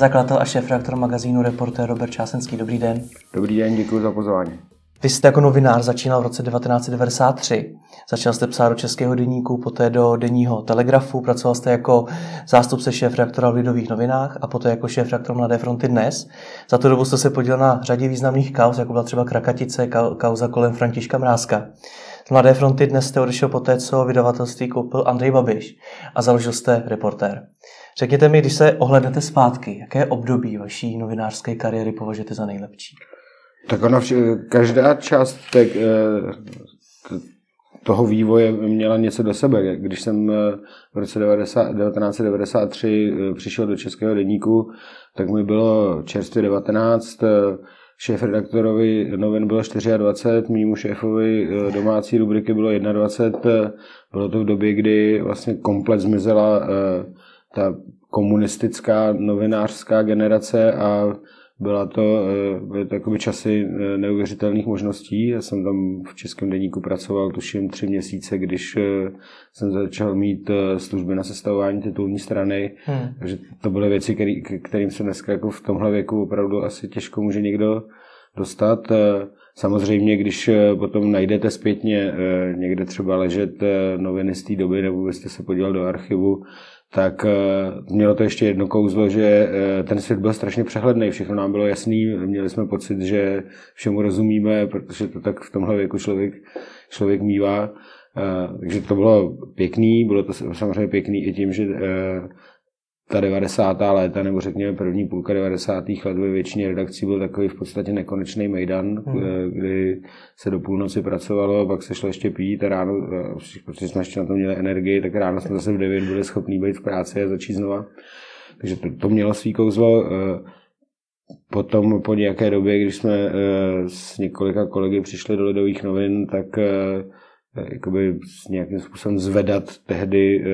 zakladatel 0.00 0.38
a 0.40 0.44
šéf 0.44 0.70
reaktor 0.70 0.96
magazínu 0.96 1.42
Reporter 1.42 1.88
Robert 1.88 2.10
Čásenský. 2.10 2.56
Dobrý 2.56 2.78
den. 2.78 3.02
Dobrý 3.34 3.56
den, 3.56 3.76
děkuji 3.76 4.00
za 4.02 4.10
pozvání. 4.10 4.52
Vy 5.02 5.08
jste 5.08 5.28
jako 5.28 5.40
novinář 5.40 5.82
začínal 5.82 6.20
v 6.20 6.22
roce 6.22 6.42
1993. 6.42 7.74
Začal 8.10 8.32
jste 8.32 8.46
psát 8.46 8.68
do 8.68 8.74
Českého 8.74 9.14
deníku, 9.14 9.58
poté 9.58 9.90
do 9.90 10.16
denního 10.16 10.62
Telegrafu, 10.62 11.20
pracoval 11.20 11.54
jste 11.54 11.70
jako 11.70 12.04
zástupce 12.48 12.92
šéf 12.92 13.14
reaktora 13.14 13.50
v 13.50 13.54
Lidových 13.54 13.90
novinách 13.90 14.38
a 14.40 14.46
poté 14.46 14.70
jako 14.70 14.88
šéf 14.88 15.10
reaktor 15.10 15.36
Mladé 15.36 15.58
fronty 15.58 15.88
dnes. 15.88 16.28
Za 16.70 16.78
tu 16.78 16.88
dobu 16.88 17.04
jste 17.04 17.18
se 17.18 17.30
podílel 17.30 17.58
na 17.58 17.80
řadě 17.82 18.08
významných 18.08 18.52
kauz, 18.52 18.78
jako 18.78 18.92
byla 18.92 19.04
třeba 19.04 19.24
Krakatice, 19.24 19.88
kauza 20.18 20.48
kolem 20.48 20.72
Františka 20.72 21.18
Mrázka. 21.18 21.66
Z 22.26 22.30
Mladé 22.30 22.54
fronty 22.54 22.86
dnes 22.86 23.06
jste 23.06 23.20
odešel 23.20 23.48
poté, 23.48 23.78
co 23.78 24.04
vydavatelství 24.04 24.68
koupil 24.68 25.04
Andrej 25.06 25.30
Babiš 25.30 25.76
a 26.14 26.22
založil 26.22 26.52
jste 26.52 26.82
reportér. 26.86 27.46
Řekněte 27.98 28.28
mi, 28.28 28.40
když 28.40 28.52
se 28.52 28.72
ohlednete 28.72 29.20
zpátky, 29.20 29.78
jaké 29.78 30.06
období 30.06 30.56
vaší 30.56 30.98
novinářské 30.98 31.54
kariéry 31.54 31.92
považujete 31.92 32.34
za 32.34 32.46
nejlepší? 32.46 32.96
Tak 33.68 33.82
ona, 33.82 34.00
každá 34.48 34.94
část 34.94 35.38
tak, 35.52 35.68
eh, 35.76 37.16
toho 37.82 38.06
vývoje 38.06 38.52
měla 38.52 38.96
něco 38.96 39.22
do 39.22 39.34
sebe. 39.34 39.76
Když 39.76 40.00
jsem 40.00 40.30
eh, 40.30 40.34
v 40.94 40.98
roce 40.98 41.18
90, 41.18 41.62
1993 41.62 43.12
eh, 43.12 43.34
přišel 43.34 43.66
do 43.66 43.76
Českého 43.76 44.14
denníku, 44.14 44.70
tak 45.16 45.28
mi 45.28 45.44
bylo 45.44 46.02
čerstvě 46.02 46.42
19, 46.42 47.18
šéf 47.98 48.22
redaktorovi 48.22 49.12
novin 49.16 49.46
bylo 49.46 49.62
24, 49.96 50.48
mýmu 50.48 50.76
šéfovi 50.76 51.48
domácí 51.74 52.18
rubriky 52.18 52.54
bylo 52.54 52.78
21. 52.78 53.72
Bylo 54.12 54.28
to 54.28 54.40
v 54.40 54.44
době, 54.44 54.74
kdy 54.74 55.22
vlastně 55.22 55.54
komplet 55.54 56.00
zmizela 56.00 56.68
ta 57.54 57.74
komunistická 58.10 59.12
novinářská 59.12 60.02
generace 60.02 60.72
a 60.72 61.14
byla 61.60 61.86
to, 61.86 62.02
eh, 62.02 62.60
byly 62.60 62.86
to 62.86 62.94
jakoby 62.94 63.18
časy 63.18 63.68
eh, 63.68 63.98
neuvěřitelných 63.98 64.66
možností. 64.66 65.28
Já 65.28 65.40
jsem 65.40 65.64
tam 65.64 66.02
v 66.04 66.14
Českém 66.14 66.50
deníku 66.50 66.80
pracoval 66.80 67.30
tuším 67.30 67.68
tři 67.68 67.86
měsíce, 67.86 68.38
když 68.38 68.76
eh, 68.76 69.10
jsem 69.52 69.72
začal 69.72 70.14
mít 70.14 70.50
služby 70.76 71.14
na 71.14 71.22
sestavování 71.22 71.82
titulní 71.82 72.18
strany. 72.18 72.72
Hmm. 72.84 73.08
Takže 73.18 73.38
to 73.60 73.70
byly 73.70 73.88
věci, 73.88 74.14
který, 74.14 74.42
kterým 74.42 74.90
se 74.90 75.02
dneska 75.02 75.32
jako 75.32 75.50
v 75.50 75.60
tomhle 75.60 75.90
věku 75.90 76.22
opravdu 76.22 76.64
asi 76.64 76.88
těžko 76.88 77.22
může 77.22 77.40
někdo 77.40 77.82
dostat. 78.36 78.92
Samozřejmě, 79.54 80.16
když 80.16 80.50
potom 80.78 81.12
najdete 81.12 81.50
zpětně 81.50 82.12
někde 82.56 82.84
třeba 82.84 83.16
ležet 83.16 83.50
noviny 83.96 84.34
z 84.34 84.42
té 84.42 84.56
doby, 84.56 84.82
nebo 84.82 85.04
byste 85.04 85.28
se 85.28 85.42
podíval 85.42 85.72
do 85.72 85.84
archivu, 85.84 86.42
tak 86.94 87.24
eh, 87.24 87.92
mělo 87.92 88.14
to 88.14 88.22
ještě 88.22 88.46
jedno 88.46 88.68
kouzlo, 88.68 89.08
že 89.08 89.48
eh, 89.50 89.82
ten 89.82 90.00
svět 90.00 90.20
byl 90.20 90.32
strašně 90.32 90.64
přehledný, 90.64 91.10
všechno 91.10 91.34
nám 91.34 91.52
bylo 91.52 91.66
jasný, 91.66 92.06
měli 92.06 92.50
jsme 92.50 92.66
pocit, 92.66 93.00
že 93.00 93.42
všemu 93.74 94.02
rozumíme, 94.02 94.66
protože 94.66 95.08
to 95.08 95.20
tak 95.20 95.40
v 95.40 95.52
tomhle 95.52 95.76
věku 95.76 95.98
člověk, 95.98 96.34
člověk 96.88 97.22
mývá. 97.22 97.70
Eh, 98.16 98.58
takže 98.60 98.80
to 98.80 98.94
bylo 98.94 99.36
pěkný, 99.54 100.04
bylo 100.04 100.22
to 100.22 100.32
samozřejmě 100.32 100.88
pěkný 100.88 101.24
i 101.24 101.32
tím, 101.32 101.52
že 101.52 101.66
ta 103.10 103.20
90. 103.20 103.80
léta, 103.92 104.22
nebo 104.22 104.40
řekněme 104.40 104.76
první 104.76 105.08
půlka 105.08 105.34
90. 105.34 105.84
let 106.04 106.18
ve 106.18 106.30
většině 106.30 106.68
redakcí 106.68 107.06
byl 107.06 107.18
takový 107.18 107.48
v 107.48 107.54
podstatě 107.54 107.92
nekonečný 107.92 108.48
mejdan, 108.48 109.02
hmm. 109.06 109.50
kdy 109.50 110.02
se 110.36 110.50
do 110.50 110.60
půlnoci 110.60 111.02
pracovalo, 111.02 111.66
pak 111.66 111.82
se 111.82 111.94
šlo 111.94 112.08
ještě 112.08 112.30
pít 112.30 112.64
a 112.64 112.68
ráno, 112.68 113.08
protože 113.64 113.88
jsme 113.88 114.00
ještě 114.00 114.20
na 114.20 114.26
to 114.26 114.32
měli 114.32 114.56
energii, 114.56 115.00
tak 115.00 115.14
ráno 115.14 115.40
jsme 115.40 115.56
zase 115.56 115.72
v 115.72 115.78
9 115.78 116.04
byli 116.04 116.24
schopní 116.24 116.60
být 116.60 116.76
v 116.76 116.82
práci 116.82 117.22
a 117.22 117.28
začít 117.28 117.52
znova. 117.52 117.86
Takže 118.60 118.76
to, 118.76 118.88
to 119.00 119.08
mělo 119.08 119.34
svý 119.34 119.52
kouzlo. 119.52 120.04
Potom 121.50 122.02
po 122.02 122.14
nějaké 122.14 122.50
době, 122.50 122.82
když 122.82 122.96
jsme 122.96 123.32
s 123.86 124.18
několika 124.18 124.66
kolegy 124.66 125.00
přišli 125.00 125.36
do 125.36 125.44
Lidových 125.44 125.82
novin, 125.82 126.26
tak 126.26 126.46
jakoby 127.72 128.18
s 128.44 128.48
nějakým 128.48 128.78
způsobem 128.78 129.18
zvedat 129.18 129.64
tehdy 129.86 130.44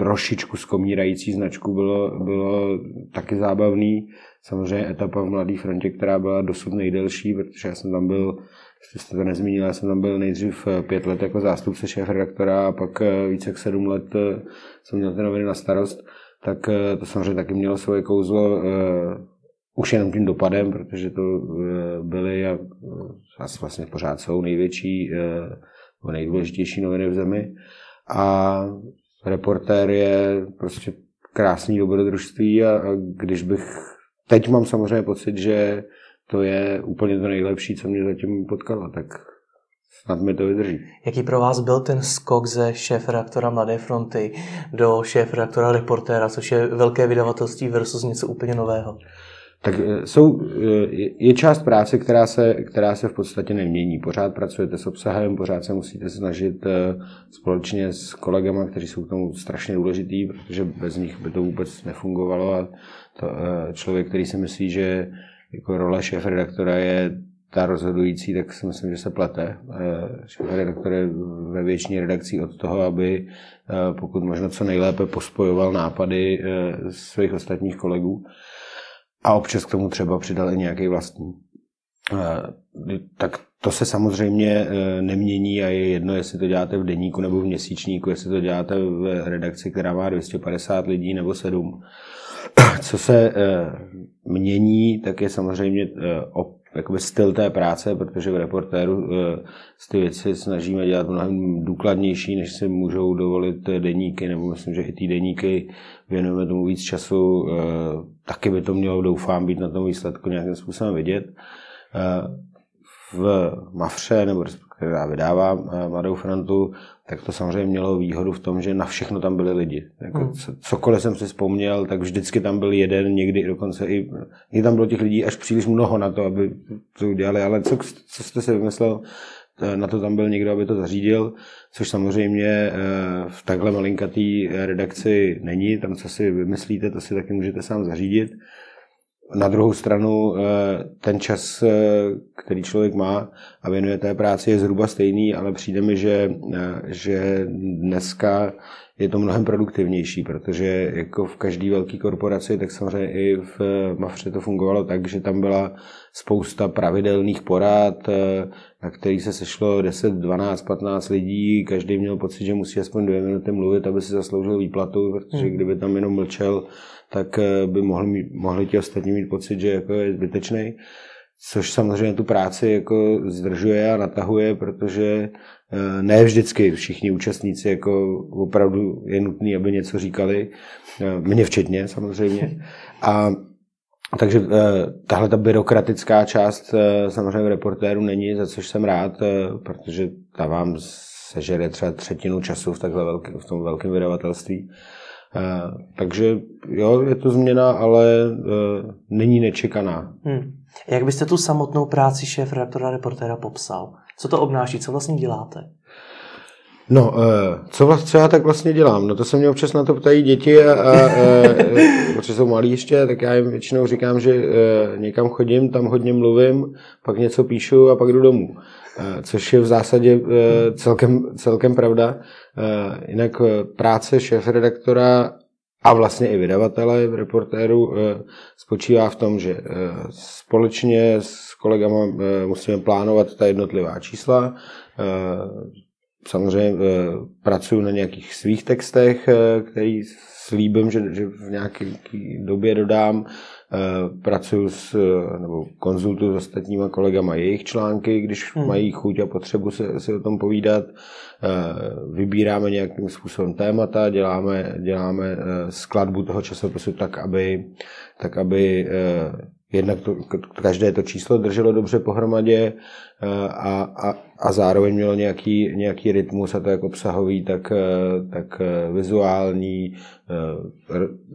trošičku 0.00 0.56
zkomírající 0.56 1.32
značku 1.32 1.74
bylo, 1.74 2.24
bylo 2.24 2.78
taky 3.12 3.36
zábavný. 3.36 4.08
Samozřejmě 4.42 4.88
etapa 4.90 5.22
v 5.22 5.26
Mladé 5.26 5.56
frontě, 5.56 5.90
která 5.90 6.18
byla 6.18 6.42
dosud 6.42 6.72
nejdelší, 6.72 7.34
protože 7.34 7.68
já 7.68 7.74
jsem 7.74 7.92
tam 7.92 8.06
byl, 8.06 8.38
jestli 8.82 8.98
jste 8.98 9.16
to 9.16 9.24
nezmínil, 9.24 9.64
já 9.64 9.72
jsem 9.72 9.88
tam 9.88 10.00
byl 10.00 10.18
nejdřív 10.18 10.66
eh, 10.66 10.82
pět 10.82 11.06
let 11.06 11.22
jako 11.22 11.40
zástupce 11.40 11.88
šéf 11.88 12.08
redaktora 12.08 12.66
a 12.66 12.72
pak 12.72 13.02
eh, 13.02 13.28
více 13.28 13.50
jak 13.50 13.58
sedm 13.58 13.86
let 13.86 14.14
eh, 14.14 14.42
jsem 14.84 14.98
měl 14.98 15.14
ty 15.14 15.22
noviny 15.22 15.44
na 15.44 15.54
starost, 15.54 16.00
tak 16.44 16.58
to 16.98 17.06
samozřejmě 17.06 17.34
taky 17.34 17.54
mělo 17.54 17.76
svoje 17.76 18.02
kouzlo 18.02 18.62
už 19.76 19.92
jenom 19.92 20.12
tím 20.12 20.24
dopadem, 20.24 20.72
protože 20.72 21.10
to 21.10 21.22
byly 22.02 22.46
a 22.46 22.58
vlastně 23.60 23.86
pořád 23.86 24.20
jsou 24.20 24.40
největší 24.40 25.10
nejdůležitější 26.12 26.80
noviny 26.80 27.08
v 27.08 27.14
zemi. 27.14 27.54
A 28.10 28.64
reportér 29.26 29.90
je 29.90 30.46
prostě 30.58 30.92
krásný 31.32 31.78
dobrodružství 31.78 32.64
a, 32.64 32.70
a 32.70 32.94
když 32.96 33.42
bych, 33.42 33.60
teď 34.28 34.48
mám 34.48 34.66
samozřejmě 34.66 35.02
pocit, 35.02 35.38
že 35.38 35.84
to 36.30 36.42
je 36.42 36.82
úplně 36.84 37.18
to 37.18 37.28
nejlepší, 37.28 37.76
co 37.76 37.88
mě 37.88 38.04
zatím 38.04 38.46
potkalo, 38.46 38.90
tak 38.90 39.06
snad 40.02 40.20
mi 40.20 40.34
to 40.34 40.46
vydrží. 40.46 40.78
Jaký 41.06 41.22
pro 41.22 41.40
vás 41.40 41.60
byl 41.60 41.80
ten 41.80 42.02
skok 42.02 42.46
ze 42.46 42.74
šéf-redaktora 42.74 43.50
Mladé 43.50 43.78
fronty 43.78 44.32
do 44.72 45.02
šéf-redaktora 45.02 45.72
reportéra, 45.72 46.28
což 46.28 46.52
je 46.52 46.66
velké 46.66 47.06
vydavatelství 47.06 47.68
versus 47.68 48.02
něco 48.02 48.26
úplně 48.26 48.54
nového? 48.54 48.98
Tak 49.62 49.74
eh, 49.80 50.06
jsou, 50.06 50.40
eh, 50.42 50.46
je 51.18 51.34
část 51.34 51.62
práce, 51.62 51.98
která 51.98 52.26
se, 52.26 52.54
která 52.54 52.94
se 52.94 53.08
v 53.08 53.12
podstatě 53.12 53.54
nemění. 53.54 53.98
Pořád 53.98 54.34
pracujete 54.34 54.78
s 54.78 54.86
obsahem, 54.86 55.36
pořád 55.36 55.64
se 55.64 55.72
musíte 55.74 56.10
snažit 56.10 56.66
eh, 56.66 56.96
společně 57.30 57.92
s 57.92 58.14
kolegama, 58.14 58.64
kteří 58.64 58.86
jsou 58.86 59.04
k 59.04 59.08
tomu 59.08 59.34
strašně 59.34 59.74
důležitý, 59.74 60.26
protože 60.26 60.64
bez 60.64 60.96
nich 60.96 61.20
by 61.20 61.30
to 61.30 61.42
vůbec 61.42 61.84
nefungovalo 61.84 62.54
a 62.54 62.68
to, 63.20 63.28
člověk, 63.72 64.08
který 64.08 64.26
si 64.26 64.36
myslí, 64.36 64.70
že 64.70 65.10
jako 65.52 65.78
role 65.78 66.02
šéf 66.02 66.26
redaktora 66.26 66.76
je 66.76 67.20
ta 67.50 67.66
rozhodující, 67.66 68.34
tak 68.34 68.52
si 68.52 68.66
myslím, 68.66 68.90
že 68.90 68.96
se 68.96 69.10
plete. 69.10 69.56
Šéf 70.26 70.46
redaktor 70.50 70.92
je 70.92 71.08
ve 71.50 71.62
většině 71.62 72.00
redakcí 72.00 72.40
od 72.40 72.56
toho, 72.56 72.80
aby 72.80 73.28
pokud 74.00 74.24
možno 74.24 74.48
co 74.48 74.64
nejlépe 74.64 75.06
pospojoval 75.06 75.72
nápady 75.72 76.42
svých 76.90 77.32
ostatních 77.32 77.76
kolegů 77.76 78.24
a 79.24 79.34
občas 79.34 79.64
k 79.64 79.70
tomu 79.70 79.88
třeba 79.88 80.18
přidal 80.18 80.52
i 80.52 80.56
nějaký 80.56 80.88
vlastní. 80.88 81.34
Eh, 82.12 82.96
tak 83.18 83.40
to 83.62 83.70
se 83.70 83.84
samozřejmě 83.84 84.50
eh, 84.50 85.02
nemění 85.02 85.62
a 85.62 85.68
je 85.68 85.88
jedno, 85.88 86.14
jestli 86.14 86.38
to 86.38 86.46
děláte 86.46 86.78
v 86.78 86.84
deníku 86.84 87.20
nebo 87.20 87.40
v 87.40 87.44
měsíčníku, 87.44 88.10
jestli 88.10 88.30
to 88.30 88.40
děláte 88.40 88.74
v 88.78 89.22
redakci, 89.24 89.70
která 89.70 89.94
má 89.94 90.10
250 90.10 90.86
lidí 90.86 91.14
nebo 91.14 91.34
7. 91.34 91.82
Co 92.80 92.98
se 92.98 93.32
eh, 93.36 93.72
mění, 94.24 95.00
tak 95.00 95.20
je 95.20 95.28
samozřejmě 95.28 95.88
jakoby 96.74 96.98
styl 96.98 97.32
té 97.32 97.50
práce, 97.50 97.94
protože 97.94 98.30
v 98.30 98.36
reportéru 98.36 99.08
z 99.78 99.88
ty 99.88 100.00
věci 100.00 100.36
snažíme 100.36 100.86
dělat 100.86 101.08
mnohem 101.08 101.64
důkladnější, 101.64 102.36
než 102.36 102.52
si 102.52 102.68
můžou 102.68 103.14
dovolit 103.14 103.62
deníky, 103.78 104.28
nebo 104.28 104.50
myslím, 104.50 104.74
že 104.74 104.82
i 104.82 104.92
ty 104.92 105.08
deníky 105.08 105.68
věnujeme 106.08 106.46
tomu 106.46 106.66
víc 106.66 106.82
času 106.82 107.46
taky 108.26 108.50
by 108.50 108.62
to 108.62 108.74
mělo, 108.74 109.02
doufám, 109.02 109.46
být 109.46 109.58
na 109.58 109.68
tom 109.68 109.86
výsledku 109.86 110.28
nějakým 110.28 110.54
způsobem 110.54 110.94
vidět. 110.94 111.24
Eh, 111.94 112.50
v 113.12 113.52
Mafře, 113.72 114.26
nebo 114.26 114.44
já 114.80 115.06
vydávám 115.06 115.70
eh, 115.72 115.88
Mladou 115.88 116.14
frontu, 116.14 116.72
tak 117.06 117.22
to 117.22 117.32
samozřejmě 117.32 117.66
mělo 117.66 117.98
výhodu 117.98 118.32
v 118.32 118.38
tom, 118.38 118.62
že 118.62 118.74
na 118.74 118.84
všechno 118.84 119.20
tam 119.20 119.36
byli 119.36 119.52
lidi. 119.52 119.88
Jako 120.00 120.18
hmm. 120.18 120.32
Cokoliv 120.60 121.02
jsem 121.02 121.14
si 121.14 121.24
vzpomněl, 121.24 121.86
tak 121.86 122.00
vždycky 122.00 122.40
tam 122.40 122.58
byl 122.58 122.72
jeden, 122.72 123.14
někdy 123.14 123.42
dokonce 123.42 123.86
i, 123.86 124.10
i 124.52 124.62
tam 124.62 124.74
bylo 124.74 124.86
těch 124.86 125.00
lidí 125.00 125.24
až 125.24 125.36
příliš 125.36 125.66
mnoho 125.66 125.98
na 125.98 126.12
to, 126.12 126.24
aby 126.24 126.54
to 126.98 127.08
udělali, 127.08 127.42
ale 127.42 127.62
co, 127.62 127.76
co 128.06 128.22
jste 128.22 128.42
si 128.42 128.52
vymyslel, 128.52 129.00
Eh, 129.62 129.76
na 129.76 129.86
to 129.86 130.00
tam 130.00 130.16
byl 130.16 130.28
někdo, 130.28 130.52
aby 130.52 130.66
to 130.66 130.74
zařídil, 130.74 131.32
což 131.72 131.88
samozřejmě 131.88 132.46
eh, 132.46 132.72
v 133.28 133.42
takhle 133.44 133.70
malinkatý 133.70 134.48
redakci 134.48 135.40
není, 135.42 135.78
tam 135.78 135.94
co 135.94 136.08
si 136.08 136.30
vymyslíte, 136.30 136.90
to 136.90 137.00
si 137.00 137.14
taky 137.14 137.32
můžete 137.32 137.62
sám 137.62 137.84
zařídit. 137.84 138.32
Na 139.34 139.48
druhou 139.48 139.72
stranu 139.72 140.34
eh, 140.36 140.40
ten 141.00 141.20
čas, 141.20 141.64
který 142.36 142.62
člověk 142.62 142.94
má 142.94 143.30
a 143.62 143.70
věnuje 143.70 143.98
té 143.98 144.14
práci, 144.14 144.50
je 144.50 144.58
zhruba 144.58 144.86
stejný, 144.86 145.34
ale 145.34 145.52
přijde 145.52 145.82
mi, 145.82 145.96
že, 145.96 146.34
že 146.86 147.46
dneska 147.78 148.52
je 149.00 149.08
to 149.08 149.18
mnohem 149.18 149.44
produktivnější, 149.44 150.22
protože 150.22 150.92
jako 150.94 151.24
v 151.24 151.36
každé 151.36 151.70
velké 151.70 151.98
korporaci, 151.98 152.58
tak 152.58 152.70
samozřejmě 152.70 153.12
i 153.12 153.36
v 153.36 153.60
Mafře 153.98 154.30
to 154.30 154.40
fungovalo 154.40 154.84
tak, 154.84 155.08
že 155.08 155.20
tam 155.20 155.40
byla 155.40 155.72
spousta 156.12 156.68
pravidelných 156.68 157.42
porad, 157.42 158.08
eh, 158.08 158.48
na 158.82 158.90
který 158.90 159.20
se 159.20 159.32
sešlo 159.32 159.82
10, 159.82 160.14
12, 160.14 160.62
15 160.62 161.08
lidí, 161.08 161.64
každý 161.64 161.98
měl 161.98 162.16
pocit, 162.16 162.44
že 162.44 162.54
musí 162.54 162.80
aspoň 162.80 163.06
dvě 163.06 163.22
minuty 163.22 163.52
mluvit, 163.52 163.86
aby 163.86 164.00
si 164.02 164.12
zasloužil 164.12 164.58
výplatu, 164.58 165.12
protože 165.12 165.44
hmm. 165.44 165.54
kdyby 165.54 165.76
tam 165.76 165.96
jenom 165.96 166.14
mlčel, 166.14 166.64
tak 167.12 167.38
eh, 167.38 167.66
by 167.66 167.82
mohli, 167.82 168.06
mít, 168.06 168.26
mohli 168.32 168.66
ti 168.66 168.78
ostatní 168.78 169.12
mít 169.12 169.28
pocit, 169.28 169.60
že 169.60 169.70
jako 169.70 169.92
je 169.92 170.12
zbytečný 170.12 170.74
což 171.42 171.72
samozřejmě 171.72 172.14
tu 172.14 172.24
práci 172.24 172.68
jako 172.68 173.20
zdržuje 173.26 173.92
a 173.92 173.96
natahuje, 173.96 174.54
protože 174.54 175.30
eh, 175.72 176.02
ne 176.02 176.24
vždycky 176.24 176.70
všichni 176.70 177.10
účastníci 177.10 177.68
jako 177.68 178.18
opravdu 178.30 179.04
je 179.06 179.20
nutný, 179.20 179.56
aby 179.56 179.72
něco 179.72 179.98
říkali, 179.98 180.50
eh, 181.00 181.20
mě 181.20 181.44
včetně 181.44 181.88
samozřejmě. 181.88 182.62
A 183.02 183.30
takže 184.18 184.42
tahle 185.06 185.28
ta 185.28 185.36
byrokratická 185.36 186.24
část 186.24 186.74
samozřejmě 187.08 187.42
v 187.42 187.48
reportéru 187.48 188.00
není, 188.00 188.34
za 188.34 188.46
což 188.46 188.68
jsem 188.68 188.84
rád, 188.84 189.12
protože 189.64 190.10
ta 190.36 190.46
vám 190.46 190.76
sežere 191.32 191.68
třeba 191.68 191.92
třetinu 191.92 192.40
času 192.40 192.72
v, 192.72 192.78
takhle 192.78 193.04
velký, 193.04 193.32
v 193.38 193.44
tom 193.44 193.62
velkém 193.62 193.92
vydavatelství. 193.92 194.70
Takže 195.96 196.40
jo, 196.68 197.02
je 197.02 197.14
to 197.14 197.30
změna, 197.30 197.70
ale 197.70 198.06
není 199.10 199.40
nečekaná. 199.40 200.12
Hmm. 200.24 200.52
Jak 200.88 201.04
byste 201.04 201.26
tu 201.26 201.36
samotnou 201.36 201.86
práci 201.86 202.26
šéf 202.26 202.52
redaktora 202.52 202.90
reportéra 202.90 203.36
popsal? 203.36 203.92
Co 204.18 204.28
to 204.28 204.40
obnáší? 204.40 204.78
Co 204.78 204.92
vlastně 204.92 205.16
děláte? 205.16 205.60
No, 206.90 207.14
eh, 207.22 207.58
co, 207.70 207.86
vlastně, 207.86 208.06
co 208.06 208.18
já 208.18 208.28
tak 208.28 208.44
vlastně 208.44 208.72
dělám? 208.72 209.06
No 209.06 209.14
to 209.14 209.24
se 209.24 209.36
mě 209.36 209.48
občas 209.48 209.72
na 209.72 209.84
to 209.84 209.94
ptají 209.94 210.22
děti, 210.22 210.64
a, 210.64 210.72
a, 210.72 211.06
a, 211.06 211.10
protože 212.16 212.34
jsou 212.34 212.46
malí 212.46 212.70
ještě, 212.70 213.06
tak 213.06 213.22
já 213.22 213.34
jim 213.34 213.50
většinou 213.50 213.86
říkám, 213.86 214.20
že 214.20 214.34
eh, 214.34 214.98
někam 214.98 215.28
chodím, 215.28 215.70
tam 215.70 215.84
hodně 215.84 216.12
mluvím, 216.12 216.74
pak 217.04 217.18
něco 217.18 217.44
píšu 217.44 217.90
a 217.90 217.96
pak 217.96 218.12
jdu 218.12 218.20
domů. 218.20 218.56
Eh, 218.98 219.22
což 219.22 219.52
je 219.52 219.60
v 219.60 219.66
zásadě 219.66 220.20
celkem, 220.74 221.36
celkem 221.36 221.74
pravda. 221.74 222.18
Jinak 223.08 223.42
práce 223.76 224.20
šéf-redaktora 224.20 225.32
a 225.82 225.92
vlastně 225.92 226.28
i 226.28 226.36
vydavatele 226.36 227.16
reportéru 227.16 227.98
eh, 227.98 228.22
spočívá 228.56 229.10
v 229.10 229.16
tom, 229.16 229.38
že 229.38 229.50
eh, 229.50 229.62
společně 230.10 231.16
s 231.20 231.54
kolegama 231.54 232.06
eh, 232.06 232.46
musíme 232.46 232.78
plánovat 232.78 233.34
ta 233.34 233.46
jednotlivá 233.46 234.00
čísla. 234.00 234.54
Samozřejmě 236.28 236.78
pracuji 237.42 237.80
na 237.80 237.90
nějakých 237.90 238.34
svých 238.34 238.64
textech, 238.64 239.28
který 239.70 240.02
slíbím, 240.46 240.90
že, 240.90 241.14
že 241.14 241.26
v 241.26 241.50
nějaké 241.50 241.86
době 242.38 242.74
dodám. 242.74 243.26
Pracuji 244.22 244.70
s, 244.70 244.96
nebo 245.38 245.66
konzultuji 245.78 246.32
s 246.32 246.36
ostatníma 246.36 246.88
kolegama 246.88 247.34
jejich 247.34 247.64
články, 247.64 248.20
když 248.20 248.56
hmm. 248.56 248.66
mají 248.66 248.90
chuť 248.90 249.18
a 249.18 249.26
potřebu 249.26 249.70
se, 249.70 250.00
si 250.00 250.14
o 250.14 250.20
tom 250.20 250.38
povídat. 250.38 250.84
Eh, 250.84 251.48
vybíráme 252.12 252.70
nějakým 252.70 253.08
způsobem 253.08 253.54
témata, 253.54 254.10
děláme, 254.10 254.74
děláme 254.82 255.26
eh, 255.26 255.36
skladbu 255.72 256.22
toho 256.22 256.42
časopisu 256.42 256.92
tak, 256.92 257.18
aby, 257.18 257.64
tak, 258.20 258.36
aby 258.36 258.88
eh, 258.88 259.32
jednak 259.72 260.00
to, 260.00 260.16
každé 260.62 260.92
to 260.92 261.02
číslo 261.02 261.38
drželo 261.38 261.72
dobře 261.72 261.98
pohromadě 261.98 262.72
a, 263.48 263.82
a, 263.82 264.14
a 264.38 264.52
zároveň 264.52 264.94
mělo 264.94 265.14
nějaký, 265.14 265.76
nějaký 265.76 266.12
rytmus, 266.12 266.54
a 266.54 266.60
to 266.60 266.70
jak 266.70 266.82
obsahový, 266.82 267.44
tak, 267.44 267.72
tak 268.30 268.62
vizuální, 268.92 269.96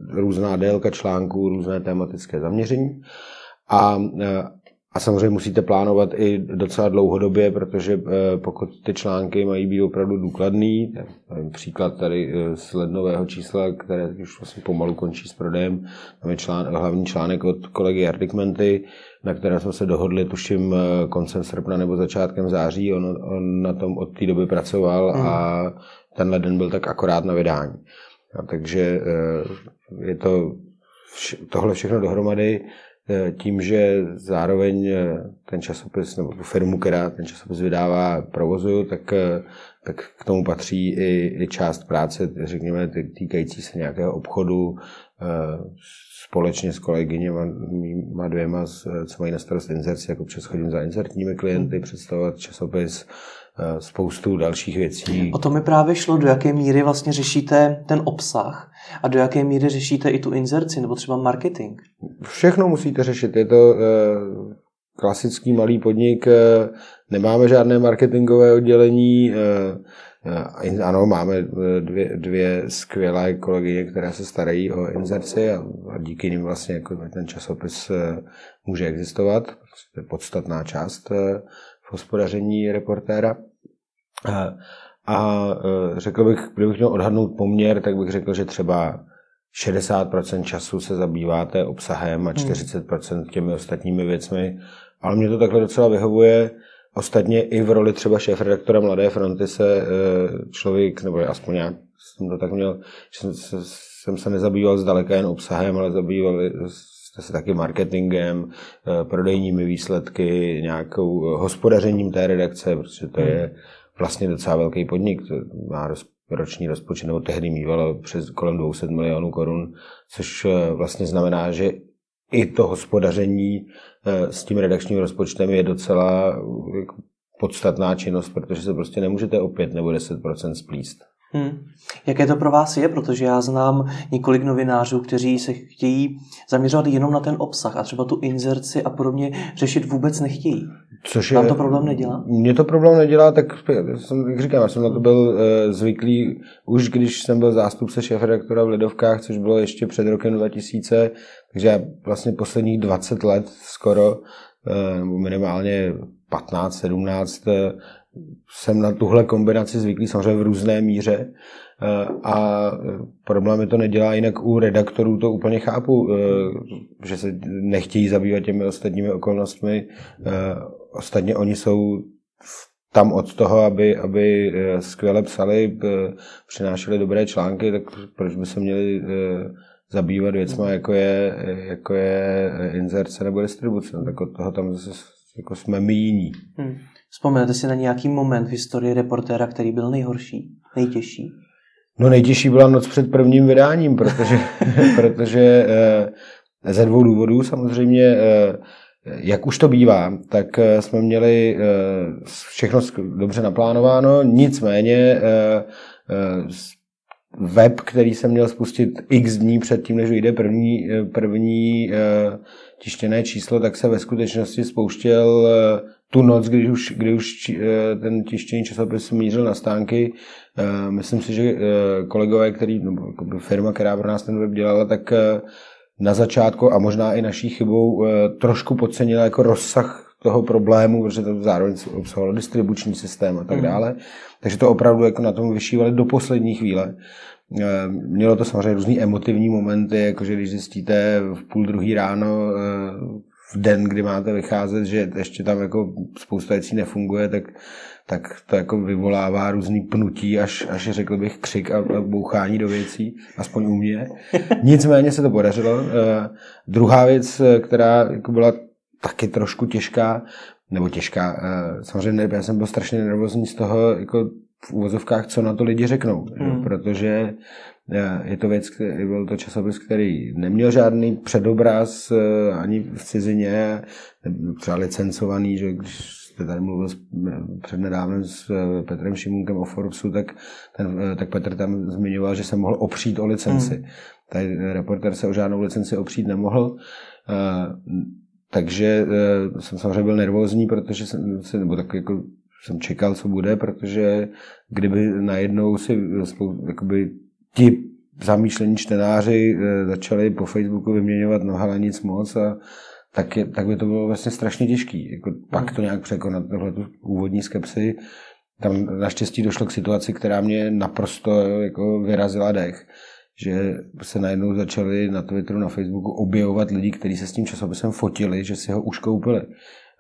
různá 0.10 0.56
délka 0.56 0.90
článků, 0.90 1.50
různé 1.50 1.80
tematické 1.80 2.40
zaměření. 2.40 3.02
A, 3.70 4.02
a 4.95 5.00
samozřejmě 5.00 5.30
musíte 5.30 5.62
plánovat 5.62 6.09
i 6.15 6.38
docela 6.38 6.89
dlouhodobě, 6.89 7.51
protože 7.51 7.94
eh, 7.94 8.38
pokud 8.38 8.69
ty 8.83 8.94
články 8.94 9.45
mají 9.45 9.68
být 9.68 9.81
opravdu 9.81 10.18
důkladný, 10.18 10.94
příklad 11.51 11.97
tady 11.97 12.33
eh, 12.33 12.56
z 12.56 12.74
lednového 12.74 13.25
čísla, 13.25 13.71
které 13.71 14.07
už 14.21 14.39
vlastně 14.39 14.63
pomalu 14.63 14.94
končí 14.94 15.27
s 15.27 15.33
prodejem, 15.33 15.88
tam 16.21 16.31
je 16.31 16.38
člán, 16.38 16.65
hlavní 16.65 17.06
článek 17.06 17.44
od 17.44 17.68
kolegy 17.68 18.07
Ardikmenty, 18.07 18.83
na 19.24 19.33
kterém 19.33 19.59
jsme 19.59 19.74
se 19.74 19.86
dohodli, 19.86 20.25
tuším, 20.25 20.75
eh, 20.75 21.07
koncem 21.07 21.44
srpna 21.44 21.77
nebo 21.77 21.97
začátkem 21.97 22.50
září. 22.50 22.94
On, 22.94 23.06
on 23.06 23.62
na 23.62 23.74
tom 23.74 23.97
od 23.97 24.19
té 24.19 24.25
doby 24.25 24.45
pracoval 24.45 25.13
mm. 25.15 25.27
a 25.27 25.63
ten 26.15 26.30
leden 26.30 26.57
byl 26.57 26.69
tak 26.69 26.88
akorát 26.88 27.25
na 27.25 27.33
vydání. 27.33 27.74
A 28.39 28.42
takže 28.42 29.01
je 30.00 30.15
to 30.15 30.51
tohle 31.50 31.74
všechno 31.74 32.00
dohromady 32.00 32.62
tím, 33.38 33.62
že 33.62 34.06
zároveň 34.16 34.88
eh, 34.88 35.24
ten 35.50 35.62
časopis, 35.62 36.18
nebo 36.18 36.34
tu 36.34 36.44
firmu, 36.44 36.80
která 36.80 37.10
ten 37.10 37.25
časopis 37.25 37.60
vydává, 37.60 38.22
provozuju, 38.22 38.84
tak, 38.84 39.13
eh, 39.13 39.44
tak 39.84 39.96
k 40.19 40.25
tomu 40.25 40.44
patří 40.44 40.90
i, 40.90 41.44
i 41.44 41.48
část 41.48 41.84
práce, 41.84 42.30
řekněme, 42.44 42.92
týkající 43.18 43.62
se 43.62 43.78
nějakého 43.78 44.13
obchodu 44.13 44.75
společně 46.28 46.74
s 46.74 46.80
kolegyněma 46.80 47.46
má 48.13 48.28
dvěma, 48.28 48.66
co 49.06 49.16
mají 49.19 49.31
na 49.31 49.40
starost 49.40 49.69
inzerci, 49.69 50.12
jako 50.12 50.25
přes 50.25 50.46
chodím 50.46 50.72
za 50.72 50.81
inzertními 50.81 51.36
klienty, 51.36 51.80
představovat 51.80 52.38
časopis, 52.38 53.07
spoustu 53.80 54.38
dalších 54.38 54.78
věcí. 54.78 55.31
O 55.34 55.38
to 55.38 55.50
mi 55.50 55.62
právě 55.62 55.96
šlo, 55.96 56.18
do 56.18 56.28
jaké 56.28 56.54
míry 56.54 56.84
vlastně 56.84 57.13
řešíte 57.13 57.84
ten 57.88 58.02
obsah 58.06 58.72
a 59.04 59.08
do 59.08 59.20
jaké 59.20 59.44
míry 59.44 59.70
řešíte 59.70 60.10
i 60.10 60.20
tu 60.20 60.32
inzerci 60.32 60.82
nebo 60.82 60.96
třeba 60.96 61.18
marketing? 61.18 61.82
Všechno 62.24 62.68
musíte 62.68 63.04
řešit. 63.04 63.36
Je 63.36 63.46
to 63.46 63.76
eh, 63.76 64.56
klasický 64.96 65.54
malý 65.54 65.80
podnik, 65.80 66.28
eh, 66.28 66.70
nemáme 67.10 67.48
žádné 67.48 67.80
marketingové 67.80 68.54
oddělení, 68.54 69.34
eh, 69.34 70.84
ano, 70.84 71.06
máme 71.06 71.42
dvě, 71.80 72.18
dvě 72.18 72.64
skvělé 72.68 73.34
kolegyně, 73.34 73.84
které 73.84 74.12
se 74.12 74.26
starají 74.26 74.72
o 74.72 74.92
inzerci 74.92 75.52
a, 75.52 75.64
a 75.90 75.98
díky 75.98 76.30
nim 76.30 76.44
vlastně 76.44 76.76
jako 76.76 76.96
ten 77.14 77.28
časopis 77.28 77.92
může 78.66 78.88
existovat. 78.88 79.46
To 79.94 80.00
je 80.00 80.04
podstatná 80.04 80.64
část 80.64 81.10
v 81.10 81.92
hospodaření 81.92 82.72
reportéra. 82.72 83.38
A 85.07 85.48
e, 85.96 86.00
řekl 86.00 86.24
bych, 86.24 86.50
kdybych 86.56 86.78
měl 86.78 86.90
odhadnout 86.90 87.38
poměr, 87.38 87.81
tak 87.81 87.98
bych 87.98 88.12
řekl, 88.12 88.34
že 88.34 88.46
třeba 88.46 89.00
60% 89.63 90.44
času 90.44 90.80
se 90.80 90.96
zabýváte 90.96 91.66
obsahem 91.66 92.28
a 92.28 92.34
40% 92.34 93.16
hmm. 93.16 93.25
těmi 93.25 93.54
ostatními 93.54 94.06
věcmi. 94.06 94.60
Ale 95.02 95.16
mě 95.16 95.30
to 95.30 95.38
takhle 95.38 95.60
docela 95.60 95.88
vyhovuje. 95.88 96.52
Ostatně 96.94 97.42
i 97.42 97.62
v 97.62 97.72
roli 97.72 97.94
třeba 97.94 98.19
šéf-redaktora 98.19 98.80
Mladé 98.80 99.10
fronty 99.10 99.48
se 99.48 99.78
e, 99.78 99.86
člověk, 100.52 101.04
nebo 101.04 101.18
aspoň 101.18 101.56
já 101.56 101.74
jsem 101.98 102.30
to 102.30 102.38
tak 102.38 102.52
měl, 102.52 102.80
že 103.22 103.34
jsem, 104.04 104.18
se 104.18 104.30
nezabýval 104.30 104.78
zdaleka 104.78 105.16
jen 105.16 105.25
obsahem, 105.25 105.78
ale 105.78 105.92
zabýval 105.92 106.40
se 107.19 107.33
taky 107.33 107.54
marketingem, 107.54 108.50
e, 109.02 109.06
prodejními 109.06 109.66
výsledky, 109.66 110.59
nějakou 110.62 111.19
hospodařením 111.19 112.12
té 112.12 112.28
redakce, 112.28 112.76
protože 112.76 113.07
to 113.07 113.21
hmm. 113.21 113.30
je 113.30 113.56
vlastně 113.99 114.28
docela 114.28 114.56
velký 114.56 114.85
podnik, 114.85 115.21
to 115.28 115.35
má 115.69 115.90
roční 116.30 116.68
rozpočet, 116.68 117.07
nebo 117.07 117.19
tehdy 117.19 117.49
mývalo 117.49 117.99
přes 117.99 118.30
kolem 118.30 118.57
200 118.57 118.87
milionů 118.87 119.31
korun, 119.31 119.73
což 120.09 120.45
eh, 120.45 120.71
vlastně 120.71 121.06
znamená, 121.06 121.52
že 121.52 121.71
i 122.31 122.45
to 122.45 122.68
hospodaření 122.68 123.68
eh, 124.06 124.31
s 124.31 124.44
tím 124.44 124.57
redakčním 124.57 124.99
rozpočtem 124.99 125.49
je 125.49 125.64
docela 125.64 126.30
eh, 126.30 126.80
jako 126.80 126.95
podstatná 127.40 127.95
činnost, 127.95 128.30
protože 128.30 128.61
se 128.61 128.73
prostě 128.73 129.02
nemůžete 129.02 129.42
o 129.42 129.47
5 129.47 129.73
nebo 129.73 129.90
10% 129.90 130.54
splíst. 130.54 131.02
Hmm. 131.34 131.66
Jaké 132.06 132.28
to 132.28 132.36
pro 132.36 132.52
vás 132.52 132.78
je? 132.78 132.90
Protože 132.90 133.26
já 133.26 133.42
znám 133.42 133.90
několik 134.12 134.44
novinářů, 134.44 135.00
kteří 135.00 135.40
se 135.40 135.54
chtějí 135.54 136.18
zaměřovat 136.50 136.88
jenom 136.88 137.12
na 137.12 137.20
ten 137.20 137.36
obsah 137.40 137.78
a 137.78 137.84
třeba 137.84 138.06
tu 138.06 138.20
inzerci 138.22 138.84
a 138.84 138.90
podobně 138.90 139.32
řešit 139.56 139.86
vůbec 139.86 140.20
nechtějí. 140.20 140.68
Což 141.04 141.32
je, 141.32 141.38
Vám 141.38 141.48
to 141.48 141.56
problém 141.56 141.86
nedělá? 141.86 142.24
Mně 142.28 142.54
to 142.54 142.64
problém 142.64 142.98
nedělá, 142.98 143.32
tak 143.32 143.46
jsem, 143.96 144.30
jak 144.30 144.42
říkám, 144.42 144.62
já 144.62 144.68
jsem 144.68 144.84
na 144.84 144.90
to 144.90 145.00
byl 145.00 145.18
uh, 145.18 145.74
zvyklý 145.74 146.42
už 146.66 146.90
když 146.90 147.24
jsem 147.24 147.40
byl 147.40 147.52
zástupce 147.52 148.02
šéf-redaktora 148.02 148.64
v 148.64 148.68
Lidovkách, 148.68 149.22
což 149.22 149.38
bylo 149.38 149.60
ještě 149.60 149.88
před 149.88 150.08
rokem 150.08 150.34
2000, 150.34 151.12
takže 151.54 151.68
já 151.68 151.80
vlastně 152.06 152.32
posledních 152.32 152.80
20 152.80 153.24
let 153.24 153.50
skoro, 153.50 154.16
uh, 154.16 155.00
nebo 155.00 155.18
minimálně 155.18 155.94
15, 156.30 156.80
17, 156.80 157.48
uh, 157.48 157.54
jsem 158.50 158.80
na 158.80 158.92
tuhle 158.92 159.24
kombinaci 159.24 159.80
zvyklý 159.80 160.07
samozřejmě 160.07 160.36
v 160.36 160.42
různé 160.42 160.81
míře 160.81 161.34
eh, 161.81 162.07
a 162.24 162.72
problémy 163.24 163.68
to 163.68 163.78
nedělá, 163.78 164.14
jinak 164.14 164.44
u 164.44 164.60
redaktorů 164.60 165.18
to 165.18 165.31
úplně 165.31 165.60
chápu, 165.60 166.10
eh, 166.14 166.18
že 167.06 167.18
se 167.18 167.40
nechtějí 167.45 168.07
zabývat 168.07 168.44
těmi 168.44 168.66
ostatními 168.66 169.12
okolnostmi. 169.12 169.88
Eh, 170.26 170.31
ostatně 170.92 171.36
oni 171.36 171.56
jsou 171.56 172.04
tam 172.94 173.14
od 173.14 173.34
toho, 173.34 173.60
aby, 173.60 173.98
aby 173.98 174.54
skvěle 174.80 175.24
psali, 175.24 175.80
přinášeli 176.48 177.00
dobré 177.00 177.26
články, 177.26 177.72
tak 177.72 177.81
proč 178.16 178.36
by 178.36 178.45
se 178.45 178.60
měli 178.60 179.02
zabývat 179.92 180.31
věcma, 180.31 180.69
jako 180.69 180.94
je, 180.94 181.36
jako 181.68 181.94
je 181.94 182.52
inzerce 182.74 183.24
nebo 183.24 183.42
distribuce. 183.42 183.98
Tak 184.06 184.22
od 184.22 184.38
toho 184.38 184.52
tam 184.52 184.74
zase 184.74 185.06
jako 185.38 185.56
jsme 185.56 185.80
my 185.80 185.94
jiní. 185.94 186.31
Hmm. 186.57 186.78
Vzpomenete 187.16 187.54
si 187.54 187.68
na 187.68 187.76
nějaký 187.76 188.10
moment 188.10 188.48
v 188.48 188.52
historii 188.52 188.94
reportéra, 188.94 189.48
který 189.48 189.72
byl 189.72 189.92
nejhorší, 189.92 190.50
nejtěžší? 190.76 191.31
No 192.00 192.10
nejtěžší 192.10 192.50
byla 192.50 192.68
noc 192.68 192.88
před 192.88 193.12
prvním 193.12 193.48
vydáním, 193.48 193.95
protože, 193.95 194.40
protože 194.95 195.66
eh, 196.64 196.74
ze 196.74 196.86
dvou 196.86 197.04
důvodů 197.04 197.44
samozřejmě, 197.44 198.04
eh, 198.04 198.57
jak 199.06 199.48
už 199.48 199.57
to 199.57 199.68
bývá, 199.68 200.18
tak 200.30 200.60
eh, 200.60 200.81
jsme 200.81 201.02
měli 201.02 201.57
všechno 202.50 202.80
dobře 203.18 203.42
naplánováno, 203.42 204.24
nicméně 204.24 205.22
web, 207.40 207.81
který 207.81 208.16
jsem 208.16 208.31
měl 208.31 208.48
spustit 208.48 208.90
x 209.10 209.38
dní 209.38 209.60
před 209.60 209.84
tím, 209.84 209.98
než 209.98 210.10
vyjde 210.10 210.34
první, 210.34 210.88
první 211.14 211.92
tištěné 212.80 213.24
číslo, 213.24 213.60
tak 213.60 213.76
se 213.76 213.88
ve 213.88 214.00
skutečnosti 214.00 214.64
spouštěl 214.64 215.48
tu 216.12 216.21
noc, 216.21 216.47
kdy 216.47 216.71
už, 216.71 216.94
kdy 216.97 217.14
už 217.14 217.52
ten 218.02 218.24
tištěný 218.24 218.64
časopis 218.64 219.12
mířil 219.12 219.44
na 219.44 219.54
stánky, 219.54 220.14
Eh, 220.57 220.92
myslím 220.92 221.21
si, 221.21 221.33
že 221.33 221.44
eh, 221.44 221.57
kolegové, 222.07 222.52
který, 222.52 222.80
nebo 222.80 223.14
firma, 223.40 223.74
která 223.74 223.97
pro 223.97 224.07
nás 224.07 224.24
ten 224.24 224.40
web 224.40 224.52
dělala, 224.52 224.85
tak 224.85 225.12
eh, 225.12 225.42
na 226.00 226.14
začátku 226.14 226.74
a 226.74 226.80
možná 226.80 227.14
i 227.14 227.21
naší 227.21 227.50
chybou 227.50 228.06
trošku 228.42 228.76
podcenila 228.76 229.24
jako 229.24 229.44
rozsah 229.44 230.16
toho 230.24 230.44
problému, 230.44 231.04
protože 231.04 231.21
to 231.21 231.42
zároveň 231.42 231.76
obsahovalo 231.94 232.33
distribuční 232.33 232.95
systém 232.95 233.40
a 233.40 233.44
tak 233.44 233.57
mhm. 233.57 233.66
dále. 233.66 233.95
Takže 234.42 234.57
to 234.57 234.69
opravdu 234.69 235.04
jako 235.04 235.21
na 235.21 235.31
tom 235.31 235.54
vyšívali 235.54 235.92
do 235.92 236.06
poslední 236.06 236.56
chvíle. 236.56 236.95
Mělo 237.88 238.35
to 238.35 238.45
samozřejmě 238.45 238.74
různý 238.74 239.02
emotivní 239.02 239.50
momenty, 239.50 239.97
jakože 239.97 240.33
když 240.35 240.50
zjistíte 240.50 241.21
v 241.33 241.44
půl 241.44 241.66
druhý 241.66 241.94
ráno 241.94 242.52
v 243.54 243.57
den, 243.57 243.83
kdy 243.83 244.02
máte 244.02 244.33
vycházet, 244.33 244.85
že 244.85 245.11
ještě 245.16 245.44
tam 245.44 245.61
jako 245.61 245.94
spousta 246.18 246.54
věcí 246.54 246.75
nefunguje, 246.75 247.30
tak 247.30 247.44
tak 248.07 248.42
to 248.45 248.56
jako 248.56 248.81
vyvolává 248.81 249.52
různý 249.52 249.81
pnutí, 249.81 250.40
až, 250.40 250.68
až 250.69 250.90
řekl 250.90 251.18
bych 251.18 251.37
křik 251.37 251.71
a, 251.71 251.78
a 251.78 252.02
bouchání 252.02 252.57
do 252.57 252.68
věcí, 252.68 253.16
aspoň 253.37 253.66
u 253.66 253.75
mě. 253.75 254.07
Nicméně 254.64 255.11
se 255.11 255.21
to 255.21 255.30
podařilo. 255.30 255.73
Uh, 255.73 255.83
druhá 256.68 257.06
věc, 257.06 257.42
která 257.61 258.07
jako 258.11 258.31
byla 258.31 258.54
taky 259.02 259.28
trošku 259.28 259.66
těžká, 259.66 260.23
nebo 260.71 260.90
těžká, 260.90 261.33
uh, 261.33 261.81
samozřejmě 261.81 262.30
já 262.31 262.42
jsem 262.42 262.57
byl 262.57 262.68
strašně 262.68 263.04
nervózní 263.04 263.45
z 263.45 263.56
toho, 263.56 263.92
jako 263.92 264.30
v 264.66 264.74
úvozovkách, 264.74 265.28
co 265.28 265.42
na 265.42 265.54
to 265.54 265.64
lidi 265.64 265.88
řeknou, 265.88 266.26
hmm. 266.38 266.64
protože 266.64 267.34
uh, 267.88 268.28
je 268.28 268.38
to 268.38 268.48
věc, 268.48 268.69
který, 268.69 269.06
byl 269.06 269.26
to 269.26 269.38
časopis, 269.38 269.80
který 269.80 270.34
neměl 270.38 270.72
žádný 270.72 271.16
předobraz 271.16 272.12
ani 272.60 272.80
v 272.80 273.04
cizině, 273.04 273.81
třeba 274.60 274.78
licencovaný, 274.78 275.57
že 275.57 275.74
když 275.74 276.26
jste 276.36 276.45
tady 276.45 276.62
mluvil 276.62 276.88
před 277.62 277.80
nedávnem 277.80 278.24
s 278.24 278.50
eh, 278.50 278.84
Petrem 278.84 279.16
Šimunkem 279.16 279.57
o 279.57 279.64
Forbesu, 279.64 280.12
tak, 280.12 280.36
ten, 280.78 281.00
eh, 281.02 281.16
tak 281.16 281.30
Petr 281.30 281.56
tam 281.56 281.92
zmiňoval, 281.92 282.36
že 282.36 282.44
se 282.44 282.56
mohl 282.56 282.76
opřít 282.80 283.19
o 283.19 283.26
licenci. 283.26 283.78
Mm. 283.78 283.84
Tady 284.30 284.74
reporter 284.74 285.16
se 285.16 285.28
o 285.28 285.34
žádnou 285.34 285.62
licenci 285.62 285.98
opřít 285.98 286.28
nemohl. 286.28 286.76
Eh, 287.30 287.94
takže 288.52 289.07
jsem 289.60 289.78
samozřejmě 289.78 290.04
byl 290.04 290.16
nervózní, 290.16 290.68
protože 290.68 291.06
jsem, 291.06 291.42
nebo 291.60 291.76
tak 291.76 291.94
jako 291.94 292.24
jsem 292.66 292.80
čekal, 292.80 293.16
co 293.16 293.28
bude, 293.28 293.56
protože 293.56 294.28
kdyby 294.69 295.12
najednou 295.22 295.78
si 295.78 296.00
jakoby, 296.68 297.12
ti 297.56 297.84
zamýšlení 298.24 298.78
čtenáři 298.78 299.57
začali 299.86 300.30
po 300.30 300.45
Facebooku 300.45 300.94
vyměňovat 300.94 301.44
no 301.44 301.56
ale 301.56 301.80
nic 301.80 302.02
moc 302.02 302.36
a 302.36 302.57
tak, 303.16 303.38
je, 303.38 303.45
tak 303.45 303.68
by 303.68 303.76
to 303.76 303.86
bylo 303.86 304.07
vlastně 304.07 304.31
strašně 304.31 304.68
těžký. 304.68 305.12
Jako 305.12 305.31
pak 305.52 305.76
to 305.76 305.81
nějak 305.81 306.02
překonat, 306.02 306.44
tohle 306.50 306.72
tu 306.72 306.86
úvodní 307.02 307.42
skepsy. 307.42 307.95
Tam 308.62 309.00
naštěstí 309.00 309.42
došlo 309.42 309.66
k 309.66 309.72
situaci, 309.72 310.14
která 310.14 310.42
mě 310.42 310.72
naprosto 310.72 311.62
jako 311.62 312.00
vyrazila 312.00 312.52
dech 312.52 312.86
že 313.44 313.78
se 314.02 314.19
najednou 314.19 314.56
začali 314.56 315.12
na 315.12 315.22
Twitteru, 315.22 315.60
na 315.60 315.68
Facebooku 315.68 316.12
objevovat 316.12 316.72
lidi, 316.72 316.92
kteří 316.92 317.18
se 317.18 317.28
s 317.28 317.31
tím 317.31 317.45
časopisem 317.45 317.92
fotili, 317.92 318.44
že 318.44 318.56
si 318.56 318.72
ho 318.72 318.81
už 318.81 319.00
koupili. 319.00 319.42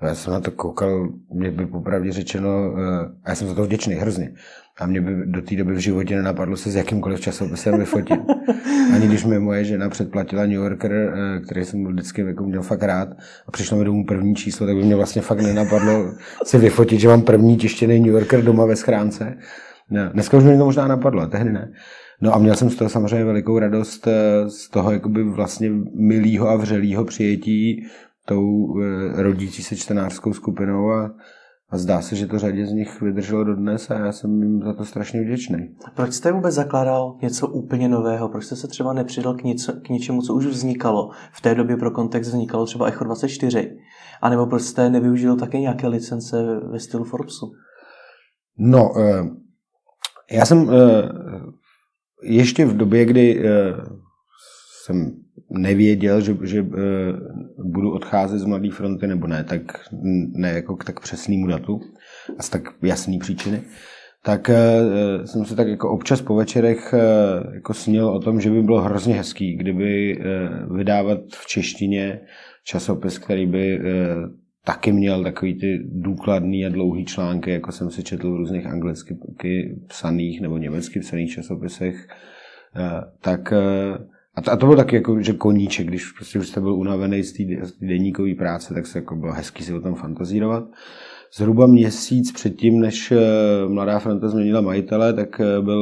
Já 0.01 0.15
jsem 0.15 0.33
na 0.33 0.39
to 0.39 0.51
koukal, 0.51 1.09
mě 1.33 1.51
by 1.51 1.65
popravdě 1.65 2.11
řečeno, 2.11 2.49
eh, 2.49 2.81
a 3.23 3.29
já 3.29 3.35
jsem 3.35 3.47
za 3.47 3.53
to 3.53 3.63
vděčný 3.63 3.93
hrozně, 3.93 4.33
a 4.79 4.85
mě 4.85 5.01
by 5.01 5.25
do 5.25 5.41
té 5.41 5.55
doby 5.55 5.73
v 5.73 5.77
životě 5.77 6.15
nenapadlo 6.15 6.57
se 6.57 6.71
s 6.71 6.75
jakýmkoliv 6.75 7.19
časopisem 7.19 7.79
vyfotit. 7.79 8.19
Ani 8.93 9.07
když 9.07 9.25
mi 9.25 9.39
moje 9.39 9.63
žena 9.65 9.89
předplatila 9.89 10.41
New 10.41 10.51
Yorker, 10.51 10.91
eh, 10.93 11.39
který 11.39 11.65
jsem 11.65 11.85
vždycky 11.85 12.21
jako 12.21 12.43
měl 12.43 12.61
fakt 12.61 12.83
rád, 12.83 13.09
a 13.47 13.51
přišlo 13.51 13.77
mi 13.77 13.85
domů 13.85 14.05
první 14.05 14.35
číslo, 14.35 14.67
tak 14.67 14.75
by 14.75 14.83
mě 14.83 14.95
vlastně 14.95 15.21
fakt 15.21 15.41
nenapadlo 15.41 16.13
si 16.43 16.57
vyfotit, 16.57 16.99
že 16.99 17.07
mám 17.07 17.21
první 17.21 17.57
tištěný 17.57 17.99
New 17.99 18.13
Yorker 18.13 18.43
doma 18.43 18.65
ve 18.65 18.75
schránce. 18.75 19.37
Ne, 19.89 20.09
dneska 20.13 20.37
už 20.37 20.43
mi 20.43 20.57
to 20.57 20.65
možná 20.65 20.87
napadlo, 20.87 21.27
tehdy 21.27 21.53
ne. 21.53 21.71
No 22.21 22.35
a 22.35 22.39
měl 22.39 22.55
jsem 22.55 22.69
z 22.69 22.75
toho 22.75 22.89
samozřejmě 22.89 23.25
velikou 23.25 23.59
radost 23.59 24.07
eh, 24.07 24.49
z 24.49 24.69
toho 24.69 24.91
jakoby 24.91 25.23
vlastně 25.23 25.71
milýho 25.99 26.49
a 26.49 26.55
vřelýho 26.55 27.05
přijetí 27.05 27.87
tou 28.25 28.79
eh, 28.81 29.21
rodící 29.21 29.63
se 29.63 29.75
čtenářskou 29.75 30.33
skupinou 30.33 30.91
a, 30.91 31.11
a 31.69 31.77
zdá 31.77 32.01
se, 32.01 32.15
že 32.15 32.27
to 32.27 32.39
řadě 32.39 32.65
z 32.65 32.71
nich 32.71 33.01
vydrželo 33.01 33.43
do 33.43 33.55
dnes 33.55 33.91
a 33.91 33.93
já 33.93 34.11
jsem 34.11 34.41
jim 34.41 34.61
za 34.61 34.73
to 34.73 34.85
strašně 34.85 35.21
vděčný. 35.21 35.75
Proč 35.95 36.13
jste 36.13 36.31
vůbec 36.31 36.55
zakládal 36.55 37.17
něco 37.21 37.47
úplně 37.47 37.89
nového? 37.89 38.29
Proč 38.29 38.45
jste 38.45 38.55
se 38.55 38.67
třeba 38.67 38.93
nepřidal 38.93 39.33
k, 39.33 39.43
něco, 39.43 39.73
k 39.73 39.89
něčemu, 39.89 40.21
co 40.21 40.33
už 40.33 40.45
vznikalo? 40.45 41.09
V 41.33 41.41
té 41.41 41.55
době 41.55 41.77
pro 41.77 41.91
kontext 41.91 42.31
vznikalo 42.31 42.65
třeba 42.65 42.87
Echo 42.87 43.03
24. 43.03 43.77
A 44.21 44.29
nebo 44.29 44.47
proč 44.47 44.61
jste 44.61 44.89
nevyužil 44.89 45.35
také 45.35 45.59
nějaké 45.59 45.87
licence 45.87 46.59
ve 46.71 46.79
stylu 46.79 47.03
Forbesu? 47.03 47.51
No, 48.57 48.91
eh, 48.99 49.23
já 50.31 50.45
jsem 50.45 50.69
ještě 52.23 52.65
v 52.65 52.77
době, 52.77 53.05
kdy 53.05 53.43
jsem 54.83 55.24
nevěděl, 55.49 56.21
že, 56.21 56.37
že 56.43 56.61
uh, 56.61 56.69
budu 57.63 57.91
odcházet 57.91 58.39
z 58.39 58.45
Mladé 58.45 58.69
fronty 58.71 59.07
nebo 59.07 59.27
ne, 59.27 59.43
tak 59.43 59.61
ne 60.33 60.49
jako 60.49 60.75
k 60.75 60.83
tak 60.83 60.99
přesnému 60.99 61.47
datu 61.47 61.79
a 62.37 62.43
z 62.43 62.49
tak 62.49 62.61
jasné 62.81 63.17
příčiny, 63.19 63.61
tak 64.23 64.49
uh, 64.49 65.25
jsem 65.25 65.45
se 65.45 65.55
tak 65.55 65.67
jako 65.67 65.89
občas 65.89 66.21
po 66.21 66.35
večerech 66.35 66.93
uh, 66.93 67.53
jako 67.53 67.73
snil 67.73 68.07
o 68.09 68.19
tom, 68.19 68.41
že 68.41 68.49
by 68.49 68.61
bylo 68.61 68.81
hrozně 68.81 69.13
hezký, 69.13 69.55
kdyby 69.57 70.19
vydávat 70.75 71.19
v 71.35 71.47
češtině 71.47 72.19
časopis, 72.63 73.17
který 73.17 73.45
by 73.47 73.79
taky 74.65 74.91
měl 74.91 75.23
takový 75.23 75.59
ty 75.59 75.79
důkladný 75.83 76.65
a 76.65 76.69
dlouhý 76.69 77.05
články, 77.05 77.51
jako 77.51 77.71
jsem 77.71 77.91
si 77.91 78.03
četl 78.03 78.31
v 78.31 78.35
různých 78.35 78.65
anglicky 78.65 79.17
psaných 79.87 80.41
nebo 80.41 80.57
německy 80.57 80.99
psaných 80.99 81.31
časopisech, 81.31 82.07
tak 83.21 83.53
a 84.35 84.41
to, 84.41 84.51
a 84.51 84.55
to 84.55 84.65
bylo 84.65 84.77
taky 84.77 84.95
jako, 84.95 85.21
že 85.21 85.33
koníček, 85.33 85.87
když 85.87 86.11
prostě 86.11 86.39
už 86.39 86.47
jste 86.47 86.61
byl 86.61 86.73
unavený 86.73 87.23
z 87.23 87.33
té 87.33 87.43
denníkové 87.85 88.35
práce, 88.35 88.73
tak 88.73 88.87
se 88.87 88.99
jako 88.99 89.15
bylo 89.15 89.33
hezký 89.33 89.63
si 89.63 89.73
o 89.73 89.81
tom 89.81 89.95
fantazírovat. 89.95 90.63
Zhruba 91.37 91.67
měsíc 91.67 92.31
předtím, 92.31 92.79
než 92.79 93.11
eh, 93.11 93.19
Mladá 93.67 93.99
fronta 93.99 94.29
změnila 94.29 94.61
majitele, 94.61 95.13
tak 95.13 95.39
eh, 95.39 95.61
byl 95.61 95.81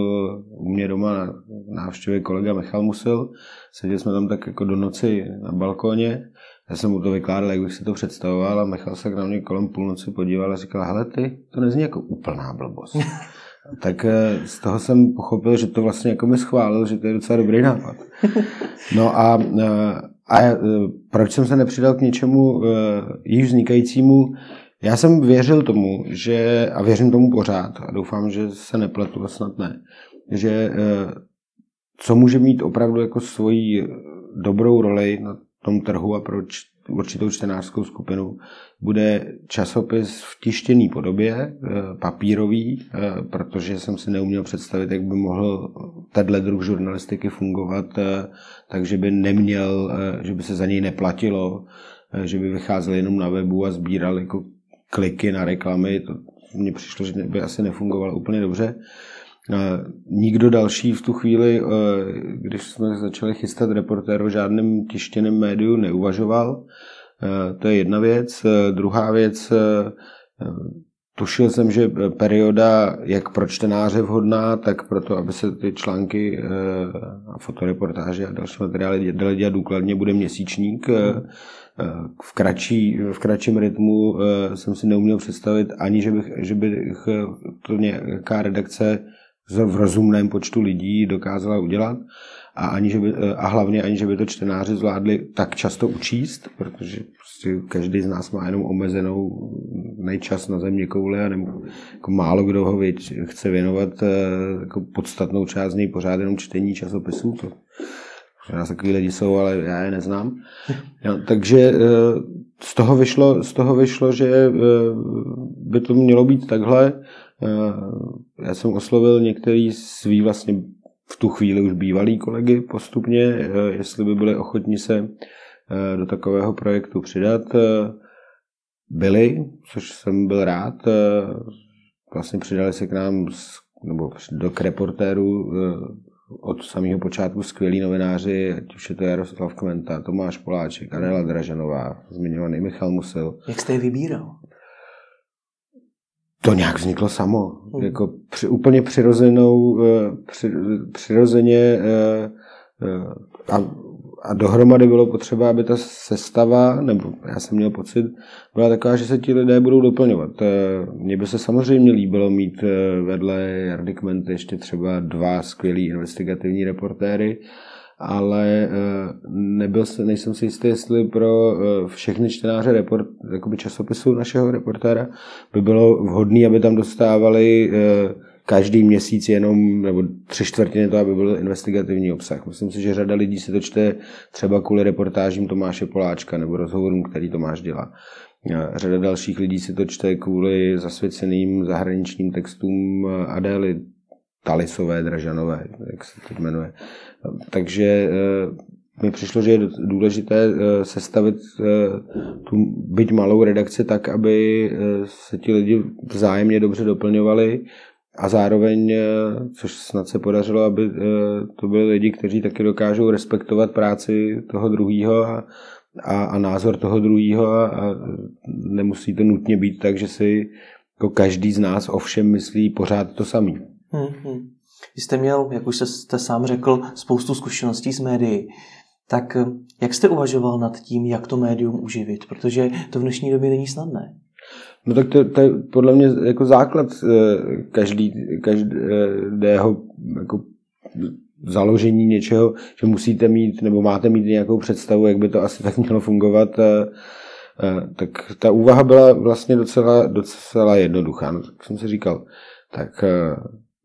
u 0.50 0.70
mě 0.70 0.88
doma 0.88 1.14
na 1.14 1.34
návštěvě 1.68 2.20
kolega 2.20 2.54
Michal 2.54 2.84
Musil. 2.84 3.30
Seděli 3.72 4.00
jsme 4.00 4.12
tam 4.12 4.28
tak 4.28 4.48
jako 4.48 4.66
do 4.66 4.76
noci 4.76 5.26
na 5.44 5.52
balkóně. 5.52 6.22
Já 6.70 6.76
jsem 6.76 6.92
mu 6.92 7.02
to 7.02 7.12
vykládal, 7.12 7.52
jak 7.52 7.62
bych 7.62 7.74
si 7.74 7.84
to 7.84 7.94
představoval 7.94 8.60
a 8.60 8.66
Michal 8.66 8.96
se 8.96 9.10
na 9.10 9.26
mě 9.26 9.42
kolem 9.42 9.68
půlnoci 9.68 10.12
podíval 10.12 10.54
a 10.54 10.56
říkal, 10.56 10.84
hele 10.84 11.06
ty, 11.06 11.40
to 11.54 11.62
nezní 11.62 11.82
jako 11.82 12.00
úplná 12.00 12.54
blbost. 12.54 12.96
tak 13.82 14.06
eh, 14.06 14.40
z 14.46 14.60
toho 14.60 14.80
jsem 14.80 15.14
pochopil, 15.14 15.58
že 15.58 15.68
to 15.68 15.82
vlastně 15.82 16.12
jako 16.12 16.28
mi 16.28 16.38
schválil, 16.38 16.86
že 16.86 16.98
to 16.98 17.08
je 17.08 17.14
docela 17.14 17.38
dobrý 17.38 17.62
nápad. 17.62 17.96
No 18.96 19.18
a, 19.18 19.40
eh, 19.60 20.02
a 20.28 20.42
eh, 20.42 20.58
proč 21.12 21.32
jsem 21.32 21.46
se 21.46 21.56
nepřidal 21.56 21.94
k 21.94 22.02
něčemu 22.02 22.62
již 23.26 23.46
vznikajícímu? 23.46 24.34
Já 24.82 24.98
jsem 24.98 25.22
věřil 25.22 25.62
tomu, 25.62 26.04
že, 26.08 26.70
a 26.74 26.84
věřím 26.84 27.12
tomu 27.12 27.32
pořád, 27.32 27.80
a 27.80 27.92
doufám, 27.92 28.30
že 28.30 28.50
se 28.50 28.78
nepletu, 28.78 29.24
a 29.24 29.28
snad 29.28 29.58
ne, 29.58 29.82
že 30.32 30.72
co 31.98 32.16
může 32.16 32.40
mít 32.40 32.62
opravdu 32.62 33.02
jako 33.02 33.20
svoji 33.20 33.88
dobrou 34.36 34.82
roli 34.82 35.20
na 35.22 35.38
tom 35.66 35.82
trhu 35.82 36.16
a 36.16 36.22
proč 36.22 36.62
určitou 36.90 37.30
čtenářskou 37.30 37.84
skupinu, 37.84 38.38
bude 38.82 39.34
časopis 39.48 40.22
v 40.22 40.40
tištěné 40.44 40.90
podobě, 40.94 41.34
eh, 41.36 41.70
papírový, 42.02 42.86
eh, 42.94 43.22
protože 43.30 43.80
jsem 43.80 43.98
si 43.98 44.12
neuměl 44.12 44.44
představit, 44.44 44.92
jak 44.92 45.04
by 45.04 45.16
mohl 45.16 45.74
tenhle 46.12 46.42
druh 46.42 46.66
žurnalistiky 46.66 47.30
fungovat, 47.30 47.98
eh, 47.98 48.28
takže 48.70 48.98
by 48.98 49.12
neměl, 49.12 49.92
že 50.22 50.34
by 50.34 50.44
se 50.44 50.56
za 50.56 50.66
něj 50.66 50.82
neplatilo, 50.82 51.66
že 52.24 52.40
by 52.40 52.50
vycházel 52.50 52.94
jenom 52.94 53.18
na 53.18 53.30
webu 53.30 53.66
a 53.66 53.72
sbíral 53.72 54.20
jako 54.20 54.44
kliky 54.90 55.32
na 55.32 55.46
reklamy. 55.46 56.00
To 56.00 56.14
mně 56.56 56.72
přišlo, 56.72 57.06
že 57.06 57.14
by 57.14 57.42
asi 57.42 57.62
nefungovala 57.62 58.14
úplně 58.14 58.42
dobře. 58.42 58.76
Nikdo 60.10 60.50
další 60.50 60.92
v 60.92 61.02
tu 61.02 61.14
chvíli, 61.14 61.62
když 62.36 62.64
jsme 62.64 62.98
začali 62.98 63.34
chystat 63.34 63.72
reportér 63.72 64.22
o 64.22 64.30
žádném 64.30 64.86
tištěném 64.86 65.40
médiu, 65.40 65.76
neuvažoval. 65.76 66.66
To 67.60 67.68
je 67.68 67.78
jedna 67.78 68.00
věc. 68.00 68.46
Druhá 68.72 69.12
věc, 69.12 69.54
Tušil 71.16 71.50
jsem, 71.50 71.72
že 71.72 71.92
perioda 72.18 72.98
jak 73.04 73.30
pro 73.30 73.48
čtenáře 73.48 74.02
vhodná, 74.02 74.58
tak 74.58 74.88
pro 74.88 75.02
to, 75.02 75.18
aby 75.18 75.34
se 75.34 75.56
ty 75.56 75.74
články 75.74 76.40
eh, 76.40 76.48
a 77.28 77.38
fotoreportáže 77.38 78.28
a 78.28 78.32
další 78.32 78.58
materiály 78.60 79.12
dali 79.12 79.36
dělat 79.36 79.54
důkladně, 79.54 79.96
bude 79.96 80.14
měsíčník. 80.14 80.90
Eh, 80.90 80.94
eh, 81.80 81.84
v, 82.24 82.34
kratší, 82.34 82.98
v 83.12 83.20
kratším 83.20 83.58
rytmu 83.58 84.16
jsem 84.56 84.76
si 84.76 84.88
neuměl 84.88 85.18
představit 85.18 85.68
ani, 85.80 86.02
že 86.02 86.12
bych, 86.12 86.32
že 86.38 86.56
bych 86.56 87.08
to 87.66 87.74
nějaká 87.74 88.42
redakce 88.42 89.00
v 89.50 89.76
rozumném 89.76 90.30
počtu 90.30 90.62
lidí 90.62 91.06
dokázala 91.06 91.60
udělat 91.60 91.98
a, 92.56 92.68
ani, 92.68 92.90
že 92.90 93.00
by, 93.00 93.14
a 93.14 93.48
hlavně 93.48 93.84
ani, 93.84 93.98
že 93.98 94.08
by 94.08 94.18
to 94.18 94.26
čtenáři 94.26 94.76
zvládli 94.76 95.28
tak 95.34 95.56
často 95.56 95.88
učíst, 95.88 96.50
protože 96.58 96.98
prostě 96.98 97.62
každý 97.68 98.02
z 98.02 98.08
nás 98.08 98.32
má 98.32 98.46
jenom 98.46 98.66
omezenou 98.66 99.50
nejčas 99.98 100.48
na 100.48 100.60
země 100.60 100.88
koule 100.88 101.26
a 101.26 101.30
nebo 101.30 101.62
jako 101.94 102.12
málo 102.12 102.44
kdo 102.44 102.66
ho 102.66 102.78
věč, 102.78 103.14
chce 103.26 103.50
věnovat 103.50 104.04
eh, 104.04 104.08
jako 104.60 104.82
podstatnou 104.82 105.46
část 105.46 105.72
z 105.72 105.76
něj 105.76 105.88
pořád 105.88 106.20
jenom 106.20 106.38
čtení 106.38 106.76
časopisů. 106.76 107.36
To, 107.42 107.52
nás 108.54 108.68
takový 108.68 108.94
lidi 108.94 109.12
jsou, 109.12 109.36
ale 109.36 109.58
já 109.58 109.84
je 109.84 109.92
neznám. 109.92 110.36
Ja, 111.04 111.18
takže 111.28 111.60
eh, 111.60 111.80
z 112.64 112.76
toho, 112.76 112.96
vyšlo, 112.96 113.44
z 113.44 113.54
toho 113.54 113.76
vyšlo, 113.76 114.12
že 114.12 114.52
by 115.58 115.80
to 115.82 115.94
mělo 115.94 116.26
být 116.26 116.48
takhle. 116.48 116.94
Já 118.44 118.54
jsem 118.54 118.74
oslovil 118.74 119.22
některý 119.22 119.72
svý 119.72 120.22
vlastně 120.22 120.62
v 121.10 121.18
tu 121.20 121.30
chvíli 121.30 121.62
už 121.62 121.74
bývalý 121.74 122.18
kolegy 122.18 122.62
postupně, 122.62 123.50
jestli 123.72 124.06
by 124.06 124.16
byli 124.16 124.36
ochotni 124.36 124.78
se 124.78 125.08
do 125.96 126.06
takového 126.06 126.54
projektu 126.54 127.02
přidat 127.02 127.42
byli, 128.90 129.46
což 129.72 129.92
jsem 129.92 130.28
byl 130.28 130.46
rád. 130.46 130.76
Vlastně 132.14 132.40
přidali 132.40 132.74
se 132.74 132.88
k 132.88 132.92
nám 132.92 133.26
nebo 133.84 134.10
do 134.32 134.50
k 134.50 134.62
reportéru 134.62 135.52
od 136.42 136.64
samého 136.64 137.00
počátku 137.00 137.44
skvělí 137.44 137.80
novináři, 137.80 138.54
ať 138.54 138.76
už 138.76 138.90
je 138.90 138.96
to 138.96 139.04
Jaroslav 139.04 139.54
Kventa, 139.54 140.02
Tomáš 140.02 140.38
Poláček, 140.38 140.94
Adela 140.94 141.22
Dražanová, 141.22 142.04
zmiňovaný 142.10 142.62
Michal 142.62 142.92
Musil. 142.92 143.38
Jak 143.48 143.60
jste 143.60 143.74
je 143.74 143.80
vybíral? 143.80 144.36
To 146.44 146.54
nějak 146.54 146.78
vzniklo 146.80 147.10
samo. 147.10 147.52
Hmm. 147.74 147.84
Jako 147.84 148.14
při, 148.30 148.48
úplně 148.48 148.82
přirozenou, 148.82 149.84
eh, 149.84 150.12
při, 150.26 150.52
přirozeně 150.92 151.80
a 153.52 153.64
a 154.24 154.34
dohromady 154.34 154.88
bylo 154.88 155.06
potřeba, 155.06 155.50
aby 155.50 155.64
ta 155.64 155.78
sestava, 155.78 156.82
nebo 156.82 157.14
já 157.28 157.40
jsem 157.40 157.58
měl 157.58 157.70
pocit, 157.70 158.06
byla 158.56 158.70
taková, 158.70 158.96
že 158.96 159.06
se 159.06 159.18
ti 159.18 159.34
lidé 159.34 159.60
budou 159.60 159.82
doplňovat. 159.82 160.30
Mně 160.94 161.18
by 161.18 161.28
se 161.28 161.40
samozřejmě 161.40 161.92
líbilo 161.92 162.30
mít 162.30 162.64
eh, 162.64 163.02
vedle 163.02 163.42
Jardy 163.42 163.94
Kment 163.94 164.30
ještě 164.30 164.58
třeba 164.58 165.00
dva 165.00 165.42
skvělí 165.42 165.88
investigativní 165.88 166.64
reportéry, 166.64 167.40
ale 168.04 168.48
eh, 168.48 168.70
nebyl, 169.30 169.84
nejsem 170.04 170.34
si 170.34 170.46
jistý, 170.46 170.68
jestli 170.68 171.08
pro 171.08 171.56
eh, 171.56 171.88
všechny 171.88 172.30
čtenáře 172.30 172.72
report, 172.72 173.08
jakoby 173.34 173.58
časopisu 173.58 174.14
našeho 174.14 174.52
reportéra 174.52 175.08
by 175.54 175.62
bylo 175.62 176.04
vhodné, 176.04 176.46
aby 176.46 176.60
tam 176.60 176.76
dostávali 176.76 177.72
každý 178.46 178.84
měsíc 178.84 179.30
jenom, 179.30 179.82
nebo 179.82 180.04
tři 180.28 180.46
čtvrtiny 180.46 180.88
to, 180.88 180.98
aby 180.98 181.16
byl 181.16 181.38
investigativní 181.40 182.12
obsah. 182.12 182.46
Myslím 182.48 182.72
si, 182.72 182.82
že 182.82 182.94
řada 182.94 183.16
lidí 183.16 183.40
si 183.40 183.52
to 183.52 183.60
čte 183.60 183.96
třeba 184.32 184.62
kvůli 184.62 184.84
reportážím 184.84 185.48
Tomáše 185.48 185.86
Poláčka 185.86 186.38
nebo 186.38 186.58
rozhovorům, 186.58 187.04
který 187.04 187.30
Tomáš 187.30 187.62
dělá. 187.62 187.94
Řada 188.76 188.98
dalších 188.98 189.40
lidí 189.40 189.60
si 189.60 189.74
to 189.74 189.86
čte 189.86 190.16
kvůli 190.16 190.78
zasvěceným 190.78 191.66
zahraničním 191.66 192.32
textům 192.32 193.08
Adély 193.28 193.82
Talisové, 194.44 195.04
Dražanové, 195.04 195.64
jak 195.92 196.04
se 196.04 196.22
to 196.28 196.42
jmenuje. 196.42 196.74
Takže 197.50 197.84
eh, 197.84 199.04
mi 199.04 199.12
přišlo, 199.12 199.42
že 199.42 199.52
je 199.52 199.60
důležité 199.78 200.36
eh, 200.46 200.86
sestavit 200.86 201.36
eh, 201.36 201.64
tu 202.50 202.56
byť 202.88 203.12
malou 203.12 203.44
redakci 203.44 203.84
tak, 203.84 204.10
aby 204.10 204.72
se 205.06 205.38
ti 205.38 205.54
lidi 205.54 205.84
vzájemně 206.12 206.60
dobře 206.60 206.84
doplňovali 206.84 207.66
a 208.18 208.30
zároveň, 208.30 208.94
což 209.56 209.74
snad 209.74 210.08
se 210.08 210.20
podařilo, 210.20 210.62
aby 210.62 210.92
to 211.60 211.68
byli 211.68 211.90
lidi, 211.90 212.12
kteří 212.12 212.42
taky 212.42 212.64
dokážou 212.64 213.10
respektovat 213.10 213.72
práci 213.72 214.44
toho 214.52 214.70
druhého 214.70 215.24
a, 215.24 215.48
a, 216.04 216.24
a 216.24 216.38
názor 216.38 216.78
toho 216.78 217.00
druhého 217.00 217.48
a, 217.48 217.68
a 217.68 217.96
nemusí 218.48 219.16
to 219.16 219.24
nutně 219.24 219.58
být 219.58 219.80
tak, 219.80 219.98
že 219.98 220.08
si 220.08 220.50
jako 220.96 221.10
každý 221.10 221.52
z 221.52 221.60
nás 221.60 221.90
ovšem 221.90 222.32
myslí 222.32 222.70
pořád 222.70 223.14
to 223.14 223.26
samý. 223.26 223.73
Hmm, 223.94 224.50
Vy 224.96 225.02
jste 225.02 225.18
měl, 225.18 225.50
jak 225.52 225.68
už 225.68 225.78
jste 225.78 226.20
sám 226.20 226.46
řekl, 226.46 226.82
spoustu 226.96 227.36
zkušeností 227.36 227.94
s 227.94 228.00
médií. 228.00 228.48
Tak 229.08 229.36
eh, 229.36 229.46
jak 229.82 229.94
jste 229.94 230.10
uvažoval 230.10 230.60
nad 230.60 230.80
tím, 230.80 231.06
jak 231.06 231.28
to 231.28 231.38
médium 231.38 231.84
uživit? 231.84 232.26
Protože 232.26 232.70
to 232.90 233.00
v 233.00 233.02
dnešní 233.02 233.32
době 233.32 233.50
není 233.50 233.68
snadné. 233.68 234.14
No 234.86 234.96
tak 234.96 235.10
to, 235.10 235.30
to 235.30 235.42
je 235.42 235.50
podle 235.74 235.96
mě 235.96 236.10
jako 236.26 236.46
základ 236.46 236.88
eh, 237.04 237.64
každý, 237.72 238.14
každého 238.42 239.84
jako 240.20 240.44
založení 241.48 242.06
něčeho, 242.06 242.54
že 242.80 242.88
musíte 242.88 243.28
mít 243.28 243.62
nebo 243.62 243.82
máte 243.82 244.10
mít 244.10 244.26
nějakou 244.26 244.58
představu, 244.58 245.08
jak 245.08 245.18
by 245.18 245.30
to 245.30 245.42
asi 245.42 245.64
tak 245.64 245.78
mělo 245.78 246.00
fungovat. 246.00 246.60
Eh, 246.60 246.86
tak 247.96 248.10
ta 248.40 248.52
úvaha 248.52 248.84
byla 248.84 249.14
vlastně 249.14 249.56
docela, 249.56 250.08
docela 250.08 250.76
jednoduchá. 250.76 251.32
No, 251.32 251.42
tak 251.42 251.64
jsem 251.64 251.78
si 251.78 251.88
říkal, 251.88 252.26
tak 252.72 253.04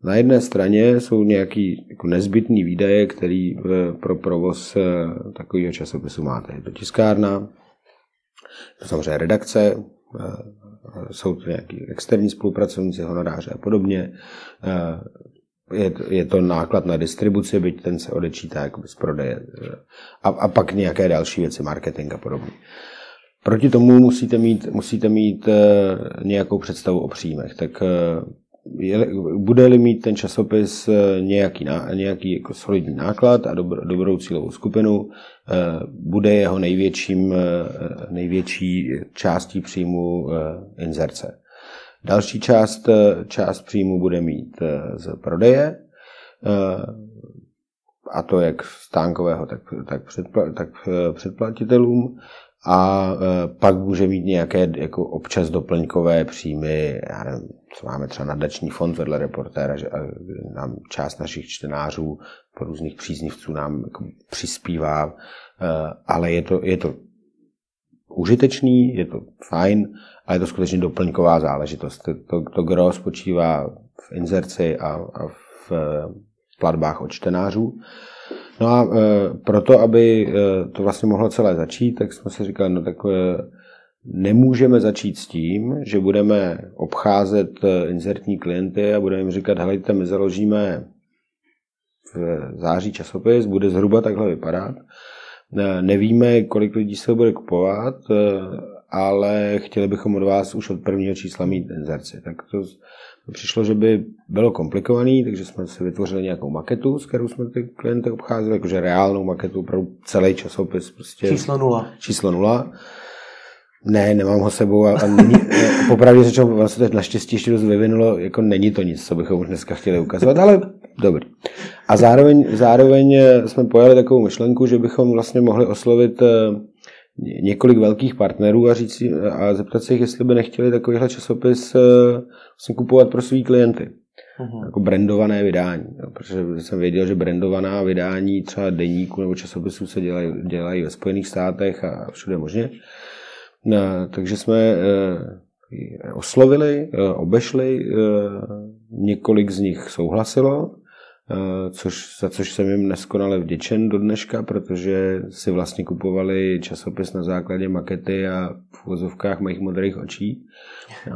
na 0.09 0.17
jedné 0.17 0.41
straně 0.41 1.01
jsou 1.01 1.25
nějaký 1.25 1.87
jako 1.91 2.07
nezbytný 2.07 2.65
výdaje, 2.65 3.07
který 3.07 3.57
pro 4.01 4.17
provoz 4.17 4.77
takového 5.37 5.73
časopisu 5.73 6.23
máte. 6.23 6.55
Je 6.55 6.63
to 6.63 6.71
tiskárna, 6.71 7.49
to 8.81 8.89
samozřejmě 8.89 9.19
redakce, 9.19 9.77
jsou 11.11 11.35
to 11.35 11.49
nějaký 11.49 11.87
externí 11.91 12.31
spolupracovníci, 12.31 13.03
honoráře 13.03 13.51
a 13.55 13.59
podobně. 13.59 14.13
Eh, 14.65 15.01
je, 15.77 15.93
je 16.09 16.25
to 16.25 16.41
náklad 16.41 16.87
na 16.87 16.97
distribuci, 16.97 17.61
byť 17.61 17.83
ten 17.83 17.99
se 17.99 18.13
odečítá 18.13 18.63
jako 18.63 18.83
z 18.87 18.95
prodeje. 18.95 19.41
A, 20.23 20.29
a 20.29 20.49
pak 20.49 20.73
nějaké 20.73 21.09
další 21.09 21.41
věci, 21.41 21.63
marketing 21.63 22.15
a 22.15 22.19
podobně. 22.19 22.51
Proti 23.45 23.71
tomu 23.71 23.99
musíte 23.99 24.39
mít, 24.39 24.67
musíte 24.67 25.09
mít 25.09 25.49
eh, 25.49 25.99
nějakou 26.25 26.59
představu 26.59 27.01
o 27.01 27.09
příjmech. 27.09 27.55
Tak 27.55 27.83
eh, 27.83 27.87
bude-li 29.37 29.79
mít 29.79 29.99
ten 29.99 30.17
časopis 30.17 30.89
eh, 30.89 31.21
nějaký, 31.21 31.67
nějaký 31.95 32.33
jako 32.33 32.55
solidní 32.55 32.95
náklad 32.95 33.47
a 33.47 33.55
dobro, 33.55 33.85
dobrou 33.85 34.19
cílovou 34.19 34.51
skupinu, 34.51 35.11
eh, 35.11 35.55
bude 35.89 36.35
jeho 36.35 36.59
největším, 36.59 37.33
eh, 37.33 37.37
největší 38.11 38.91
částí 39.13 39.61
příjmu 39.61 40.29
inzerce. 40.79 41.41
Další 42.05 42.41
část, 42.41 42.89
část 43.29 43.63
příjmu 43.63 44.01
bude 44.01 44.21
mít 44.21 44.57
z 44.97 45.17
prodeje, 45.17 45.79
a 48.13 48.23
to 48.23 48.41
jak 48.41 48.65
stánkového, 48.65 49.47
tak, 49.47 49.61
tak, 49.89 50.07
předpla, 50.07 50.53
tak 50.53 50.69
předplatitelům 51.13 52.19
a 52.67 53.11
e, 53.13 53.49
pak 53.49 53.79
může 53.79 54.07
mít 54.07 54.25
nějaké 54.25 54.71
jako 54.77 55.05
občas 55.05 55.51
doplňkové 55.51 56.25
příjmy, 56.25 57.01
já 57.11 57.25
nevím, 57.25 57.49
co 57.75 57.87
máme 57.87 58.09
třeba 58.09 58.27
nadační 58.27 58.71
fond 58.71 58.99
vedle 58.99 59.19
reportéra, 59.19 59.77
že 59.77 59.89
nám 60.55 60.77
část 60.91 61.21
našich 61.21 61.49
čtenářů, 61.49 62.19
po 62.59 62.65
různých 62.65 62.95
příznivců 62.95 63.53
nám 63.53 63.83
jako 63.85 64.05
přispívá, 64.31 65.07
e, 65.07 65.13
ale 66.07 66.33
je 66.33 66.43
to, 66.43 66.61
je 66.65 66.77
to 66.77 66.95
užitečný, 68.09 68.95
je 68.95 69.07
to 69.07 69.21
fajn, 69.49 69.89
ale 70.27 70.37
je 70.37 70.41
to 70.41 70.47
skutečně 70.47 70.79
doplňková 70.79 71.41
záležitost. 71.41 71.99
To, 71.99 72.15
to, 72.15 72.51
to 72.51 72.63
gro 72.63 72.93
spočívá 72.93 73.71
v 74.01 74.13
inzerci 74.13 74.79
a, 74.79 74.89
a 75.15 75.27
v 75.29 75.73
platbách 76.61 77.01
od 77.01 77.13
čtenářů. 77.13 77.79
No 78.61 78.67
a 78.67 78.85
e, 78.85 78.99
proto, 79.45 79.81
aby 79.81 80.27
e, 80.27 80.33
to 80.69 80.83
vlastně 80.83 81.09
mohlo 81.09 81.29
celé 81.29 81.55
začít, 81.55 81.93
tak 81.93 82.13
jsme 82.13 82.31
si 82.31 82.45
říkali, 82.45 82.71
no 82.71 82.83
tak 82.83 82.97
e, 83.07 83.43
nemůžeme 84.05 84.81
začít 84.81 85.19
s 85.19 85.27
tím, 85.27 85.75
že 85.85 86.01
budeme 86.01 86.59
obcházet 86.75 87.65
e, 87.65 87.91
inzertní 87.91 88.39
klienty 88.39 88.95
a 88.95 89.01
budeme 89.01 89.23
jim 89.23 89.31
říkat, 89.31 89.59
helejte, 89.59 89.93
my 89.93 90.07
založíme 90.07 90.85
v 92.15 92.53
září 92.55 92.93
časopis, 92.93 93.47
bude 93.47 93.71
zhruba 93.71 94.01
takhle 94.01 94.29
vypadat. 94.29 94.75
Nevíme, 95.81 96.43
kolik 96.43 96.75
lidí 96.77 96.97
se 96.97 97.15
bude 97.15 97.33
kupovat 97.33 97.95
e, 98.11 98.15
ale 98.91 99.59
chtěli 99.59 99.89
bychom 99.89 100.15
od 100.15 100.23
vás 100.23 100.55
už 100.55 100.71
od 100.71 100.83
prvního 100.83 101.15
čísla 101.15 101.47
mít 101.47 101.71
inzerci. 101.71 102.21
Tak 102.21 102.37
to 102.51 102.63
přišlo, 103.33 103.65
že 103.65 103.75
by 103.75 104.05
bylo 104.29 104.51
komplikovaný, 104.51 105.25
takže 105.25 105.45
jsme 105.45 105.67
si 105.67 105.85
vytvořili 105.85 106.23
nějakou 106.23 106.51
maketu, 106.51 106.99
s 106.99 107.07
kterou 107.07 107.29
jsme 107.29 107.51
ty 107.51 107.69
klienty 107.77 108.11
obcházeli, 108.11 108.57
jakože 108.57 108.81
reálnou 108.81 109.25
maketu 109.25 109.63
pro 109.63 109.83
celý 110.05 110.35
časopis. 110.35 110.91
Prostě 110.91 111.29
číslo 111.29 111.59
nula. 111.59 111.91
Číslo 111.99 112.31
nula. 112.31 112.73
Ne, 113.85 114.15
nemám 114.15 114.41
ho 114.41 114.51
sebou 114.51 114.87
a, 114.87 114.99
a 115.01 115.07
není, 115.07 115.35
popravdě 115.89 116.25
řečeno, 116.25 116.69
se 116.69 116.89
to 116.89 116.97
naštěstí 116.97 117.37
ještě 117.37 117.51
dost 117.51 117.63
vyvinulo, 117.63 118.19
jako 118.19 118.43
není 118.43 118.71
to 118.71 118.83
nic, 118.83 119.07
co 119.07 119.15
bychom 119.15 119.41
už 119.41 119.47
dneska 119.47 119.75
chtěli 119.75 120.01
ukazovat, 120.01 120.39
ale 120.39 120.61
dobrý. 121.03 121.27
A 121.89 121.97
zároveň, 121.97 122.57
zároveň 122.57 123.21
jsme 123.47 123.65
pojali 123.65 123.95
takovou 123.95 124.25
myšlenku, 124.25 124.67
že 124.67 124.79
bychom 124.79 125.13
vlastně 125.13 125.41
mohli 125.41 125.67
oslovit 125.67 126.23
eh, 126.23 126.27
několik 127.19 127.79
velkých 127.79 128.15
partnerů 128.15 128.69
a, 128.69 128.75
říct, 128.75 129.03
a 129.31 129.55
zeptat 129.55 129.83
se 129.83 129.95
jich, 129.95 130.01
jestli 130.01 130.25
by 130.25 130.35
nechtěli 130.35 130.71
takovýhle 130.71 131.09
časopis 131.09 131.75
eh, 131.75 131.79
vlastně 132.59 132.75
kupovat 132.75 133.11
pro 133.11 133.23
svý 133.23 133.45
klienty. 133.45 133.91
Uhum. 134.41 134.65
Jako 134.65 134.81
brandované 134.81 135.43
vydání. 135.43 135.85
Protože 136.13 136.45
jsem 136.59 136.79
věděl, 136.79 137.07
že 137.07 137.15
brandovaná 137.15 137.83
vydání 137.83 138.43
třeba 138.43 138.71
deníku 138.71 139.21
nebo 139.21 139.35
časopisů 139.35 139.87
se 139.87 140.01
dělají, 140.01 140.33
dělají 140.47 140.83
ve 140.83 140.91
Spojených 140.91 141.27
státech 141.27 141.85
a 141.85 142.11
všude 142.13 142.39
možně. 142.39 142.71
No, 143.65 144.09
takže 144.11 144.37
jsme 144.37 144.59
eh, 144.59 146.13
oslovili, 146.15 146.89
eh, 146.95 147.09
obešli, 147.09 147.87
několik 148.91 149.51
z 149.51 149.59
nich 149.59 149.91
souhlasilo, 149.91 150.75
což, 151.71 152.19
za 152.21 152.31
což 152.31 152.53
jsem 152.53 152.71
jim 152.71 152.89
neskonale 152.89 153.39
vděčen 153.39 153.89
do 153.89 153.99
dneška, 153.99 154.43
protože 154.43 155.23
si 155.31 155.51
vlastně 155.51 155.85
kupovali 155.85 156.59
časopis 156.63 157.13
na 157.13 157.23
základě 157.23 157.69
makety 157.69 158.29
a 158.29 158.51
v 158.71 158.87
vozovkách 158.87 159.41
mých 159.41 159.61
modrých 159.61 159.97
očí. 159.97 160.47
Eh, 161.07 161.13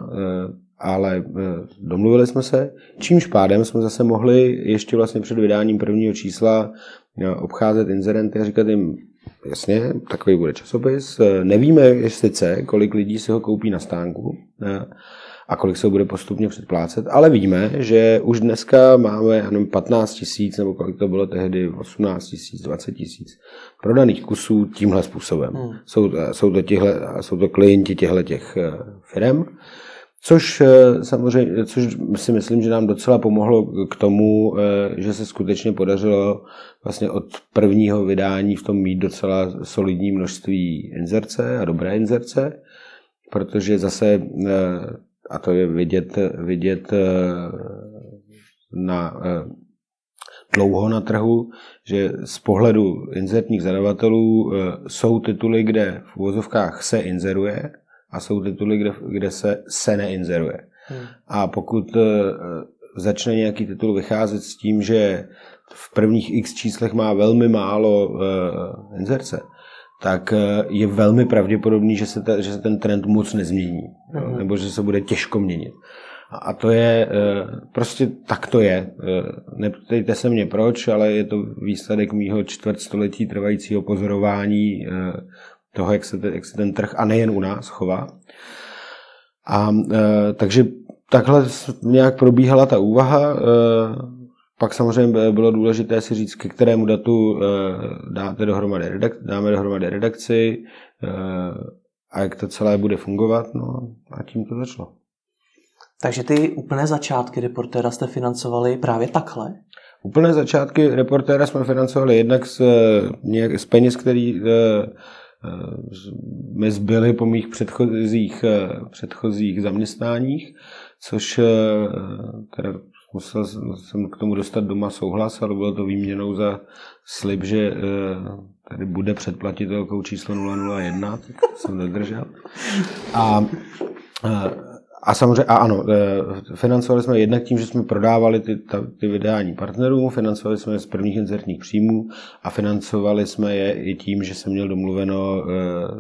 ale 0.79 1.17
eh, 1.17 1.43
domluvili 1.81 2.27
jsme 2.27 2.43
se, 2.43 2.75
čímž 2.99 3.27
pádem 3.27 3.65
jsme 3.65 3.81
zase 3.81 4.05
mohli 4.05 4.63
ještě 4.65 4.97
vlastně 4.97 5.21
před 5.21 5.39
vydáním 5.39 5.79
prvního 5.79 6.15
čísla 6.15 6.73
obcházet 7.37 7.89
inzerenty 7.89 8.39
a 8.39 8.45
říkat 8.45 8.69
jim, 8.69 8.97
jasně, 9.49 9.93
takový 10.11 10.37
bude 10.37 10.53
časopis. 10.53 11.21
Nevíme 11.43 11.83
jestli 11.83 12.29
sice, 12.29 12.63
kolik 12.63 12.95
lidí 12.95 13.19
si 13.19 13.33
ho 13.33 13.41
koupí 13.41 13.71
na 13.71 13.79
stánku, 13.79 14.37
a 15.53 15.57
kolik 15.57 15.77
se 15.77 15.89
bude 15.89 16.05
postupně 16.05 16.49
předplácet, 16.49 17.07
ale 17.11 17.31
víme, 17.31 17.71
že 17.79 18.21
už 18.25 18.41
dneska 18.41 18.97
máme 18.97 19.37
jenom 19.37 19.67
15 19.67 20.15
tisíc, 20.15 20.59
nebo 20.59 20.75
kolik 20.75 20.99
to 20.99 21.09
bylo 21.09 21.27
tehdy, 21.27 21.69
18 21.69 22.27
tisíc, 22.27 22.63
20 22.63 22.93
tisíc 22.93 23.29
prodaných 23.83 24.23
kusů 24.23 24.65
tímhle 24.65 25.03
způsobem. 25.03 25.55
Hmm. 25.55 25.71
Jsou, 25.87 26.13
jsou, 26.33 26.51
to 26.51 26.63
tihle, 26.63 27.01
jsou 27.21 27.37
to 27.37 27.49
klienti 27.49 27.95
těchto 27.95 28.23
těch 28.23 28.57
eh, 28.57 28.73
firm, 29.13 29.45
což 30.23 30.61
eh, 30.61 31.05
samozřejmě, 31.05 31.65
což 31.65 31.97
si 32.17 32.33
myslím, 32.33 32.63
že 32.63 32.71
nám 32.71 32.87
docela 32.87 33.19
pomohlo 33.19 33.87
k 33.87 33.97
tomu, 33.97 34.55
eh, 34.59 34.95
že 34.97 35.13
se 35.13 35.27
skutečně 35.27 35.73
podařilo 35.73 36.45
vlastně 36.85 37.11
od 37.11 37.25
prvního 37.53 38.05
vydání 38.05 38.57
v 38.57 38.63
tom 38.63 38.77
mít 38.77 38.99
docela 38.99 39.53
solidní 39.63 40.13
množství 40.13 40.93
inzerce 40.99 41.59
a 41.59 41.65
dobré 41.65 41.97
inzerce, 41.97 42.53
protože 43.31 43.79
zase 43.79 44.23
a 45.31 45.39
to 45.39 45.53
je 45.53 45.67
vidět, 45.67 46.19
vidět 46.39 46.93
eh, 46.93 46.99
na 48.73 49.21
eh, 49.25 49.45
dlouho 50.55 50.89
na 50.89 51.01
trhu, 51.01 51.51
že 51.87 52.13
z 52.25 52.39
pohledu 52.39 53.13
inzertních 53.15 53.63
zadavatelů 53.63 54.53
eh, 54.55 54.59
jsou 54.89 55.21
tituly, 55.21 55.63
kde 55.63 56.03
v 56.13 56.17
úvozovkách 56.17 56.83
se 56.83 57.01
inzeruje 57.01 57.73
a 58.11 58.21
jsou 58.21 58.43
tituly, 58.43 58.79
kde, 58.79 58.93
kde 59.09 59.31
se, 59.31 59.65
se 59.69 59.97
neinzeruje. 59.97 60.59
Hmm. 60.87 61.07
A 61.29 61.47
pokud 61.47 61.85
začne 62.97 63.35
nějaký 63.35 63.67
titul 63.67 63.95
vycházet 63.95 64.41
s 64.41 64.57
tím, 64.57 64.83
že 64.83 65.29
v 65.73 65.95
prvních 65.95 66.35
x 66.35 66.55
číslech 66.55 66.93
má 66.93 67.13
velmi 67.13 67.49
málo 67.49 68.19
inzerce, 68.99 69.41
tak 70.03 70.33
eh, 70.33 70.65
je 70.69 70.87
velmi 70.87 71.25
pravděpodobný, 71.25 71.97
že 71.97 72.07
se, 72.07 72.23
ta, 72.23 72.41
že 72.41 72.53
se 72.53 72.59
ten 72.59 72.79
trend 72.79 73.07
moc 73.07 73.35
nezmění, 73.35 73.83
mm. 74.15 74.39
nebo 74.39 74.57
že 74.57 74.71
se 74.71 74.83
bude 74.83 75.01
těžko 75.01 75.41
měnit. 75.41 75.73
A 76.43 76.53
to 76.53 76.71
je, 76.71 77.09
eh, 77.11 77.47
prostě 77.73 78.11
tak 78.27 78.47
to 78.47 78.61
je. 78.61 78.91
Eh, 79.03 79.23
neptejte 79.57 80.15
se 80.15 80.29
mě 80.29 80.47
proč, 80.47 80.89
ale 80.89 81.13
je 81.13 81.25
to 81.25 81.37
výsledek 81.63 82.13
mýho 82.13 82.45
čtvrtstoletí 82.45 83.27
trvajícího 83.27 83.83
pozorování 83.83 84.87
toho, 85.75 85.93
jak 85.93 86.05
se, 86.05 86.19
ten, 86.19 86.35
jak 86.35 86.45
se 86.45 86.57
ten 86.57 86.73
trh, 86.73 86.95
a 86.97 87.05
nejen 87.05 87.31
u 87.31 87.41
nás, 87.41 87.69
chová. 87.69 88.07
A 89.47 89.71
takže 90.35 90.65
takhle 91.11 91.45
nějak 91.83 92.19
probíhala 92.19 92.67
ta 92.67 92.79
úvaha. 92.79 93.37
Pak 94.63 94.75
samozřejmě 94.75 95.33
bylo 95.33 95.51
důležité 95.51 96.01
si 96.01 96.15
říct, 96.15 96.35
ke 96.35 96.49
kterému 96.49 96.87
datu 96.87 97.41
eh, 97.43 97.47
dáte 98.13 98.47
dohromady 98.47 98.89
redak, 98.89 99.13
dáme 99.23 99.51
dohromady 99.51 99.91
redakci 99.91 100.65
eh, 101.03 101.09
a 102.13 102.21
jak 102.21 102.35
to 102.37 102.49
celé 102.49 102.79
bude 102.79 102.97
fungovat. 102.97 103.47
No 103.55 103.65
a 104.11 104.23
tím 104.23 104.45
to 104.45 104.57
začalo. 104.57 104.93
Takže 106.03 106.25
ty 106.25 106.51
úplné 106.51 106.87
začátky 106.87 107.41
reportéra 107.41 107.91
jste 107.91 108.07
financovali 108.07 108.77
právě 108.77 109.09
takhle? 109.09 109.55
Úplné 110.03 110.33
začátky 110.33 110.89
reportéra 110.89 111.47
jsme 111.47 111.65
financovali 111.65 112.17
jednak 112.17 112.47
z, 112.47 112.61
nějak, 113.23 113.59
z 113.59 113.65
peněz, 113.65 113.97
který 113.97 114.41
eh, 114.41 114.87
mi 116.55 116.71
zbyly 116.71 117.13
po 117.13 117.27
mých 117.27 117.49
předchozích, 117.49 118.45
předchozích 118.91 119.63
zaměstnáních, 119.63 120.55
což 121.01 121.41
teda 122.57 122.73
musel 123.13 123.45
jsem 123.77 124.11
k 124.11 124.17
tomu 124.17 124.35
dostat 124.35 124.65
doma 124.65 124.91
souhlas, 124.91 125.43
ale 125.43 125.55
bylo 125.55 125.75
to 125.75 125.85
výměnou 125.85 126.35
za 126.35 126.61
slib, 127.05 127.45
že 127.45 127.71
eh, 127.71 127.77
tady 128.69 128.87
bude 128.87 129.15
předplatitelkou 129.15 130.03
číslo 130.03 130.35
001, 130.79 131.17
tak 131.17 131.37
jsem 131.57 131.79
nedržel. 131.79 132.25
A, 133.15 133.45
eh, 134.25 134.51
a 135.03 135.15
samozřejmě, 135.15 135.45
a 135.45 135.57
ano, 135.57 135.85
eh, 135.91 136.57
financovali 136.57 137.03
jsme 137.03 137.19
jednak 137.19 137.43
tím, 137.43 137.59
že 137.59 137.67
jsme 137.67 137.83
prodávali 137.83 138.41
ty, 138.41 138.57
ta, 138.57 138.87
ty 139.01 139.09
vydání 139.09 139.55
partnerům, 139.55 140.11
financovali 140.11 140.59
jsme 140.59 140.73
je 140.73 140.79
z 140.79 140.87
prvních 140.87 141.17
inzertních 141.17 141.61
příjmů 141.61 142.09
a 142.43 142.51
financovali 142.51 143.27
jsme 143.27 143.57
je 143.57 143.73
i 143.73 143.95
tím, 143.95 144.23
že 144.23 144.35
jsem 144.35 144.53
měl 144.53 144.69
domluveno 144.69 145.45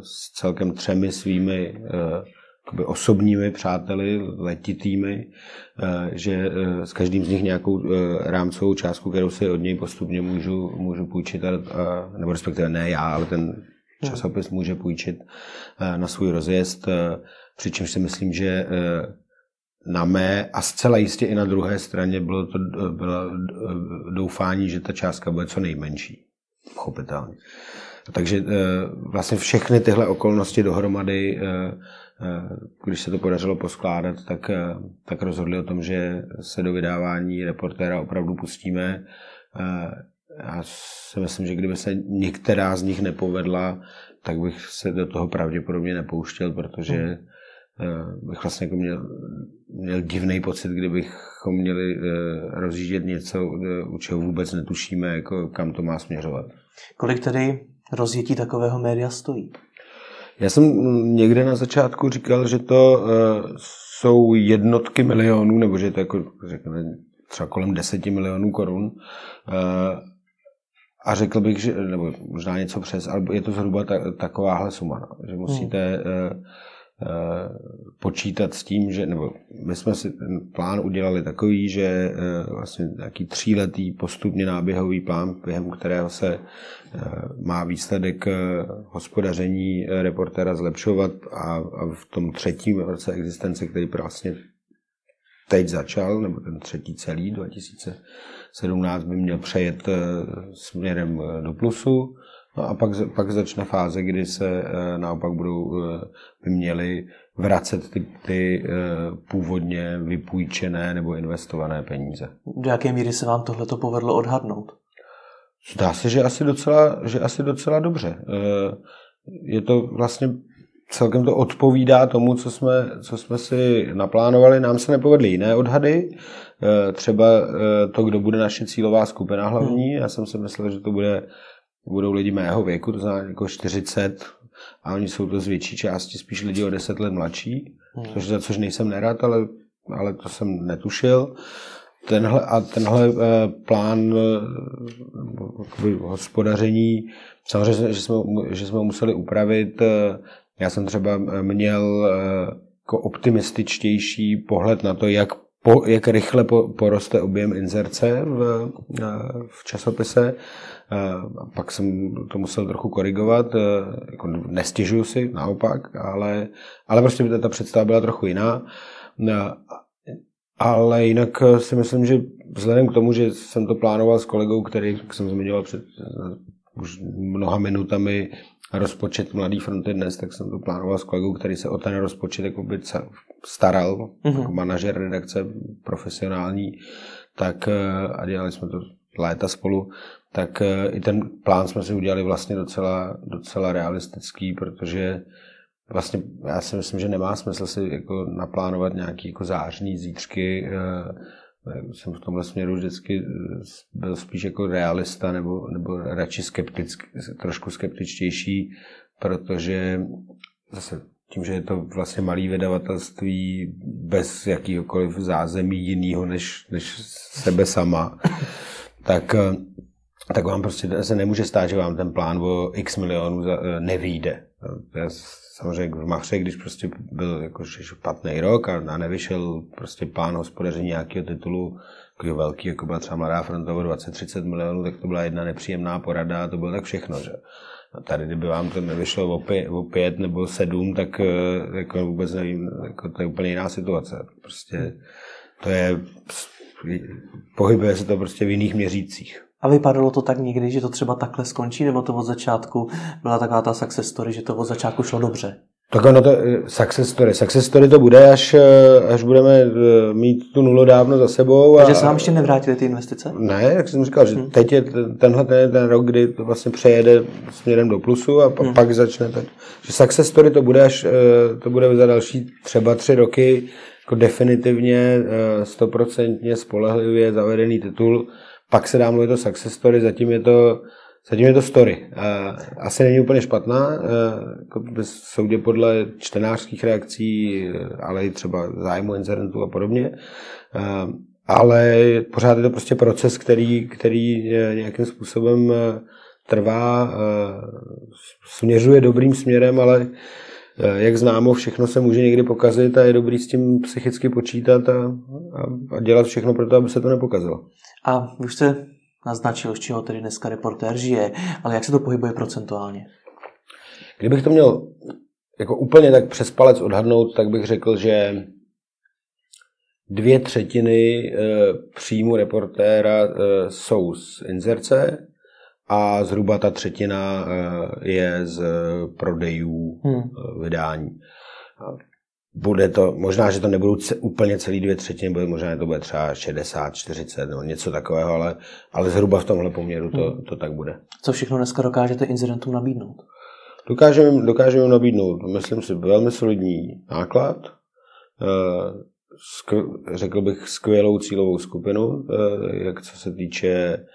s 0.03 0.33
celkem 0.33 0.73
třemi 0.73 1.13
svými 1.13 1.75
osobními 2.87 3.51
přáteli, 3.51 4.21
letitými, 4.39 5.27
eh, 5.83 6.11
že 6.13 6.33
eh, 6.33 6.87
s 6.87 6.93
každým 6.93 7.25
z 7.25 7.29
nich 7.29 7.43
nějakou 7.43 7.83
eh, 7.85 8.19
rámcovou 8.31 8.75
částku, 8.75 9.11
kterou 9.11 9.31
si 9.31 9.51
od 9.51 9.57
něj 9.57 9.75
postupně 9.75 10.23
můžu, 10.23 10.71
můžu 10.77 11.07
půjčit, 11.07 11.43
nebo 12.19 12.33
respektive 12.33 12.69
ne 12.69 12.91
já, 12.91 13.01
ale 13.01 13.27
ten 13.27 13.63
časopis 14.05 14.51
může 14.51 14.75
půjčit 14.75 15.19
na 15.97 16.09
svůj 16.09 16.31
rozjezd, 16.31 16.89
přičemž 17.57 17.91
si 17.91 17.99
myslím, 17.99 18.33
že 18.33 18.67
na 19.87 20.05
mé 20.05 20.51
a 20.53 20.63
zcela 20.63 20.97
jistě 20.97 21.27
i 21.27 21.35
na 21.35 21.45
druhé 21.45 21.79
straně 21.79 22.21
bylo 22.21 22.47
to 22.47 22.59
bylo 22.91 23.31
doufání, 24.15 24.69
že 24.69 24.81
ta 24.81 24.93
částka 24.93 25.31
bude 25.31 25.47
co 25.47 25.61
nejmenší. 25.61 26.27
Pochopitelně. 26.75 27.35
Takže 28.13 28.45
vlastně 29.13 29.39
všechny 29.39 29.81
tyhle 29.81 30.07
okolnosti 30.07 30.63
dohromady 30.63 31.41
když 32.85 33.01
se 33.01 33.11
to 33.11 33.19
podařilo 33.19 33.57
poskládat, 33.57 34.25
tak, 34.25 34.51
eh, 34.51 34.75
tak 35.05 35.23
rozhodli 35.23 35.59
o 35.59 35.63
tom, 35.63 35.83
že 35.83 36.25
se 36.41 36.63
do 36.63 36.73
vydávání 36.73 37.45
reportéra 37.45 38.01
opravdu 38.01 38.35
pustíme. 38.35 39.05
Eh, 39.61 40.05
já 40.39 40.63
si 40.63 41.21
myslím, 41.21 41.47
že 41.47 41.55
kdyby 41.55 41.77
se 41.77 41.95
některá 41.95 42.77
z 42.77 42.83
nich 42.83 43.03
nepovedla, 43.03 43.81
tak 44.23 44.41
bych 44.41 44.67
se 44.67 44.93
do 44.93 45.07
toho 45.07 45.29
pravděpodobně 45.29 45.95
nepouštěl, 45.95 46.53
protože 46.53 47.19
bych 48.23 48.43
vlastně 48.43 48.65
jako 48.65 48.77
měl, 48.77 49.09
měl 49.69 50.01
divný 50.01 50.41
pocit, 50.41 50.69
kdybychom 50.69 51.55
měli 51.55 51.97
rozjíždět 52.51 53.05
něco, 53.05 53.39
u 53.89 53.99
čeho 53.99 54.21
vůbec 54.21 54.53
netušíme, 54.53 55.17
jako 55.17 55.49
kam 55.49 55.73
to 55.73 55.83
má 55.83 55.99
směřovat. 55.99 56.47
Kolik 56.97 57.21
tedy 57.21 57.67
rozjetí 57.93 58.35
takového 58.35 58.79
média 58.79 59.11
stojí? 59.11 59.53
Já 60.41 60.51
jsem 60.51 60.65
někde 61.15 61.45
na 61.45 61.57
začátku 61.57 62.09
říkal, 62.09 62.47
že 62.47 62.59
to 62.59 63.01
uh, 63.01 63.51
jsou 63.57 64.35
jednotky 64.35 65.03
milionů, 65.03 65.59
nebo 65.59 65.79
že 65.79 65.91
to 65.91 66.01
jako, 66.01 66.25
řekněme, 66.47 66.85
třeba 67.29 67.47
kolem 67.47 67.75
deseti 67.75 68.11
milionů 68.11 68.51
korun. 68.51 68.85
Uh, 68.85 68.93
a 71.05 71.15
řekl 71.15 71.41
bych, 71.41 71.59
že, 71.59 71.75
nebo 71.75 72.13
možná 72.33 72.59
něco 72.59 72.81
přes, 72.81 73.09
ale 73.09 73.25
je 73.33 73.43
to 73.43 73.53
zhruba 73.53 73.85
ta, 73.85 74.13
takováhle 74.13 74.71
suma, 74.71 74.99
no, 74.99 75.27
že 75.29 75.37
musíte 75.37 75.99
uh, 75.99 76.43
počítat 77.99 78.55
s 78.55 78.65
tím, 78.65 78.93
že, 78.93 79.07
nebo 79.07 79.31
my 79.67 79.77
jsme 79.77 79.95
si 79.95 80.11
ten 80.11 80.41
plán 80.55 80.81
udělali 80.81 81.23
takový, 81.23 81.69
že 81.69 82.15
vlastně 82.49 82.87
nějaký 82.97 83.27
tříletý 83.27 83.93
postupně 83.93 84.47
náběhový 84.47 85.01
plán, 85.01 85.41
během 85.45 85.71
kterého 85.71 86.09
se 86.09 86.39
má 87.47 87.65
výsledek 87.65 88.25
hospodaření 88.87 89.87
reportéra 89.87 90.55
zlepšovat 90.55 91.13
a, 91.33 91.55
a 91.57 91.95
v 91.95 92.07
tom 92.07 92.33
třetím 92.33 92.81
roce 92.81 93.13
existence, 93.13 93.67
který 93.67 93.87
vlastně 93.87 94.35
teď 95.49 95.69
začal, 95.69 96.21
nebo 96.21 96.41
ten 96.41 96.61
třetí 96.61 96.95
celý 96.95 97.31
2017 97.31 99.05
by 99.05 99.17
měl 99.17 99.39
přejet 99.39 99.89
směrem 100.55 101.21
do 101.43 101.53
plusu, 101.53 102.15
No 102.57 102.69
a 102.69 102.75
pak, 102.75 102.91
pak 103.15 103.31
začne 103.31 103.65
fáze, 103.65 104.03
kdy 104.03 104.27
se 104.27 104.49
eh, 104.49 104.99
naopak 104.99 105.33
budou, 105.33 105.83
eh, 105.85 106.01
by 106.45 106.51
měly 106.51 107.07
vracet 107.37 107.91
ty, 107.91 108.07
ty 108.27 108.65
eh, 108.65 108.71
původně 109.31 109.99
vypůjčené 109.99 110.95
nebo 110.95 111.15
investované 111.15 111.83
peníze. 111.83 112.29
Do 112.57 112.71
jaké 112.71 112.93
míry 112.93 113.13
se 113.13 113.27
vám 113.27 113.43
tohle 113.43 113.67
povedlo 113.81 114.15
odhadnout? 114.15 114.73
Zdá 115.75 115.93
se, 115.93 116.09
že 116.09 116.23
asi 116.23 116.45
docela, 116.45 117.01
že 117.05 117.21
asi 117.21 117.43
docela 117.43 117.81
dobře. 117.81 118.25
Je 119.43 119.61
to 119.61 119.87
vlastně 119.87 120.29
celkem 120.91 121.25
to 121.25 121.37
odpovídá 121.37 122.07
tomu, 122.07 122.35
co 122.35 122.51
jsme, 122.51 122.91
co 123.03 123.17
jsme 123.17 123.39
si 123.39 123.91
naplánovali. 123.95 124.61
Nám 124.61 124.79
se 124.79 124.93
nepovedly 124.93 125.29
jiné 125.29 125.55
odhady, 125.55 126.11
třeba 126.93 127.25
to, 127.95 128.03
kdo 128.03 128.21
bude 128.21 128.39
naše 128.39 128.67
cílová 128.67 129.07
skupina 129.07 129.49
hlavní. 129.49 129.89
Hmm. 129.89 130.03
Já 130.03 130.09
jsem 130.09 130.27
si 130.27 130.39
myslel, 130.39 130.71
že 130.71 130.81
to 130.81 130.93
bude 130.93 131.23
budou 131.87 132.13
lidi 132.13 132.31
mého 132.31 132.63
věku, 132.63 132.93
to 132.93 132.99
znamená 132.99 133.29
jako 133.29 133.49
40, 133.49 134.25
a 134.85 134.95
oni 134.95 135.09
jsou 135.09 135.27
to 135.27 135.41
z 135.41 135.49
větší 135.49 135.77
části 135.77 136.19
spíš 136.19 136.43
lidi 136.43 136.65
o 136.65 136.71
10 136.71 137.01
let 137.01 137.13
mladší, 137.13 137.77
hmm. 137.95 138.07
což, 138.13 138.27
za 138.27 138.41
což 138.41 138.59
nejsem 138.59 138.89
nerad, 138.89 139.25
ale, 139.25 139.49
ale 139.89 140.15
to 140.15 140.29
jsem 140.29 140.67
netušil. 140.67 141.35
Tenhle, 142.09 142.41
a 142.41 142.61
tenhle 142.61 143.09
uh, 143.09 143.17
plán 143.67 144.15
uh, 144.15 146.01
hospodaření, 146.01 147.07
samozřejmě, 147.45 147.93
že 147.93 148.01
jsme, 148.01 148.17
že 148.51 148.67
jsme 148.67 148.79
ho 148.79 148.85
museli 148.85 149.15
upravit. 149.15 149.81
Uh, 149.81 149.87
já 150.61 150.71
jsem 150.71 150.87
třeba 150.87 151.19
měl 151.43 151.83
uh, 151.83 152.63
jako 152.83 152.99
optimističtější 152.99 154.37
pohled 154.37 154.83
na 154.83 154.95
to, 154.95 155.09
jak 155.09 155.29
po, 155.63 155.87
jak 155.87 156.09
rychle 156.09 156.45
po, 156.45 156.69
poroste 156.69 157.21
objem 157.21 157.53
inzerce 157.53 158.23
v, 158.25 158.71
v 159.49 159.65
časopise. 159.65 160.35
A 160.93 161.47
pak 161.55 161.73
jsem 161.73 162.15
to 162.31 162.39
musel 162.39 162.67
trochu 162.67 162.89
korigovat, 162.89 163.47
jako 164.11 164.27
nestěžuju 164.27 165.05
si, 165.05 165.31
naopak, 165.33 165.97
ale, 165.97 166.49
ale 166.89 167.03
prostě 167.03 167.39
ta 167.39 167.49
představa 167.49 167.85
byla 167.85 168.01
trochu 168.01 168.27
jiná. 168.27 168.67
Ale 170.59 171.07
jinak 171.07 171.43
si 171.59 171.77
myslím, 171.77 172.07
že 172.07 172.21
vzhledem 172.57 172.89
k 172.89 172.95
tomu, 172.95 173.13
že 173.13 173.31
jsem 173.31 173.67
to 173.67 173.75
plánoval 173.75 174.19
s 174.19 174.25
kolegou, 174.25 174.63
který, 174.63 174.93
jak 174.93 175.15
jsem 175.15 175.29
zmiňoval 175.29 175.63
před 175.63 175.85
už 176.75 177.01
mnoha 177.17 177.59
minutami, 177.59 178.31
rozpočet 178.73 179.35
Mladý 179.35 179.59
fronty 179.59 179.95
dnes, 179.95 180.17
tak 180.17 180.33
jsem 180.33 180.51
to 180.51 180.59
plánoval 180.59 180.99
s 180.99 181.05
kolegou, 181.05 181.33
který 181.33 181.57
se 181.57 181.69
o 181.69 181.79
ten 181.79 181.97
rozpočet 181.97 182.45
jako 182.45 182.63
by 182.63 182.81
staral, 183.47 184.11
mm-hmm. 184.25 184.39
jako 184.39 184.53
manažer 184.53 184.99
redakce 184.99 185.47
profesionální, 185.85 186.73
tak 187.37 187.69
a 188.15 188.27
dělali 188.27 188.53
jsme 188.53 188.69
to 188.69 188.81
léta 189.19 189.49
spolu, 189.49 189.91
tak 190.33 190.63
eh, 190.63 190.89
i 190.89 191.01
ten 191.01 191.31
plán 191.45 191.69
jsme 191.69 191.83
si 191.83 191.95
udělali 191.95 192.23
vlastně 192.23 192.57
docela, 192.57 193.17
docela 193.25 193.73
realistický, 193.73 194.53
protože 194.53 195.23
vlastně 195.91 196.23
já 196.47 196.61
si 196.61 196.77
myslím, 196.77 197.01
že 197.01 197.09
nemá 197.09 197.37
smysl 197.37 197.67
si 197.67 197.89
jako 197.93 198.27
naplánovat 198.37 198.95
nějaký 198.95 199.29
jako 199.29 199.45
zářní 199.45 199.99
zítřky. 199.99 200.67
Eh, 200.67 201.93
jsem 201.93 202.13
v 202.13 202.21
tomhle 202.21 202.45
směru 202.45 202.75
vždycky 202.75 203.19
eh, 203.19 203.63
byl 203.95 204.17
spíš 204.17 204.45
jako 204.45 204.67
realista 204.67 205.33
nebo, 205.33 205.69
nebo 205.69 205.99
radši 205.99 206.43
skeptický, 206.43 207.07
trošku 207.41 207.71
skeptičtější, 207.71 208.71
protože 209.21 210.01
zase 210.73 211.03
tím, 211.31 211.45
že 211.45 211.53
je 211.53 211.63
to 211.63 211.77
vlastně 211.77 212.23
malý 212.23 212.49
vydavatelství 212.49 213.75
bez 213.85 214.47
jakýhokoliv 214.47 215.19
zázemí 215.19 215.87
jiného 215.87 216.27
než, 216.27 216.67
než 216.71 216.95
sebe 217.33 217.67
sama, 217.67 218.19
tak 219.05 219.35
tak 220.35 220.45
vám 220.45 220.63
prostě 220.63 221.03
se 221.03 221.15
nemůže 221.15 221.45
stát, 221.45 221.67
že 221.67 221.77
vám 221.77 221.97
ten 221.97 222.13
plán 222.13 222.39
o 222.39 222.73
x 222.75 222.97
milionů 222.97 223.45
eh, 223.49 223.81
nevyjde. 223.81 224.47
Já 224.95 225.09
samozřejmě 225.53 225.95
v 225.95 226.07
Machře, 226.07 226.39
když 226.39 226.57
prostě 226.57 226.91
byl 227.13 227.43
jako 227.43 227.65
špatný 227.65 228.41
rok 228.41 228.69
a, 228.69 228.99
nevyšel 228.99 229.63
prostě 229.77 230.07
plán 230.07 230.37
hospodaření 230.37 230.87
nějakého 230.87 231.27
titulu, 231.27 231.79
takový 232.17 232.33
velký, 232.33 232.69
jako 232.69 232.87
byla 232.87 232.99
třeba 232.99 233.17
Mladá 233.17 233.43
fronta 233.43 233.73
20-30 233.73 234.45
milionů, 234.45 234.85
tak 234.85 234.97
to 234.97 235.09
byla 235.09 235.23
jedna 235.23 235.45
nepříjemná 235.45 235.99
porada 235.99 236.45
a 236.45 236.49
to 236.49 236.57
bylo 236.57 236.73
tak 236.73 236.85
všechno. 236.85 237.21
Že? 237.21 237.33
A 237.95 238.01
tady, 238.01 238.27
kdyby 238.27 238.47
vám 238.47 238.71
to 238.71 238.81
nevyšlo 238.81 239.35
o 239.35 239.41
pět, 239.41 239.69
o 239.69 239.83
pět 239.83 240.19
nebo 240.19 240.47
sedm, 240.47 240.95
tak 240.95 241.21
eh, 241.21 241.25
jako 241.79 242.07
vůbec 242.07 242.35
nevím, 242.35 242.71
jako 242.85 243.09
to 243.09 243.23
je 243.23 243.27
úplně 243.27 243.49
jiná 243.49 243.69
situace. 243.69 244.27
Prostě 244.43 244.97
to 245.63 245.71
je, 245.71 246.01
pohybuje 247.57 247.97
se 247.97 248.05
to 248.05 248.17
prostě 248.17 248.45
v 248.45 248.51
jiných 248.51 248.75
měřících. 248.75 249.52
A 249.63 249.69
vypadalo 249.69 250.11
to 250.11 250.23
tak 250.23 250.39
někdy, 250.39 250.71
že 250.71 250.81
to 250.81 250.89
třeba 250.89 251.15
takhle 251.15 251.45
skončí, 251.45 251.85
nebo 251.85 252.03
to 252.03 252.15
od 252.15 252.23
začátku 252.23 252.89
byla 253.23 253.39
taková 253.39 253.63
ta 253.63 253.75
success 253.75 254.09
story, 254.09 254.33
že 254.33 254.43
to 254.43 254.57
od 254.57 254.65
začátku 254.65 255.03
šlo 255.03 255.19
dobře? 255.19 255.57
Tak 255.93 256.05
ono 256.05 256.23
to, 256.23 256.31
eh, 256.31 256.63
success 256.67 257.09
story. 257.09 257.35
Success 257.35 257.67
story 257.67 257.89
to 257.89 257.99
bude, 257.99 258.31
až, 258.31 258.55
eh, 258.55 259.15
až 259.15 259.23
budeme 259.23 259.61
eh, 259.61 259.71
mít 260.13 260.53
tu 260.55 260.63
nulu 260.63 260.85
dávno 260.85 261.19
za 261.19 261.29
sebou. 261.29 261.77
Takže 261.77 261.95
se 261.95 262.07
vám 262.07 262.15
ještě 262.15 262.31
nevrátily 262.31 262.77
ty 262.77 262.85
investice? 262.85 263.33
Ne, 263.39 263.73
jak 263.77 263.89
jsem 263.89 264.05
říkal, 264.05 264.27
že 264.27 264.35
hmm. 264.35 264.51
teď 264.51 264.73
je 264.73 264.85
tenhle 265.19 265.45
ten, 265.45 265.73
ten 265.73 265.89
rok, 265.89 266.05
kdy 266.05 266.29
to 266.29 266.45
vlastně 266.45 266.73
přejede 266.73 267.23
směrem 267.51 267.89
do 267.89 267.99
plusu 267.99 268.43
a 268.43 268.53
hmm. 268.61 268.75
pak 268.75 268.95
začne 268.95 269.29
ten. 269.29 269.45
Že 269.83 269.93
success 269.93 270.29
story 270.29 270.51
to 270.51 270.63
bude, 270.63 270.85
až 270.85 271.07
to 271.63 271.71
bude 271.71 271.97
za 271.97 272.07
další 272.07 272.47
třeba 272.65 272.95
tři 272.95 273.15
roky 273.15 273.63
jako 274.07 274.15
definitivně 274.15 275.19
stoprocentně 275.63 276.57
spolehlivě 276.57 277.33
zavedený 277.33 277.81
titul, 277.81 278.27
pak 278.73 278.89
se 278.89 278.99
dá 278.99 279.11
mluvit 279.11 279.31
o 279.31 279.37
success 279.37 279.75
story, 279.75 280.01
zatím 280.01 280.31
je 280.31 280.41
to, 280.41 280.83
zatím 281.31 281.47
je 281.47 281.53
to 281.53 281.63
story. 281.63 282.11
Asi 282.79 283.03
není 283.05 283.21
úplně 283.21 283.41
špatná, 283.43 283.99
jako 284.59 284.81
bez 284.81 285.23
soudě 285.23 285.59
podle 285.59 286.07
čtenářských 286.19 286.85
reakcí, 286.85 287.69
ale 288.01 288.27
i 288.27 288.31
třeba 288.31 288.73
zájmu 288.83 289.15
incidentů 289.15 289.63
a 289.63 289.69
podobně. 289.69 290.11
Ale 291.47 291.97
pořád 292.33 292.57
je 292.57 292.63
to 292.63 292.71
prostě 292.71 292.95
proces, 292.95 293.39
který, 293.39 293.89
který 293.89 294.43
nějakým 294.75 295.07
způsobem 295.07 295.73
trvá, 296.49 297.15
směřuje 298.47 299.01
dobrým 299.01 299.35
směrem, 299.35 299.81
ale 299.81 300.07
jak 300.87 301.17
známo, 301.17 301.55
všechno 301.55 301.87
se 301.87 302.01
může 302.01 302.23
někdy 302.23 302.43
pokazit 302.43 302.99
a 302.99 303.05
je 303.05 303.13
dobrý 303.13 303.39
s 303.39 303.47
tím 303.47 303.81
psychicky 303.81 304.29
počítat 304.29 304.89
a, 304.89 305.19
a, 305.55 305.97
a 305.97 306.01
dělat 306.01 306.27
všechno 306.27 306.55
pro 306.55 306.69
to, 306.69 306.77
aby 306.77 306.89
se 306.89 307.01
to 307.01 307.09
nepokazilo. 307.09 307.65
A 308.05 308.39
už 308.39 308.55
jste 308.55 308.87
naznačil, 309.27 309.75
z 309.75 309.79
čeho 309.79 310.03
tedy 310.03 310.21
dneska 310.21 310.49
reportér 310.49 310.97
žije, 310.97 311.33
ale 311.65 311.75
jak 311.75 311.85
se 311.85 311.93
to 311.93 311.99
pohybuje 311.99 312.33
procentuálně? 312.33 313.07
Kdybych 314.19 314.43
to 314.43 314.51
měl 314.51 314.89
jako 315.61 315.77
úplně 315.77 316.11
tak 316.11 316.29
přes 316.29 316.51
palec 316.51 316.81
odhadnout, 316.81 317.35
tak 317.35 317.49
bych 317.49 317.67
řekl, 317.67 317.97
že 317.97 318.47
dvě 320.11 320.41
třetiny 320.41 321.33
eh, 321.35 321.39
příjmu 321.95 322.37
reportéra 322.37 323.25
eh, 323.25 323.31
jsou 323.71 324.15
z 324.15 324.43
inzerce 324.49 325.29
a 325.93 326.25
zhruba 326.25 326.59
ta 326.59 326.71
třetina 326.71 327.47
eh, 327.47 328.09
je 328.09 328.47
z 328.47 328.63
prodejů 329.17 330.01
hmm. 330.05 330.23
vydání 330.63 331.11
bude 332.55 332.89
to, 332.89 333.13
možná, 333.17 333.51
že 333.51 333.61
to 333.61 333.69
nebudou 333.69 333.97
úplně 334.21 334.59
celý 334.59 334.81
dvě 334.81 334.97
třetiny, 334.97 335.33
bude, 335.33 335.47
možná 335.47 335.77
to 335.77 335.87
bude 335.87 335.99
třeba 335.99 336.35
60, 336.35 336.95
40 336.95 337.47
nebo 337.47 337.63
něco 337.63 337.91
takového, 337.91 338.33
ale, 338.33 338.57
ale 338.93 339.11
zhruba 339.11 339.41
v 339.41 339.45
tomhle 339.45 339.71
poměru 339.71 340.11
to, 340.11 340.31
hmm. 340.31 340.43
to 340.43 340.57
tak 340.57 340.73
bude. 340.73 341.01
Co 341.23 341.33
všechno 341.33 341.57
dneska 341.57 341.83
dokážete 341.83 342.25
incidentům 342.25 342.73
nabídnout? 342.73 343.17
Dokážeme, 343.89 344.47
dokážeme 344.47 344.89
nabídnout, 344.89 345.43
myslím 345.53 345.83
si, 345.83 345.95
velmi 345.95 346.31
solidní 346.31 347.05
náklad, 347.11 347.57
eh, 348.43 349.13
řekl 350.15 350.43
bych 350.43 350.69
skvělou 350.69 351.19
cílovou 351.19 351.59
skupinu, 351.59 352.25
eh, 352.31 352.85
jak 352.85 353.03
co 353.03 353.19
se 353.19 353.33
týče 353.33 353.99
Eh, 353.99 354.07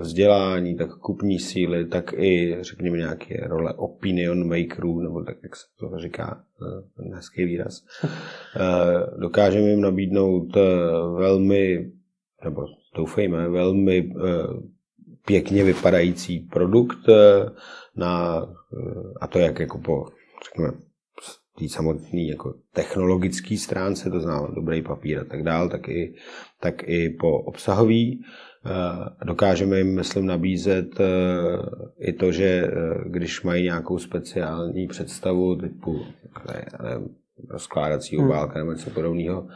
vzdělání, 0.00 0.76
tak 0.76 0.94
kupní 0.94 1.38
síly, 1.38 1.86
tak 1.86 2.12
i, 2.12 2.56
řekněme, 2.60 2.96
nějaké 2.96 3.46
role 3.46 3.74
opinion 3.74 4.48
makerů, 4.48 5.00
nebo 5.00 5.24
tak, 5.24 5.36
jak 5.42 5.56
se 5.56 5.66
to 5.78 5.98
říká, 5.98 6.44
eh, 6.62 6.82
ten 6.96 7.14
hezký 7.14 7.44
výraz. 7.44 7.84
Eh, 8.56 9.20
dokážeme 9.20 9.68
jim 9.68 9.80
nabídnout 9.80 10.56
velmi, 11.18 11.92
nebo 12.44 12.62
doufejme, 12.96 13.48
velmi 13.48 14.12
pěkně 15.26 15.64
vypadající 15.64 16.38
produkt 16.38 16.98
na, 17.96 18.42
a 19.20 19.26
to 19.26 19.38
jak 19.38 19.60
jako 19.60 19.78
po, 19.78 20.06
řekněme, 20.44 20.72
té 21.58 21.68
samotné 21.68 22.22
jako 22.22 22.54
technologické 22.72 23.56
stránce, 23.56 24.10
to 24.10 24.20
znamená 24.20 24.54
dobrý 24.54 24.82
papír 24.82 25.18
a 25.18 25.24
tak 25.24 25.42
dál, 25.42 25.68
tak 25.68 25.88
i, 25.88 26.14
tak 26.60 26.88
i 26.88 27.10
po 27.10 27.38
obsahový. 27.38 28.24
Eh, 28.66 29.24
dokážeme 29.24 29.78
jim, 29.78 29.94
myslím, 29.94 30.26
nabízet 30.26 31.00
eh, 31.00 31.04
i 31.98 32.12
to, 32.12 32.32
že 32.32 32.44
eh, 32.44 32.70
když 33.06 33.42
mají 33.42 33.64
nějakou 33.64 33.98
speciální 33.98 34.86
představu 34.86 35.56
typu 35.56 36.00
rozkládací 37.50 38.16
hmm. 38.16 38.26
obálka 38.26 38.58
nebo 38.58 38.72
něco 38.72 38.90
podobného, 38.90 39.48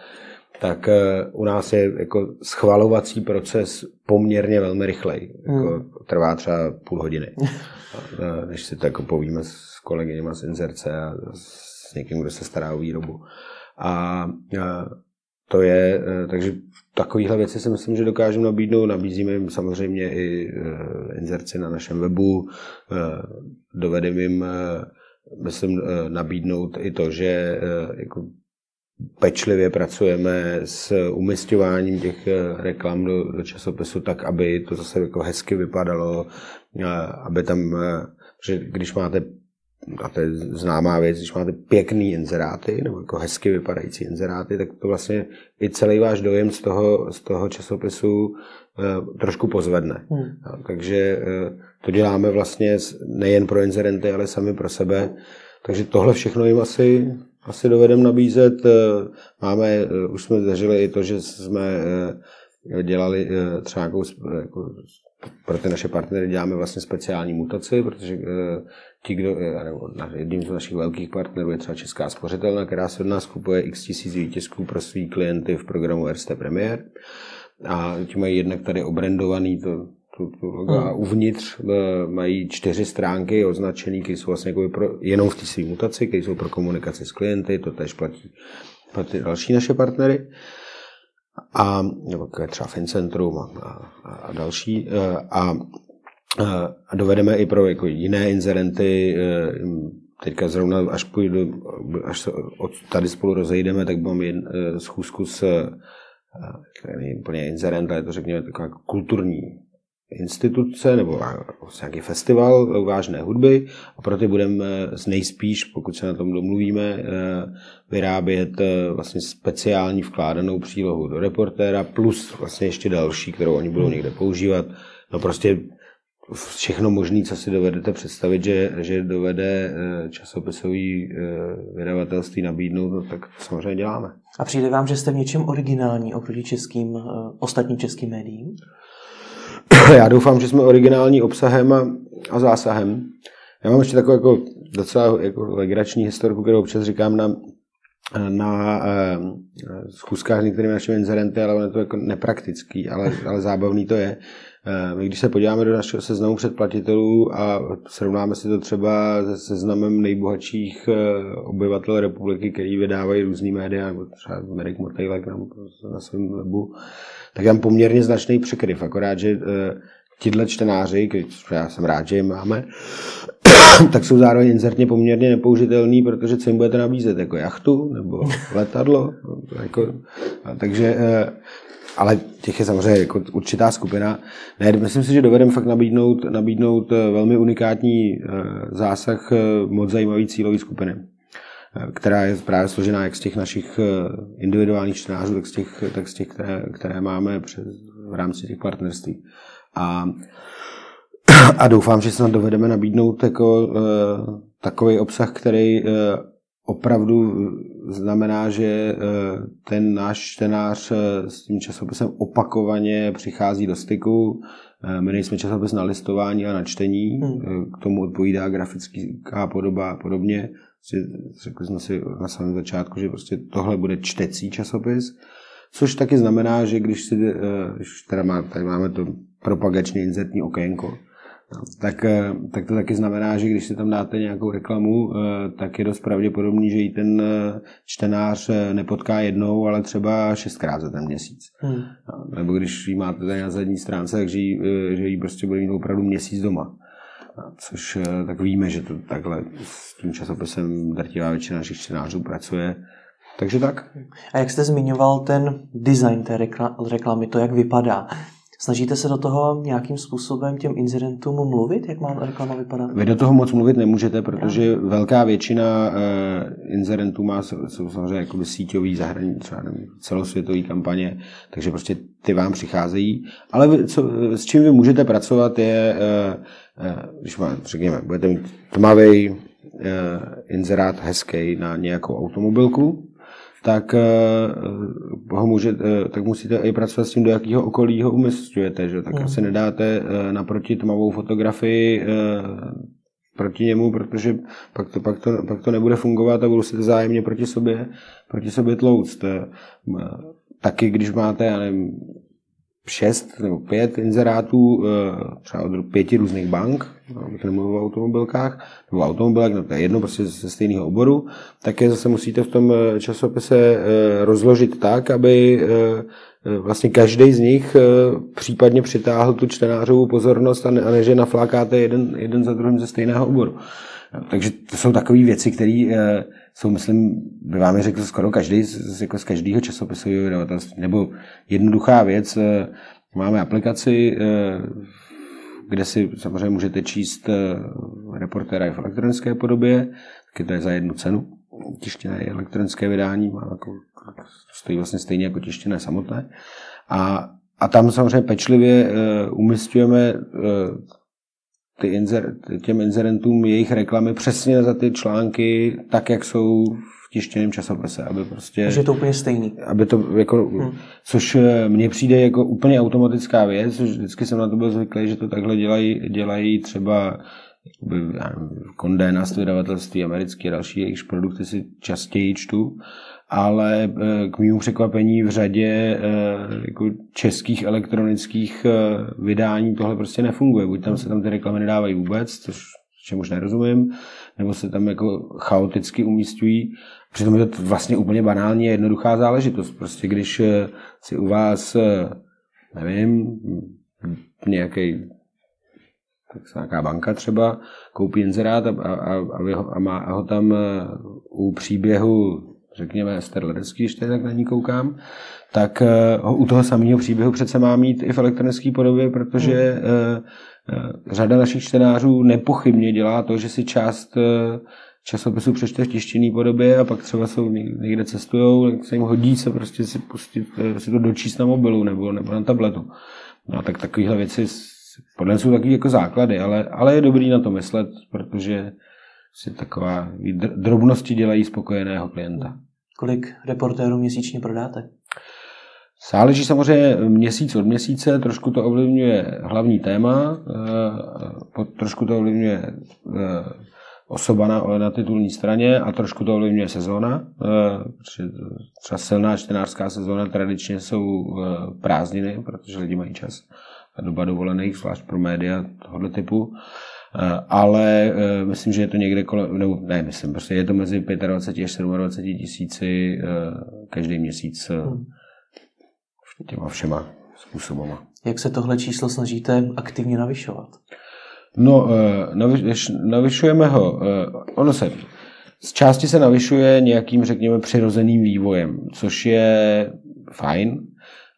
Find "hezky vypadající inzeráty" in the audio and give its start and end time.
43.18-44.58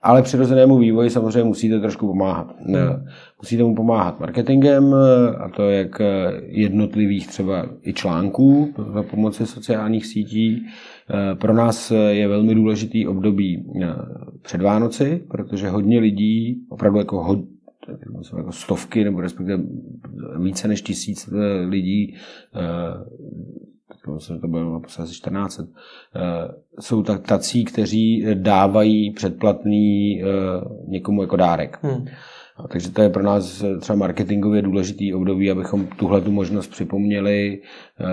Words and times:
ale 0.03 0.23
přirozenému 0.23 0.79
vývoji 0.79 1.11
samozřejmě 1.11 1.45
musíte 1.45 1.81
trošku 1.81 2.07
pomáhat. 2.07 2.55
Hmm. 2.59 2.77
Musíte 3.43 3.63
mu 3.63 3.75
pomáhat 3.75 4.21
marketingem, 4.21 4.95
a 5.39 5.49
to 5.57 5.71
jak 5.71 6.01
jednotlivých 6.47 7.29
třeba 7.29 7.67
i 7.83 7.93
článků 7.93 8.75
za 8.93 9.03
pomoci 9.03 9.47
sociálních 9.47 10.07
sítí. 10.07 10.67
Pro 11.35 11.55
nás 11.55 11.93
je 12.11 12.29
velmi 12.29 12.55
důležitý 12.55 13.07
období 13.07 13.65
před 14.43 14.63
Vánoci, 14.63 15.25
protože 15.31 15.69
hodně 15.69 15.99
lidí, 15.99 16.67
opravdu 16.69 16.99
jako, 16.99 17.23
hod, 17.23 17.39
jako 18.37 18.53
stovky 18.53 19.05
nebo 19.05 19.21
respektive 19.21 19.63
více 20.39 20.69
než 20.69 20.83
tisíc 20.83 21.31
lidí 21.69 22.15
myslím, 24.15 24.41
to 24.41 24.49
bylo 24.49 24.83
asi 24.99 25.15
14, 25.15 25.61
eh, 25.61 25.69
jsou 26.81 27.03
tak 27.03 27.27
tací, 27.27 27.65
kteří 27.65 28.27
dávají 28.35 29.13
předplatný 29.13 30.23
eh, 30.23 30.27
někomu 30.89 31.23
jako 31.23 31.37
dárek. 31.37 31.79
Hmm. 31.83 32.07
Takže 32.69 32.91
to 32.91 33.03
je 33.03 33.09
pro 33.09 33.23
nás 33.23 33.65
třeba 33.81 33.97
marketingově 33.97 34.63
důležitý 34.63 35.15
období, 35.15 35.51
abychom 35.51 35.87
tuhle 35.87 36.21
tu 36.21 36.31
možnost 36.31 36.67
připomněli 36.67 37.63
eh, 38.01 38.05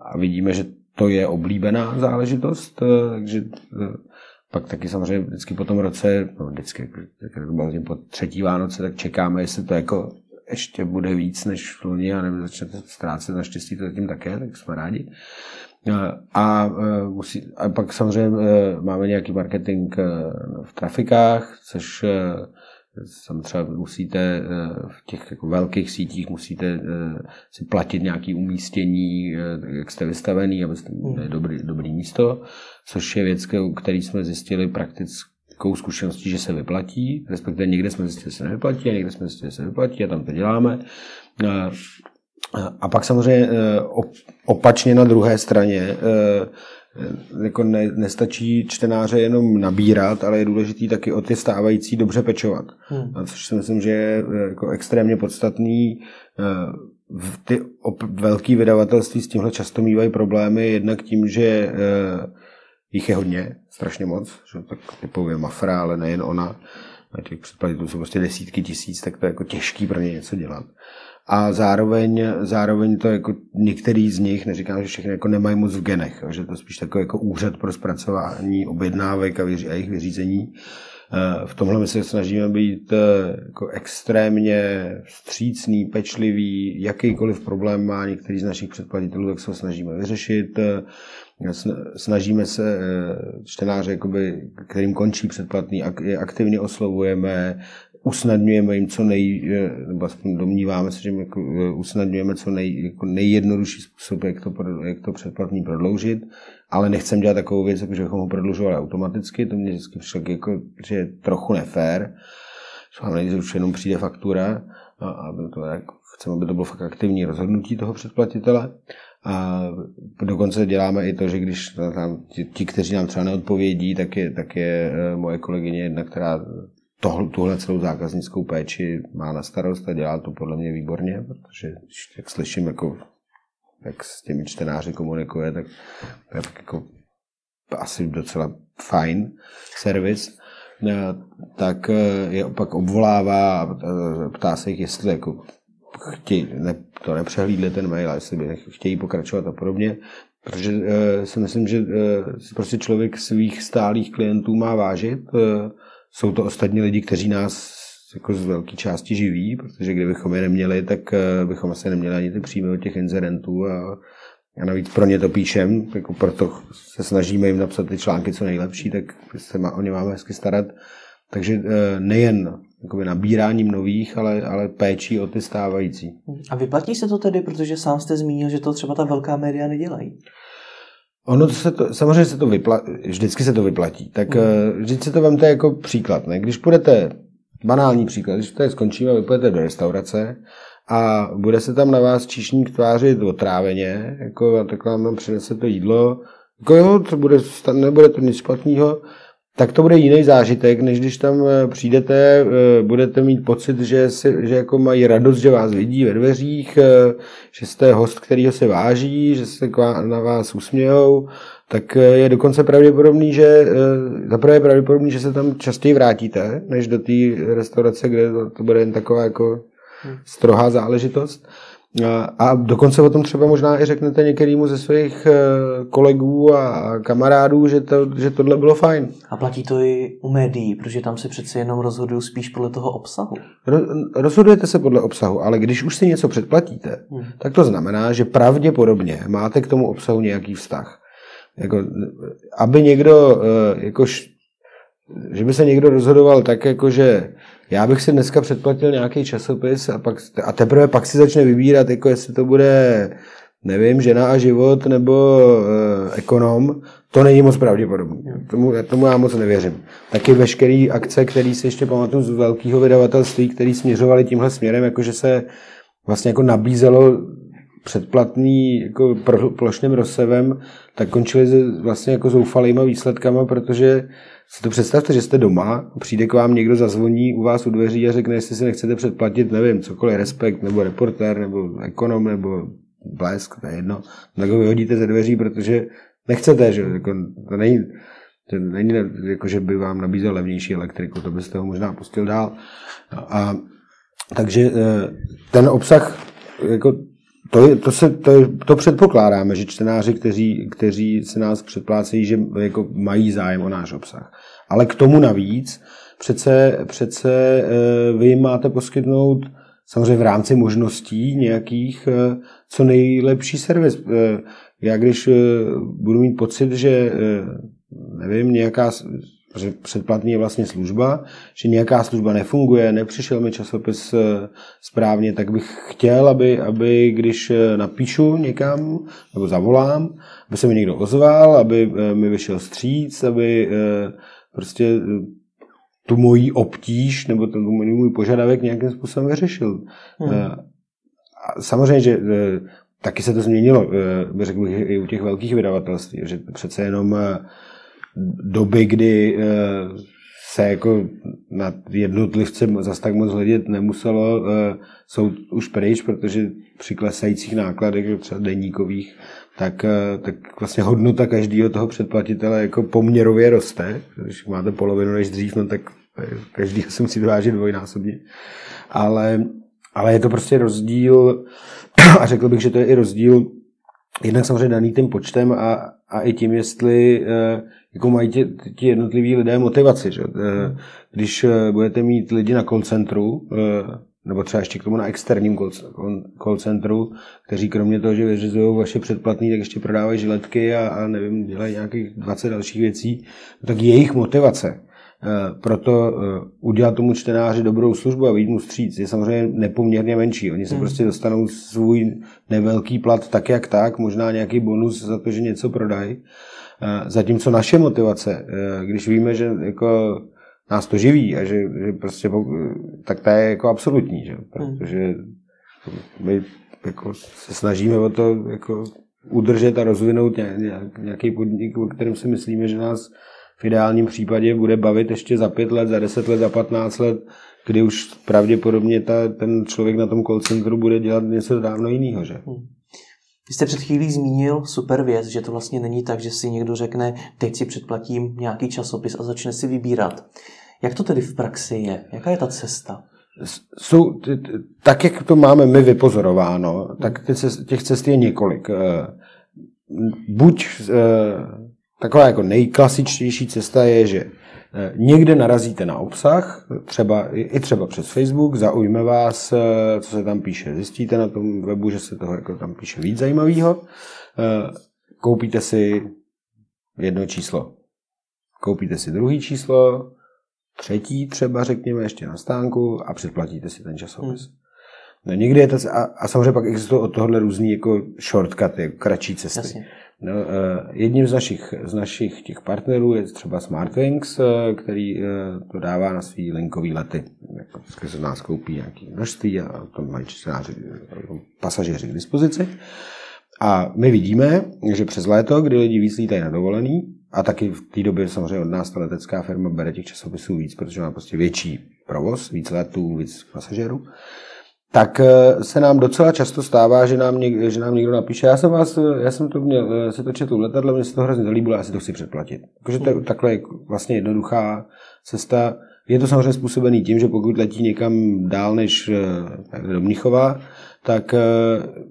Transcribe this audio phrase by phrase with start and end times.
[0.00, 0.64] a vidíme, že
[0.94, 3.44] to je oblíbená záležitost, takže
[4.50, 6.90] pak taky samozřejmě vždycky po tom roce, no vždycky,
[7.22, 10.12] jak po třetí Vánoce, tak čekáme, jestli to jako
[10.52, 14.56] ještě bude víc než v loni a nebo začnete ztrácet, naštěstí to zatím také, tak
[14.56, 15.10] jsme rádi.
[16.34, 19.96] A, e, musí, a pak samozřejmě e, máme nějaký marketing
[20.62, 22.04] v trafikách, což
[23.28, 24.42] tam třeba musíte
[24.88, 26.80] v těch jako velkých sítích musíte
[27.50, 29.30] si platit nějaké umístění,
[29.68, 32.42] jak jste vystavený, abyste měli dobrý, dobrý místo,
[32.86, 33.46] což je věc,
[33.76, 35.31] který jsme zjistili prakticky
[35.62, 39.26] takovou zkušeností, že se vyplatí, respektive někde jsme zjistili, že se nevyplatí, a někde jsme
[39.26, 40.78] zjistili, že se vyplatí a tam to děláme.
[42.80, 43.80] A pak samozřejmě e,
[44.46, 45.96] opačně na druhé straně e,
[47.44, 52.64] jako ne, nestačí čtenáře jenom nabírat, ale je důležitý taky o ty stávající dobře pečovat.
[52.78, 53.12] Hmm.
[53.14, 56.00] A což si myslím, že je jako extrémně podstatný
[57.44, 57.60] ty
[58.20, 61.72] velké vydavatelství s tímhle často mývají problémy, jednak tím, že
[62.92, 66.56] jich je hodně, strašně moc, že tak typově Mafra, ale nejen ona,
[67.28, 70.64] těch předplatitelů jsou prostě desítky tisíc, tak to je jako těžký pro ně něco dělat.
[71.26, 75.82] A zároveň, zároveň to jako některý z nich, neříkám, že všechny jako nemají moc v
[75.82, 80.52] genech, že to spíš takový jako úřad pro zpracování objednávek a, vyří, a jejich vyřízení.
[81.14, 82.96] Eh, v tomhle my se snažíme být eh,
[83.46, 89.94] jako extrémně vstřícný, pečlivý, jakýkoliv problém má některý z našich předplatitelů, tak se ho snažíme
[89.94, 90.58] vyřešit.
[91.48, 91.52] Eh,
[91.96, 92.78] snažíme se
[93.44, 95.82] čtenáře, jakoby, kterým končí předplatný,
[96.18, 97.60] aktivně oslovujeme,
[98.04, 99.42] usnadňujeme jim co nej,
[99.88, 101.40] nebo aspoň domníváme se, že jim jako
[101.76, 104.54] usnadňujeme co nej, jako nejjednodušší způsob, jak to,
[104.84, 106.22] jak to předplatný prodloužit,
[106.70, 110.20] ale nechcem dělat takovou věc, jako že bychom ho prodlužovali automaticky, to mě vždycky přišlo
[110.28, 112.14] jako, že je trochu nefér,
[112.96, 114.64] že vám nejde, už jenom přijde faktura,
[114.98, 118.72] a, a to jako, chceme, aby to bylo fakt aktivní rozhodnutí toho předplatitele.
[119.24, 119.62] A
[120.22, 124.30] dokonce děláme i to, že když tam ti, ti kteří nám třeba neodpovědí, tak je,
[124.30, 126.44] tak je eh, moje kolegyně jedna, která
[127.00, 131.74] tohle, tuhle celou zákaznickou péči má na starost a dělá to podle mě výborně, protože
[132.16, 132.98] jak slyším, jako,
[133.84, 135.66] jak s těmi čtenáři komunikuje, tak
[136.34, 136.82] je jako
[137.78, 139.32] asi docela fajn
[139.76, 140.38] servis,
[140.88, 140.94] eh,
[141.56, 143.74] tak eh, je opak obvolává a
[144.28, 145.42] ptá se jich, jestli jako
[146.12, 146.74] chtějí, ne,
[147.04, 149.96] to nepřehlídli ten mail, jestli by chtějí pokračovat a podobně,
[150.44, 150.84] protože uh,
[151.24, 151.84] si myslím, že
[152.38, 155.40] si prostě člověk svých stálých klientů má vážit, uh,
[156.10, 157.82] jsou to ostatní lidi, kteří nás
[158.14, 162.30] jako z velké části živí, protože kdybychom je neměli, tak eh, bychom asi neměli ani
[162.30, 163.98] ty příjmy od těch inzerentů a,
[164.62, 168.44] a navíc pro ně to píšem, jako proto se snažíme jim napsat ty články co
[168.44, 169.04] nejlepší, tak
[169.36, 170.66] se má, o ně máme hezky starat.
[171.30, 176.12] Takže eh, nejen jakoby nabíráním nových, ale, ale péčí o ty stávající.
[176.50, 179.68] A vyplatí se to tedy, protože sám jste zmínil, že to třeba ta velká média
[179.68, 180.18] nedělají?
[181.26, 184.10] Ono se to, samozřejmě se to vyplatí, vždycky se to vyplatí.
[184.10, 184.42] Tak mm.
[184.80, 186.26] vždyť si to vemte jako příklad.
[186.26, 186.40] Ne?
[186.40, 187.10] Když půjdete,
[187.64, 190.36] banální příklad, když tady skončíme a vy půjdete do restaurace
[190.90, 196.20] a bude se tam na vás číšník tvářit otráveně, jako takhle vám přinese to jídlo,
[196.60, 197.38] jako jo, to bude,
[197.72, 199.02] nebude to nic špatného,
[199.56, 204.10] tak to bude jiný zážitek, než když tam eh, přijdete, eh, budete mít pocit, že,
[204.10, 207.14] si, že jako mají radost, že vás vidí ve dveřích, eh,
[207.52, 209.70] že jste host, kterýho se váží, že se
[210.04, 211.28] na vás usmějou,
[211.68, 213.66] tak je dokonce pravděpodobný, že
[214.30, 217.12] zaprvé je pravděpodobný, že se tam častěji vrátíte, než do té
[217.54, 219.60] restaurace, kde to, to bude jen taková jako
[220.02, 220.16] hmm.
[220.24, 221.48] strohá záležitost.
[222.38, 225.32] A dokonce o tom třeba možná i řeknete některému ze svých eh,
[225.90, 229.08] kolegů a kamarádů, že, to, že tohle bylo fajn.
[229.30, 232.90] A platí to i u médií, protože tam se přece jenom rozhoduju spíš podle toho
[232.90, 233.34] obsahu.
[234.16, 237.24] Rozhodujete se podle obsahu, ale když už si něco předplatíte, hmm.
[237.38, 240.98] tak to znamená, že pravděpodobně máte k tomu obsahu nějaký vztah.
[241.56, 241.84] Jako,
[242.58, 244.31] aby někdo, eh, jakož,
[245.32, 247.32] že by se někdo rozhodoval tak, jako že
[247.70, 251.90] já bych si dneska předplatil nějaký časopis a, pak, a teprve pak si začne vybírat,
[251.90, 253.10] jako jestli to bude,
[253.64, 256.80] nevím, žena a život nebo e, ekonom,
[257.10, 258.46] to není moc pravděpodobné.
[258.50, 259.82] Tomu, tomu já moc nevěřím.
[260.12, 265.12] Taky veškeré akce, které si ještě pamatuju z velkého vydavatelství, které směřovaly tímhle směrem, jakože
[265.12, 265.42] se
[266.06, 267.18] vlastně jako nabízelo
[267.84, 269.16] předplatný jako
[269.58, 270.60] plošným rozsevem,
[270.94, 274.08] tak končili vlastně jako zoufalýma výsledkama, protože
[274.54, 278.08] si to představte, že jste doma, přijde k vám někdo, zazvoní u vás u dveří
[278.08, 282.48] a řekne, jestli si nechcete předplatit, nevím, cokoliv, respekt, nebo reportér, nebo ekonom, nebo
[283.04, 284.02] blesk, to je jedno,
[284.36, 285.86] tak ho vyhodíte ze dveří, protože
[286.28, 287.14] nechcete, že jako,
[287.48, 287.78] to není,
[288.50, 288.94] to není
[289.24, 292.52] jako, že by vám nabízel levnější elektriku, to byste ho možná pustil dál.
[293.16, 293.56] A,
[294.36, 295.10] takže eh,
[295.50, 296.26] ten obsah
[296.68, 296.94] jako
[297.52, 302.88] to, to, se, to, to předpokládáme, že čtenáři, kteří, kteří se nás předplácejí, že jako
[302.92, 304.32] mají zájem o náš obsah.
[304.68, 305.80] Ale k tomu navíc
[306.18, 309.40] přece, přece eh, vy jim máte poskytnout
[309.86, 312.36] samozřejmě v rámci možností nějakých eh,
[312.68, 314.02] co nejlepší servis.
[314.12, 314.38] Eh,
[314.82, 315.28] já když
[316.00, 317.12] budu mít pocit, že
[318.18, 318.90] nevím, nějaká
[319.82, 321.24] předplatný je vlastně služba,
[321.54, 324.48] že nějaká služba nefunguje, nepřišel mi časopis eh,
[324.80, 328.98] správně, tak bych chtěl, aby, aby když eh, napíšu někam
[329.34, 330.14] nebo zavolám,
[330.48, 333.68] aby se mi někdo ozval, aby eh, mi vyšel stříc, aby
[334.52, 335.00] prostě
[336.06, 339.84] tu mojí obtíž nebo ten můj požadavek nějakým způsobem vyřešil.
[340.18, 340.30] Hmm.
[341.60, 342.20] Samozřejmě, že
[343.02, 343.90] taky se to změnilo,
[344.40, 347.16] řekl bych, i u těch velkých vydavatelství, že přece jenom
[348.42, 349.44] doby, kdy eh,
[350.52, 351.08] se jako
[351.50, 358.20] na jednotlivce zas tak moc hledět nemuselo, eh, jsou už pryč, protože při klesajících nákladech,
[358.20, 359.16] třeba deníkových,
[359.58, 364.00] tak, eh, tak vlastně hodnota každého toho předplatitele jako poměrově roste.
[364.24, 365.80] Když máte polovinu než dřív, no tak
[366.52, 368.18] každý se musí dovážet dvojnásobně.
[368.90, 369.44] Ale,
[369.94, 371.44] ale je to prostě rozdíl,
[372.20, 373.46] a řekl bych, že to je i rozdíl
[374.24, 377.62] jednak samozřejmě daný tím počtem a, a i tím, jestli eh,
[377.94, 378.44] jako mají ti,
[378.76, 380.12] ti jednotliví lidé motivaci.
[380.12, 380.22] Že?
[380.22, 380.76] Eh,
[381.12, 383.48] když eh, budete mít lidi na call centru,
[384.24, 385.58] nebo třeba ještě k tomu na externím
[386.42, 387.12] call centru,
[387.46, 391.72] kteří kromě toho, že vyřizují vaše předplatný, tak ještě prodávají žiletky a, a nevím, dělají
[391.72, 393.24] nějakých 20 dalších věcí,
[393.66, 394.80] tak jejich motivace
[395.62, 396.12] proto
[396.60, 400.52] udělat tomu čtenáři dobrou službu a vyjít mu stříc je samozřejmě nepoměrně menší.
[400.52, 400.82] Oni se hmm.
[400.82, 402.14] prostě dostanou svůj
[402.50, 406.22] nevelký plat tak jak tak, možná nějaký bonus za to, že něco prodají.
[407.06, 408.46] Zatímco naše motivace,
[408.84, 410.20] když víme, že jako
[410.70, 412.30] nás to živí a že, že prostě,
[413.04, 414.32] tak ta je jako absolutní, že?
[414.32, 414.78] Hmm.
[414.78, 415.14] protože
[416.20, 416.42] my
[416.86, 418.84] jako se snažíme o to jako
[419.30, 420.36] udržet a rozvinout
[420.98, 423.10] nějaký podnik, o kterém si myslíme, že nás
[423.62, 427.16] v ideálním případě bude bavit ještě za pět let, za deset let, za patnáct let,
[427.66, 432.24] kdy už pravděpodobně ta, ten člověk na tom call centru bude dělat něco dávno jiného.
[432.24, 432.34] Že?
[432.34, 432.66] Hmm.
[433.48, 436.76] Vy jste před chvílí zmínil super věc, že to vlastně není tak, že si někdo
[436.76, 440.26] řekne, teď si předplatím nějaký časopis a začne si vybírat.
[440.82, 442.04] Jak to tedy v praxi je?
[442.12, 443.02] Jaká je ta cesta?
[443.78, 444.20] Jsou,
[444.82, 447.26] tak, jak to máme my vypozorováno, tak
[447.66, 448.70] těch cest je několik.
[448.70, 449.06] Eh,
[450.28, 451.71] buď eh,
[452.02, 458.12] taková jako nejklasičtější cesta je, že eh, někde narazíte na obsah, třeba, i třeba přes
[458.12, 459.54] Facebook, zaujme vás,
[460.00, 460.74] co se tam píše.
[460.74, 463.82] Zjistíte na tom webu, že se toho jako tam píše víc zajímavého.
[465.20, 466.10] Koupíte si
[466.98, 467.76] jedno číslo.
[468.60, 470.12] Koupíte si druhý číslo,
[470.76, 474.46] třetí třeba, řekněme, ještě na stánku a předplatíte si ten časopis.
[474.46, 474.56] Hmm.
[475.26, 478.96] No, někdy je to, a, a samozřejmě pak existují od tohohle různý jako shortcuty, jako
[478.98, 479.58] kratší cesty.
[479.58, 479.86] Jasně.
[480.22, 480.46] No, uh,
[480.92, 484.44] jedním z našich, z našich těch partnerů je třeba Smartwings, uh,
[484.76, 485.24] který uh,
[485.72, 487.24] to dává na svý linkový lety.
[487.58, 490.74] Jako, se nás koupí nějaké množství a to mají čtenáři,
[491.60, 492.68] pasažéři k dispozici.
[493.60, 494.64] A my vidíme,
[494.94, 498.58] že přes léto, kdy lidi víc lítají na dovolený, a taky v té době samozřejmě
[498.58, 502.70] od nás ta letecká firma bere těch časopisů víc, protože má prostě větší provoz, víc
[502.70, 504.04] letů, víc pasažerů.
[504.92, 508.56] Tak eh, se nám docela často stává, že nám, něk, že nám někdo napíše, já
[508.56, 511.20] jsem vás, já jsem to měl, eh, se to četl v letadle, mě se to
[511.20, 512.62] hrozně zalíbilo, já si to chci předplatit.
[512.84, 514.86] Takže to je takhle vlastně jednoduchá
[515.24, 515.74] cesta.
[516.08, 518.12] Je to samozřejmě způsobený tím, že pokud letí někam
[518.48, 520.60] dál než eh, do Mnichova,
[521.04, 521.38] tak eh,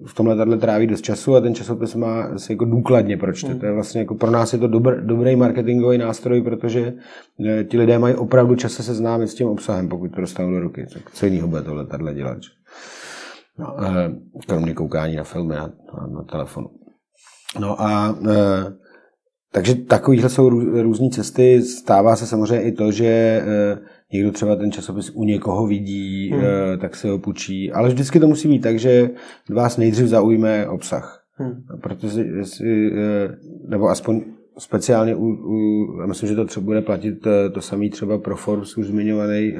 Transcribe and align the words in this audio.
v 0.06 0.14
tom 0.14 0.26
letadle 0.26 0.56
tráví 0.56 0.86
dost 0.86 1.02
času 1.02 1.36
a 1.36 1.40
ten 1.40 1.54
časopis 1.54 1.94
má 1.94 2.38
se 2.38 2.52
jako 2.52 2.64
důkladně 2.64 3.16
pročte. 3.16 3.48
Hmm. 3.48 3.60
To 3.60 3.66
je 3.66 3.72
vlastně 3.72 4.00
jako 4.00 4.14
pro 4.14 4.30
nás 4.30 4.52
je 4.52 4.58
to 4.58 4.68
dobr, 4.68 5.00
dobrý 5.00 5.36
marketingový 5.36 5.98
nástroj, 5.98 6.42
protože 6.42 6.92
eh, 7.46 7.64
ti 7.64 7.78
lidé 7.78 7.98
mají 7.98 8.14
opravdu 8.14 8.54
čas 8.54 8.72
se 8.72 8.82
seznámit 8.82 9.28
s 9.28 9.34
tím 9.34 9.48
obsahem, 9.48 9.88
pokud 9.88 10.14
to 10.14 10.20
dostanou 10.20 10.50
do 10.50 10.60
ruky. 10.60 10.86
Tak 10.92 11.10
co 11.12 11.26
jiného 11.26 11.48
bude 11.48 11.62
to 11.62 11.74
letadle 11.74 12.14
dělat? 12.14 12.38
No, 13.58 13.76
kromě 14.46 14.74
koukání 14.74 15.16
na 15.16 15.24
filmy 15.24 15.56
a 15.56 15.66
na, 15.66 16.06
na 16.06 16.22
telefonu. 16.22 16.70
No 17.60 17.82
a 17.82 18.16
takže 19.52 19.74
takovýhle 19.74 20.28
jsou 20.28 20.48
různé 20.82 21.10
cesty. 21.10 21.62
Stává 21.62 22.16
se 22.16 22.26
samozřejmě 22.26 22.62
i 22.62 22.72
to, 22.72 22.92
že 22.92 23.42
někdo 24.12 24.32
třeba 24.32 24.56
ten 24.56 24.72
časopis 24.72 25.10
u 25.14 25.24
někoho 25.24 25.66
vidí, 25.66 26.30
hmm. 26.30 26.42
Eh, 26.44 26.76
tak 26.76 26.96
se 26.96 27.08
ho 27.08 27.18
půjčí. 27.18 27.72
Ale 27.72 27.88
vždycky 27.88 28.20
to 28.20 28.28
musí 28.28 28.48
být 28.48 28.60
tak, 28.60 28.78
že 28.78 29.10
vás 29.50 29.76
nejdřív 29.76 30.06
zaujme 30.06 30.68
obsah. 30.68 31.24
Hmm. 31.34 31.62
Protože 31.82 32.22
jestli, 32.22 32.92
eh, 32.92 33.36
nebo 33.68 33.88
aspoň 33.88 34.20
speciálně 34.58 35.16
u, 35.16 35.26
u, 35.26 35.86
já 36.00 36.06
myslím, 36.06 36.28
že 36.28 36.36
to 36.36 36.44
třeba 36.44 36.64
bude 36.64 36.80
platit 36.80 37.26
eh, 37.26 37.50
to 37.50 37.60
samé 37.60 37.88
třeba 37.88 38.18
pro 38.18 38.36
Forbes 38.36 38.76
už 38.76 38.86
zmiňovaný, 38.86 39.56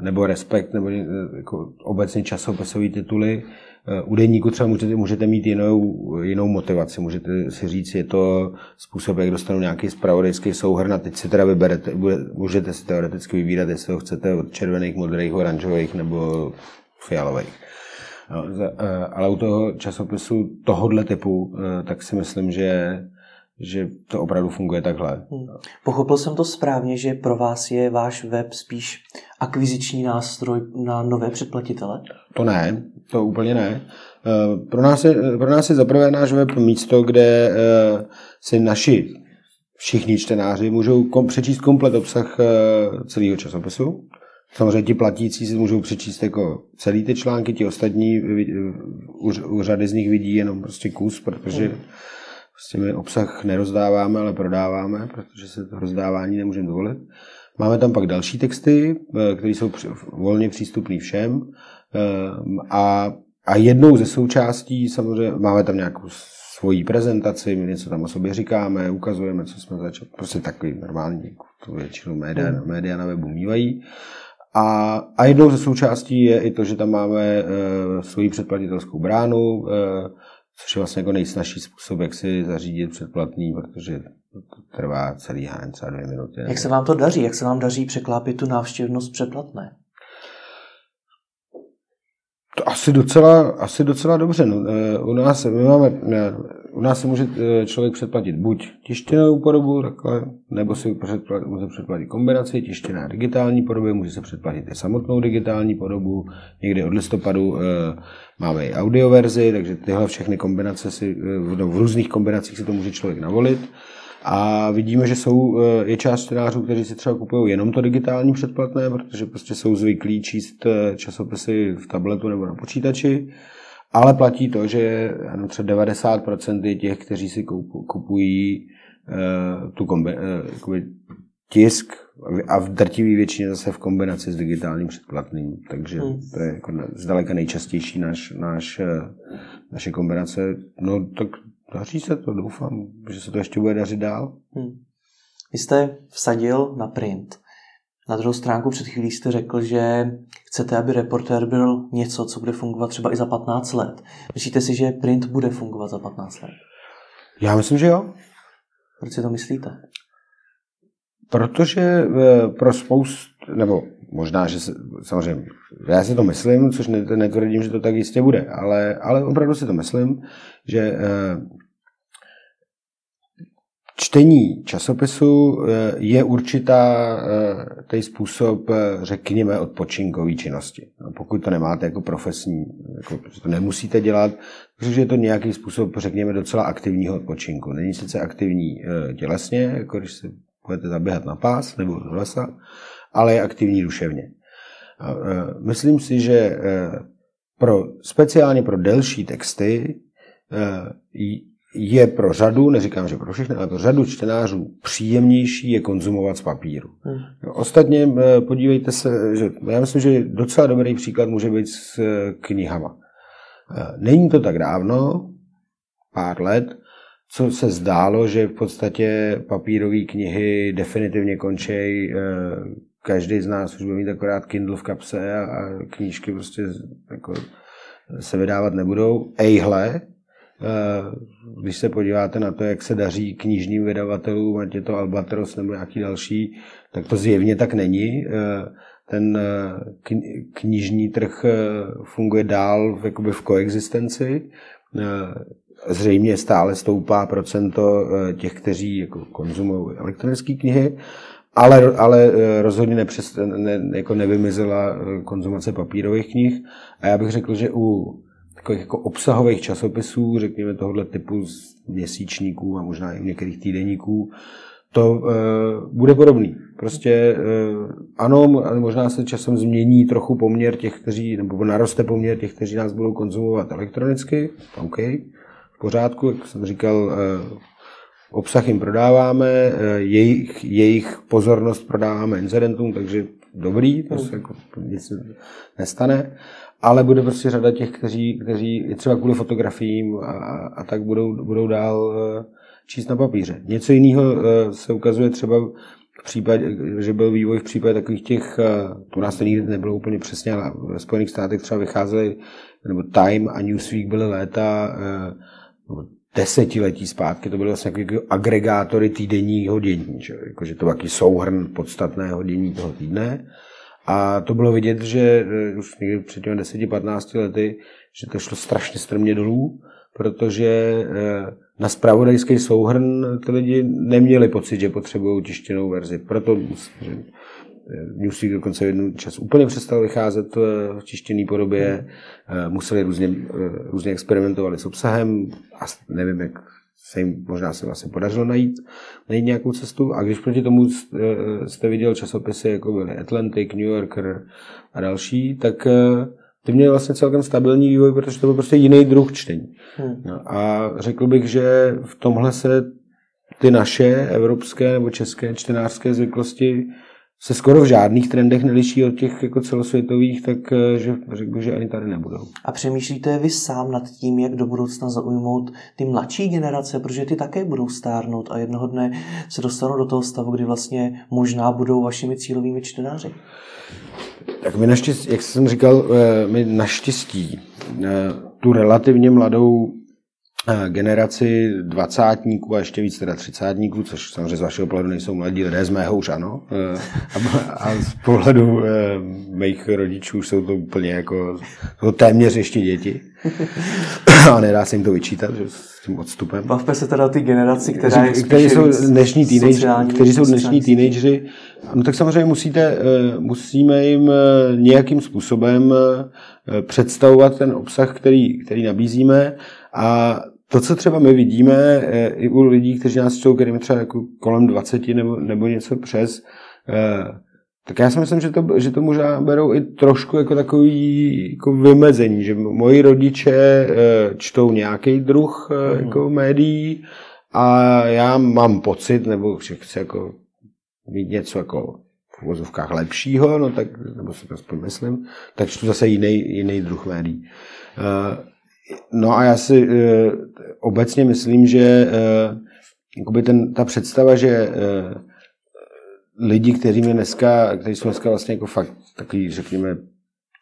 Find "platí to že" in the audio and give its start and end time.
124.14-125.10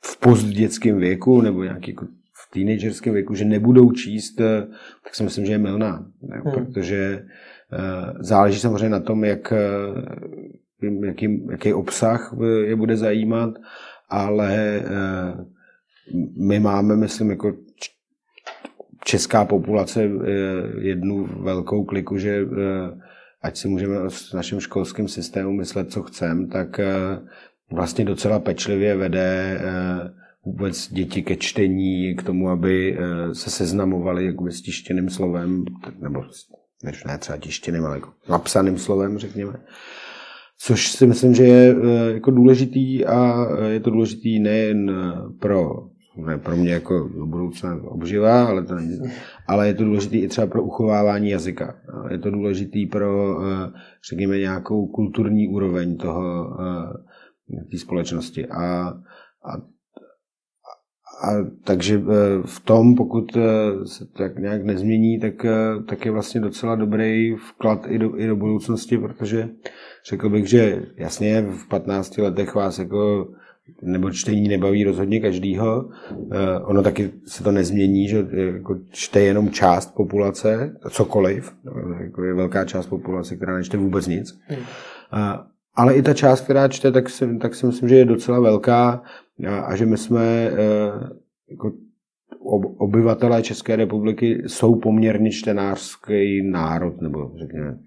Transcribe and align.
v 0.05 0.21
postdětském 0.21 0.99
věku 0.99 1.41
nebo 1.41 1.63
nějaký 1.65 1.91
jako 1.91 2.07
v 2.33 2.51
teenagerském 2.53 3.15
věku, 3.15 3.35
že 3.35 3.45
nebudou 3.45 3.93
číst, 3.93 4.35
tak 5.05 5.15
si 5.15 5.23
myslím, 5.23 5.47
že 5.47 5.53
je 5.53 5.59
milná. 5.59 6.07
Ne? 6.23 6.43
Hmm. 6.45 6.53
Protože 6.53 7.27
záleží 8.21 8.61
samozřejmě 8.61 8.89
na 8.89 9.01
tom, 9.01 9.25
jak, 9.25 9.53
jaký, 11.05 11.47
jaký 11.51 11.73
obsah 11.73 12.35
je 12.65 12.77
bude 12.77 12.97
zajímat, 12.97 13.55
ale 14.09 14.83
my 16.37 16.61
máme, 16.61 16.97
myslím, 16.97 17.31
jako 17.31 17.53
česká 19.05 19.45
populace 19.45 20.05
eh, 20.05 20.09
jednu 20.81 21.29
velkou 21.43 21.85
kliku, 21.85 22.19
že 22.19 22.31
eh, 22.31 22.47
ať 23.43 23.57
si 23.57 23.69
můžeme 23.69 23.97
s 24.09 24.33
naším 24.33 24.61
školským 24.61 25.09
systému 25.09 25.53
myslet, 25.53 25.93
co 25.93 26.03
chceme, 26.03 26.47
tak 26.47 26.79
eh, 26.79 26.93
vlastně 27.73 28.05
docela 28.05 28.39
pečlivě 28.39 28.97
vede 28.97 29.61
vůbec 30.45 30.93
děti 30.93 31.23
ke 31.23 31.37
čtení, 31.37 32.15
k 32.17 32.23
tomu, 32.23 32.49
aby 32.49 32.99
se 33.33 33.51
seznamovali 33.51 34.27
jako 34.27 34.51
s 34.51 34.63
tištěným 34.63 35.11
slovem, 35.11 35.65
nebo 36.01 36.25
než 36.85 37.05
ne 37.05 37.19
třeba 37.19 37.39
tištěným, 37.39 37.85
ale 37.85 37.97
jako 37.97 38.11
napsaným 38.29 38.79
slovem, 38.79 39.19
řekněme. 39.19 39.53
Což 40.59 40.89
si 40.89 41.07
myslím, 41.07 41.35
že 41.35 41.45
je 41.45 41.75
jako 42.13 42.31
důležitý 42.31 43.07
a 43.07 43.47
je 43.67 43.81
to 43.81 43.91
důležitý 43.91 44.41
nejen 44.41 44.91
pro 45.41 45.92
ne 46.17 46.39
pro 46.39 46.57
mě 46.57 46.73
jako 46.73 47.09
do 47.09 47.27
budoucna 47.27 47.81
obživa, 47.85 48.45
ale, 48.45 48.63
to 48.63 48.75
není, 48.75 48.99
ale 49.47 49.67
je 49.67 49.75
to 49.75 49.85
důležité 49.85 50.17
i 50.17 50.29
třeba 50.29 50.47
pro 50.47 50.63
uchovávání 50.63 51.31
jazyka. 51.31 51.75
Je 52.11 52.19
to 52.19 52.31
důležité 52.31 52.79
pro, 52.91 53.41
eh, 53.43 53.71
řekněme, 54.11 54.39
nějakou 54.39 54.87
kulturní 54.87 55.49
úroveň 55.49 55.97
toho, 55.97 56.57
eh, 56.61 57.65
té 57.71 57.79
společnosti. 57.79 58.47
A, 58.47 58.63
a, 59.45 59.53
a 61.25 61.29
takže 61.65 62.03
eh, 62.03 62.43
v 62.47 62.61
tom, 62.61 62.95
pokud 62.95 63.37
se 63.85 64.07
tak 64.17 64.39
nějak 64.39 64.65
nezmění, 64.65 65.21
tak, 65.21 65.47
tak 65.89 66.05
je 66.05 66.13
vlastně 66.13 66.41
docela 66.41 66.77
dobrý 66.77 67.35
vklad 67.35 67.87
i 67.89 67.99
do, 67.99 68.21
i 68.21 68.27
do 68.27 68.37
budoucnosti, 68.37 68.99
protože 68.99 69.49
řekl 70.09 70.31
bych, 70.31 70.47
že 70.47 70.83
jasně 70.97 71.43
v 71.43 71.69
15 71.69 72.19
letech 72.19 72.55
vás 72.55 72.79
jako 72.79 73.29
nebo 73.83 74.11
čtení 74.11 74.49
nebaví 74.49 74.85
rozhodně 74.85 75.21
každýho. 75.21 75.91
Eh, 76.33 76.59
ono 76.65 76.83
taky 76.83 77.11
se 77.27 77.45
to 77.45 77.53
nezmění, 77.53 78.09
že 78.09 78.27
jako 78.55 78.79
čte 78.91 79.21
jenom 79.21 79.51
část 79.51 79.95
populace, 79.95 80.77
cokoliv, 80.91 81.53
jako 82.01 82.25
je 82.25 82.35
velká 82.35 82.65
část 82.65 82.87
populace, 82.87 83.37
která 83.37 83.57
nečte 83.57 83.77
vůbec 83.77 84.07
nic. 84.07 84.39
Hmm. 84.47 84.65
Ale 85.75 85.95
i 85.95 86.03
ta 86.03 86.15
část, 86.15 86.41
která 86.41 86.69
čte, 86.69 86.93
tak 86.93 87.11
si, 87.11 87.39
tak 87.39 87.55
si 87.55 87.67
myslím, 87.67 87.89
že 87.89 87.97
je 87.97 88.05
docela 88.05 88.41
velká 88.41 89.03
a, 89.49 89.61
a 89.61 89.77
že 89.77 89.87
my 89.87 89.99
jsme 89.99 90.23
eh, 90.25 90.59
jako 91.51 91.73
obyvatelé 92.79 93.43
České 93.43 93.77
republiky 93.77 94.43
jsou 94.47 94.77
poměrně 94.77 95.31
čtenářský 95.31 96.51
národ, 96.51 97.01
nebo 97.01 97.33
řekněme, 97.39 97.79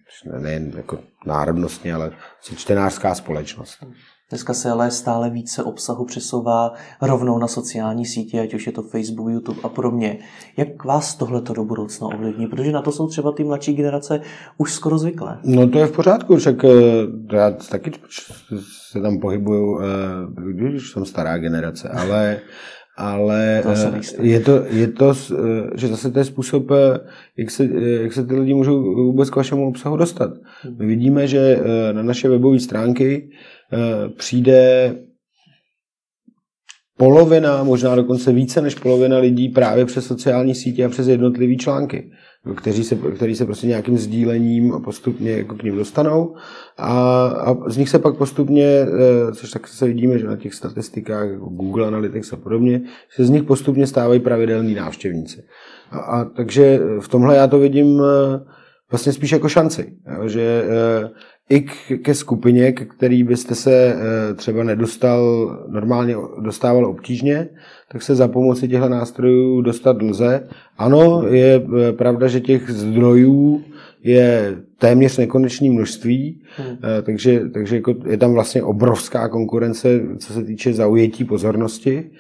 nejen 0.42 0.72
jako 0.78 1.00
národnostně, 1.26 1.94
ale 1.94 2.12
čtenářská 2.56 3.16
společnost. 3.16 3.86
Dneska 4.30 4.54
se 4.54 4.72
ale 4.72 4.92
stále 4.92 5.30
více 5.30 5.64
obsahu 5.64 6.06
přesouvá 6.06 6.74
rovnou 7.02 7.38
na 7.38 7.48
sociální 7.48 8.06
sítě, 8.06 8.40
ať 8.40 8.54
už 8.54 8.68
je 8.68 8.72
to 8.72 8.82
Facebook, 8.82 9.30
YouTube 9.30 9.62
a 9.64 9.70
podobně. 9.70 10.18
Jak 10.58 10.86
vás 10.86 11.16
tohle 11.16 11.42
do 11.42 11.66
budoucna 11.66 12.08
ovlivní? 12.08 12.48
Protože 12.48 12.72
na 12.72 12.82
to 12.82 12.92
jsou 12.92 13.08
třeba 13.08 13.32
ty 13.32 13.44
mladší 13.44 13.74
generace 13.74 14.22
už 14.58 14.74
skoro 14.74 14.98
zvyklé. 14.98 15.40
No 15.44 15.70
to 15.70 15.80
je 15.80 15.88
v 15.88 15.92
pořádku, 15.92 16.38
však 16.38 16.64
eh, 16.64 16.70
já 17.34 17.52
taky 17.52 17.92
se 18.92 19.02
tam 19.02 19.20
pohybuju, 19.20 19.80
eh, 19.82 19.86
když 20.54 20.92
jsem 20.92 21.06
stará 21.06 21.38
generace, 21.38 21.90
ale 21.90 22.40
ale 22.98 23.62
to 23.64 23.70
eh, 23.70 24.28
je 24.28 24.40
to, 24.40 24.64
je 24.70 24.88
to, 24.88 25.14
že 25.76 25.88
zase 25.88 26.12
to 26.12 26.20
je 26.20 26.26
způsob, 26.26 26.64
jak 27.38 27.52
se, 27.52 27.66
jak 28.02 28.14
se 28.14 28.26
ty 28.26 28.36
lidi 28.36 28.54
můžou 28.54 28.82
vůbec 28.96 29.30
k 29.30 29.36
vašemu 29.36 29.68
obsahu 29.68 29.98
dostat. 29.98 30.32
Hmm. 30.62 30.76
My 30.80 30.86
vidíme, 30.86 31.28
že 31.28 31.60
na 31.92 32.04
naše 32.04 32.30
webové 32.30 32.60
stránky 32.60 33.30
přijde 34.18 34.92
polovina, 36.98 37.64
možná 37.64 37.96
dokonce 37.96 38.34
více 38.34 38.62
než 38.62 38.76
polovina 38.76 39.18
lidí 39.18 39.50
právě 39.50 39.86
přes 39.86 40.06
sociální 40.06 40.56
sítě 40.56 40.86
a 40.86 40.90
přes 40.90 41.08
jednotlivé 41.08 41.56
články, 41.56 42.12
kteří 42.56 42.84
se, 42.84 42.96
který 42.96 43.36
se 43.36 43.46
prostě 43.46 43.68
nějakým 43.68 43.98
sdílením 43.98 44.74
postupně 44.84 45.32
jako 45.32 45.56
k 45.56 45.64
ním 45.64 45.76
dostanou 45.76 46.36
a, 46.78 47.28
a 47.28 47.70
z 47.70 47.78
nich 47.78 47.90
se 47.90 48.00
pak 48.00 48.18
postupně, 48.18 48.66
eh, 48.66 49.32
což 49.34 49.52
tak 49.52 49.68
se 49.68 49.86
vidíme, 49.86 50.20
že 50.20 50.28
na 50.28 50.36
těch 50.36 50.54
statistikách 50.54 51.30
jako 51.30 51.46
Google 51.46 51.88
Analytics 51.88 52.34
a 52.34 52.38
podobně, 52.38 52.82
se 53.10 53.26
z 53.26 53.30
nich 53.30 53.44
postupně 53.44 53.88
stávají 53.88 54.20
pravidelní 54.20 54.74
návštěvníci. 54.74 55.44
A, 55.92 56.00
a 56.00 56.26
takže 56.26 56.80
v 57.00 57.08
tomhle 57.08 57.36
já 57.36 57.48
to 57.48 57.60
vidím 57.60 58.02
eh, 58.02 58.40
vlastně 58.92 59.14
spíš 59.14 59.32
jako 59.32 59.50
šanci, 59.50 59.94
že 60.26 60.64
i 61.50 61.62
k, 61.62 61.72
ke 62.02 62.14
skupině, 62.16 62.72
k 62.72 62.96
který 62.96 63.24
byste 63.24 63.56
se 63.56 63.96
eh, 63.96 64.34
třeba 64.34 64.64
nedostal, 64.64 65.52
normálně 65.70 66.16
dostával 66.42 66.86
obtížně, 66.86 67.50
tak 67.92 68.02
se 68.02 68.16
za 68.16 68.28
pomoci 68.28 68.68
těchto 68.68 68.90
nástrojů 68.90 69.62
dostat 69.62 70.02
lze. 70.02 70.48
Ano, 70.78 71.24
je 71.28 71.66
eh, 71.90 71.94
pravda, 71.94 72.28
že 72.28 72.42
těch 72.42 72.70
zdrojů 72.70 73.64
je 74.04 74.56
téměř 74.78 75.18
nekonečné 75.18 75.70
množství, 75.70 76.42
hmm. 76.58 76.78
Eh, 76.84 77.02
takže, 77.02 77.42
takže 77.54 77.76
jako 77.76 77.96
je 78.06 78.18
tam 78.18 78.34
vlastně 78.34 78.64
obrovská 78.64 79.30
konkurence, 79.30 80.02
co 80.18 80.34
se 80.34 80.44
týče 80.44 80.74
zaujetí 80.74 81.24
pozornosti. 81.24 82.12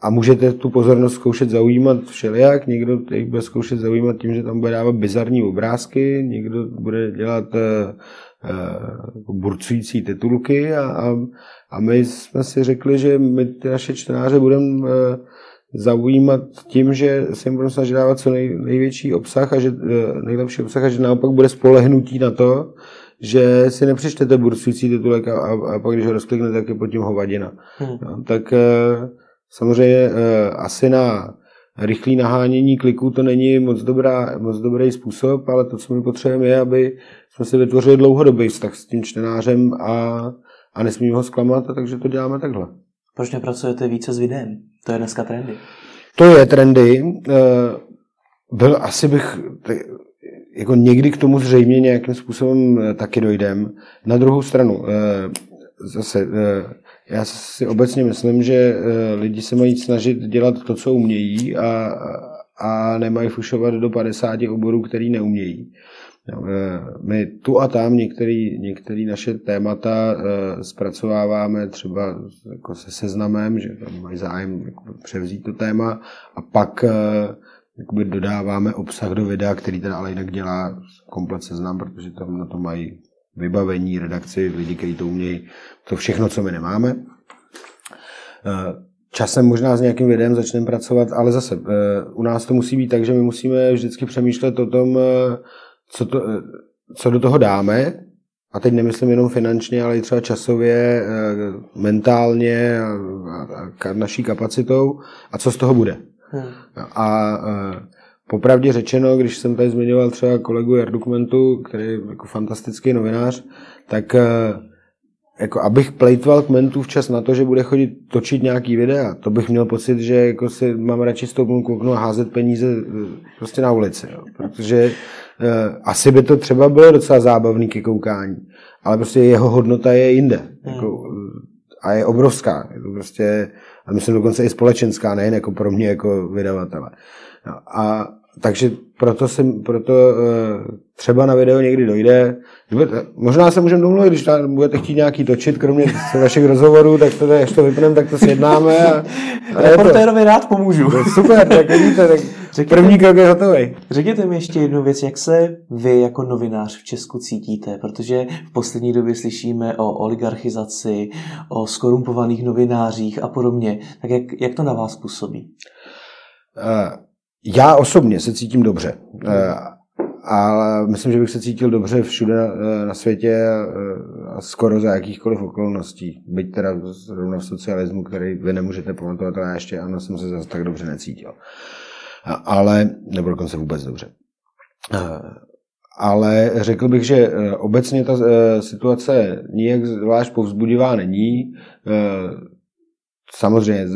A 0.00 0.10
můžete 0.10 0.52
tu 0.52 0.70
pozornost 0.70 1.14
zkoušet 1.14 1.50
zaujímat 1.50 2.04
všelijak. 2.04 2.66
Někdo 2.66 2.98
bude 3.28 3.42
zkoušet 3.42 3.78
zaujímat 3.78 4.16
tím, 4.16 4.34
že 4.34 4.42
tam 4.42 4.60
bude 4.60 4.72
dávat 4.72 4.94
bizarní 4.94 5.42
obrázky, 5.42 6.24
někdo 6.28 6.66
bude 6.66 7.10
dělat 7.10 7.44
uh, 7.54 9.36
burcující 9.36 10.02
titulky 10.02 10.74
a, 10.74 10.82
a, 10.82 11.16
a 11.70 11.80
my 11.80 12.04
jsme 12.04 12.44
si 12.44 12.64
řekli, 12.64 12.98
že 12.98 13.18
my 13.18 13.44
ty 13.44 13.68
naše 13.68 13.94
čtenáře 13.94 14.38
budeme 14.40 14.88
zaujímat 15.74 16.40
tím, 16.68 16.94
že 16.94 17.26
si 17.32 17.48
jim 17.48 17.54
budeme 17.54 17.70
snažit 17.70 17.94
dávat 17.94 18.18
co 18.18 18.30
nej, 18.30 18.58
největší 18.58 19.14
obsah 19.14 19.52
a 19.52 19.60
že 19.60 19.72
nejlepší 20.24 20.62
obsah 20.62 20.84
a 20.84 20.88
že 20.88 21.02
naopak 21.02 21.30
bude 21.30 21.48
spolehnutí 21.48 22.18
na 22.18 22.30
to, 22.30 22.74
že 23.22 23.70
si 23.70 23.86
nepřečtete 23.86 24.38
burcující 24.38 24.88
titulek 24.88 25.28
a, 25.28 25.40
a, 25.40 25.74
a 25.74 25.78
pak, 25.78 25.94
když 25.94 26.06
ho 26.06 26.12
rozkliknete, 26.12 26.52
tak 26.52 26.68
je 26.68 26.74
pod 26.74 26.86
tím 26.86 27.02
hovadina. 27.02 27.52
Hmm. 27.78 27.98
No, 28.02 28.22
tak 28.22 28.52
uh, 28.52 29.08
Samozřejmě 29.50 29.96
eh, 29.96 30.50
asi 30.50 30.90
na 30.90 31.34
rychlé 31.78 32.14
nahánění 32.14 32.76
kliků 32.76 33.10
to 33.10 33.22
není 33.22 33.58
moc, 33.58 33.82
dobrá, 33.82 34.38
moc 34.38 34.58
dobrý 34.58 34.92
způsob, 34.92 35.48
ale 35.48 35.64
to, 35.64 35.76
co 35.76 35.94
my 35.94 36.02
potřebujeme, 36.02 36.46
je, 36.46 36.60
aby 36.60 36.96
jsme 37.30 37.44
si 37.44 37.56
vytvořili 37.56 37.96
dlouhodobý 37.96 38.48
vztah 38.48 38.74
s 38.74 38.86
tím 38.86 39.02
čtenářem 39.02 39.74
a, 39.74 40.22
a 40.74 40.82
nesmíme 40.82 41.16
ho 41.16 41.22
zklamat, 41.22 41.70
a 41.70 41.74
takže 41.74 41.96
to 41.96 42.08
děláme 42.08 42.38
takhle. 42.38 42.66
Proč 43.16 43.30
nepracujete 43.30 43.88
více 43.88 44.12
s 44.12 44.18
videem? 44.18 44.48
To 44.86 44.92
je 44.92 44.98
dneska 44.98 45.24
trendy. 45.24 45.54
To 46.16 46.24
je 46.24 46.46
trendy. 46.46 47.02
Eh, 47.28 47.32
byl, 48.52 48.78
asi 48.80 49.08
bych, 49.08 49.40
jako 50.58 50.74
někdy 50.74 51.10
k 51.10 51.16
tomu 51.16 51.38
zřejmě 51.38 51.80
nějakým 51.80 52.14
způsobem 52.14 52.80
taky 52.94 53.20
dojdem. 53.20 53.72
Na 54.06 54.16
druhou 54.16 54.42
stranu, 54.42 54.84
zase, 55.80 56.26
já 57.10 57.24
si 57.24 57.66
obecně 57.66 58.04
myslím, 58.04 58.42
že 58.42 58.76
lidi 59.14 59.42
se 59.42 59.56
mají 59.56 59.76
snažit 59.76 60.18
dělat 60.18 60.64
to, 60.64 60.74
co 60.74 60.94
umějí 60.94 61.56
a, 61.56 61.94
a 62.60 62.98
nemají 62.98 63.28
fušovat 63.28 63.74
do 63.74 63.90
50 63.90 64.40
oborů, 64.42 64.82
který 64.82 65.10
neumějí. 65.10 65.72
Eh, 66.32 66.80
my 67.02 67.26
tu 67.26 67.60
a 67.60 67.68
tam 67.68 67.96
některé 67.96 68.58
některý 68.58 69.06
naše 69.06 69.34
témata 69.34 70.16
zpracováváme 70.62 71.68
třeba 71.68 72.18
jako 72.52 72.74
se 72.74 72.90
seznamem, 72.90 73.60
že 73.60 73.68
tam 73.68 74.02
mají 74.02 74.16
zájem 74.16 74.62
jako 74.64 74.84
převzít 75.04 75.42
to 75.42 75.52
téma 75.52 76.00
a 76.36 76.42
pak 76.42 76.84
uh, 77.92 78.00
dodáváme 78.02 78.74
obsah 78.74 79.10
do 79.10 79.24
videa, 79.24 79.54
který 79.54 79.80
teda 79.80 79.96
ale 79.96 80.10
jinak 80.10 80.30
dělá 80.30 80.82
komplet 81.10 81.42
seznam, 81.42 81.78
protože 81.78 82.10
tam 82.10 82.38
na 82.38 82.46
to 82.46 82.58
mají 82.58 83.00
vybavení, 83.36 83.98
redakci, 83.98 84.52
lidi, 84.56 84.74
kteří 84.74 84.94
to 84.94 85.06
umějí, 85.06 85.48
to 85.88 85.96
všechno, 85.96 86.28
co 86.28 86.42
my 86.42 86.52
nemáme. 86.52 86.94
Uh, 86.94 87.02
časem 89.10 89.46
možná 89.46 89.76
s 89.76 89.80
nějakým 89.80 90.08
videem 90.08 90.34
začneme 90.34 90.66
pracovat, 90.66 91.12
ale 91.12 91.32
zase 91.32 91.60
u 92.14 92.22
nás 92.22 92.46
to 92.46 92.54
musí 92.54 92.76
být 92.76 92.88
tak, 92.88 93.04
že 93.04 93.12
my 93.12 93.22
musíme 93.22 93.72
vždycky 93.72 94.06
přemýšlet 94.06 94.58
o 94.58 94.66
tom, 94.66 94.98
co, 95.88 96.06
to, 96.06 96.22
co 96.96 97.10
do 97.10 97.20
toho 97.20 97.38
dáme, 97.38 97.94
a 98.52 98.60
teď 98.60 98.74
nemyslím 98.74 99.10
jenom 99.10 99.28
finančně, 99.28 99.82
ale 99.82 99.98
i 99.98 100.02
třeba 100.02 100.20
časově, 100.20 101.02
eh, 101.02 101.06
mentálně 101.74 102.80
a 102.80 103.92
naší 103.92 104.22
kapacitou 104.22 105.00
a 105.32 105.38
co 105.38 105.52
z 105.52 105.56
toho 105.56 105.74
bude. 105.74 105.96
A, 106.94 107.38
eh, 107.48 107.80
popravdě 108.28 108.72
řečeno, 108.72 109.16
když 109.16 109.38
jsem 109.38 109.56
tady 109.56 109.70
zmiňoval 109.70 110.10
třeba 110.10 110.38
kolegu 110.38 110.76
Jardukumentu, 110.76 111.56
který 111.56 111.84
je 111.84 112.00
jako 112.10 112.26
fantastický 112.26 112.92
novinář, 112.92 113.44
tak 113.86 114.14
eh, 114.14 114.24
jako 115.40 115.60
abych 115.60 115.92
plejtval 115.92 116.42
kmentů 116.42 116.82
včas 116.82 117.08
na 117.08 117.20
to, 117.20 117.34
že 117.34 117.44
bude 117.44 117.62
chodit 117.62 117.90
točit 118.08 118.42
nějaký 118.42 118.76
videa, 118.76 119.14
to 119.14 119.30
bych 119.30 119.48
měl 119.48 119.64
pocit, 119.64 119.98
že 119.98 120.14
jako 120.14 120.50
si 120.50 120.74
mám 120.74 121.00
radši 121.00 121.26
stoupnout 121.26 121.62
k 121.62 121.68
oknu 121.68 121.92
a 121.92 121.98
házet 121.98 122.32
peníze 122.32 122.66
prostě 123.38 123.62
na 123.62 123.72
ulici. 123.72 124.06
Jo. 124.12 124.24
Protože 124.36 124.92
Eh, 125.40 125.76
asi 125.84 126.10
by 126.12 126.22
to 126.22 126.36
třeba 126.36 126.68
bylo 126.68 126.92
docela 126.92 127.20
zábavný 127.20 127.68
ke 127.68 127.80
koukání, 127.80 128.36
ale 128.84 128.96
prostě 128.96 129.20
jeho 129.20 129.50
hodnota 129.50 129.92
je 129.92 130.12
jinde. 130.12 130.48
Jako, 130.64 131.02
a 131.82 131.92
je 131.92 132.06
obrovská. 132.06 132.70
Je 132.74 132.80
to 132.80 132.92
prostě, 132.92 133.50
a 133.88 133.92
myslím 133.92 134.14
dokonce 134.14 134.44
i 134.44 134.48
společenská, 134.48 135.14
nejen 135.14 135.34
jako 135.34 135.52
pro 135.52 135.70
mě 135.70 135.88
jako 135.88 136.28
vydavatele. 136.28 136.90
No, 137.46 137.78
a 137.78 138.08
takže 138.40 138.70
proto, 138.98 139.28
jsem, 139.28 139.62
proto 139.62 139.92
uh, 139.92 140.78
třeba 140.96 141.26
na 141.26 141.34
video 141.34 141.60
někdy 141.60 141.86
dojde. 141.86 142.36
Možná 143.16 143.50
se 143.50 143.60
můžeme 143.60 143.82
domluvit, 143.82 144.08
když 144.08 144.28
budete 144.46 144.78
chtít 144.78 144.94
nějaký 144.94 145.24
točit, 145.24 145.58
kromě 145.58 145.84
vašich 146.20 146.46
rozhovorů, 146.46 146.98
tak 146.98 147.14
to, 147.14 147.32
až 147.32 147.52
to 147.52 147.62
vypneme, 147.62 147.94
tak 147.94 148.10
to 148.10 148.18
sjednáme. 148.18 148.86
A, 148.86 149.04
a 149.54 149.62
Reportérovi 149.62 150.24
rád 150.24 150.48
pomůžu. 150.48 150.90
Super, 151.14 151.48
tak 151.48 151.70
vidíte, 151.70 152.08
tak 152.08 152.20
řekněte, 152.52 152.82
první 152.82 152.98
krok 152.98 153.16
je 153.16 153.28
hotový. 153.28 153.76
Řekněte 153.90 154.26
mi 154.26 154.34
ještě 154.34 154.60
jednu 154.60 154.82
věc, 154.82 155.02
jak 155.02 155.18
se 155.18 155.56
vy 155.70 156.00
jako 156.00 156.22
novinář 156.22 156.78
v 156.80 156.84
Česku 156.84 157.18
cítíte, 157.18 157.78
protože 157.78 158.26
v 158.48 158.52
poslední 158.52 158.92
době 158.92 159.14
slyšíme 159.14 159.76
o 159.76 159.92
oligarchizaci, 159.92 161.10
o 161.48 161.66
skorumpovaných 161.66 162.44
novinářích 162.44 163.22
a 163.22 163.28
podobně. 163.28 163.78
Tak 164.02 164.10
jak, 164.10 164.22
jak 164.40 164.54
to 164.54 164.62
na 164.62 164.72
vás 164.72 164.96
působí? 164.96 165.50
Uh, 166.56 167.07
já 167.44 167.76
osobně 167.76 168.20
se 168.20 168.32
cítím 168.32 168.62
dobře. 168.62 168.94
Eh, 169.26 169.54
ale 170.24 170.86
myslím, 170.86 171.12
že 171.12 171.20
bych 171.20 171.30
se 171.30 171.40
cítil 171.40 171.70
dobře 171.70 172.02
všude 172.02 172.48
eh, 172.48 172.86
na 172.86 172.94
světě 172.94 173.32
eh, 173.32 173.66
a 174.36 174.40
skoro 174.40 174.80
za 174.80 174.94
jakýchkoliv 174.94 175.42
okolností. 175.42 176.24
Byť 176.26 176.54
teda 176.54 176.70
zrovna 176.82 177.38
v 177.38 177.44
socialismu, 177.44 178.02
který 178.02 178.34
vy 178.34 178.52
nemůžete 178.52 178.94
pamatovat, 178.94 179.36
ale 179.36 179.46
já 179.46 179.54
ještě 179.54 179.78
ano, 179.78 180.00
jsem 180.00 180.18
se 180.18 180.28
zase 180.28 180.48
tak 180.48 180.64
dobře 180.64 180.86
necítil. 180.86 181.32
Ale, 182.44 182.90
nebo 183.14 183.30
dokonce 183.30 183.56
vůbec 183.56 183.84
dobře. 183.84 184.12
Ale 185.98 186.50
řekl 186.54 186.88
bych, 186.88 187.06
že 187.06 187.32
obecně 187.58 188.04
ta 188.04 188.16
situace 188.62 189.42
nijak 189.54 189.86
zvlášť 189.86 190.32
povzbudivá 190.32 190.96
není. 190.96 191.52
Samozřejmě 193.34 193.86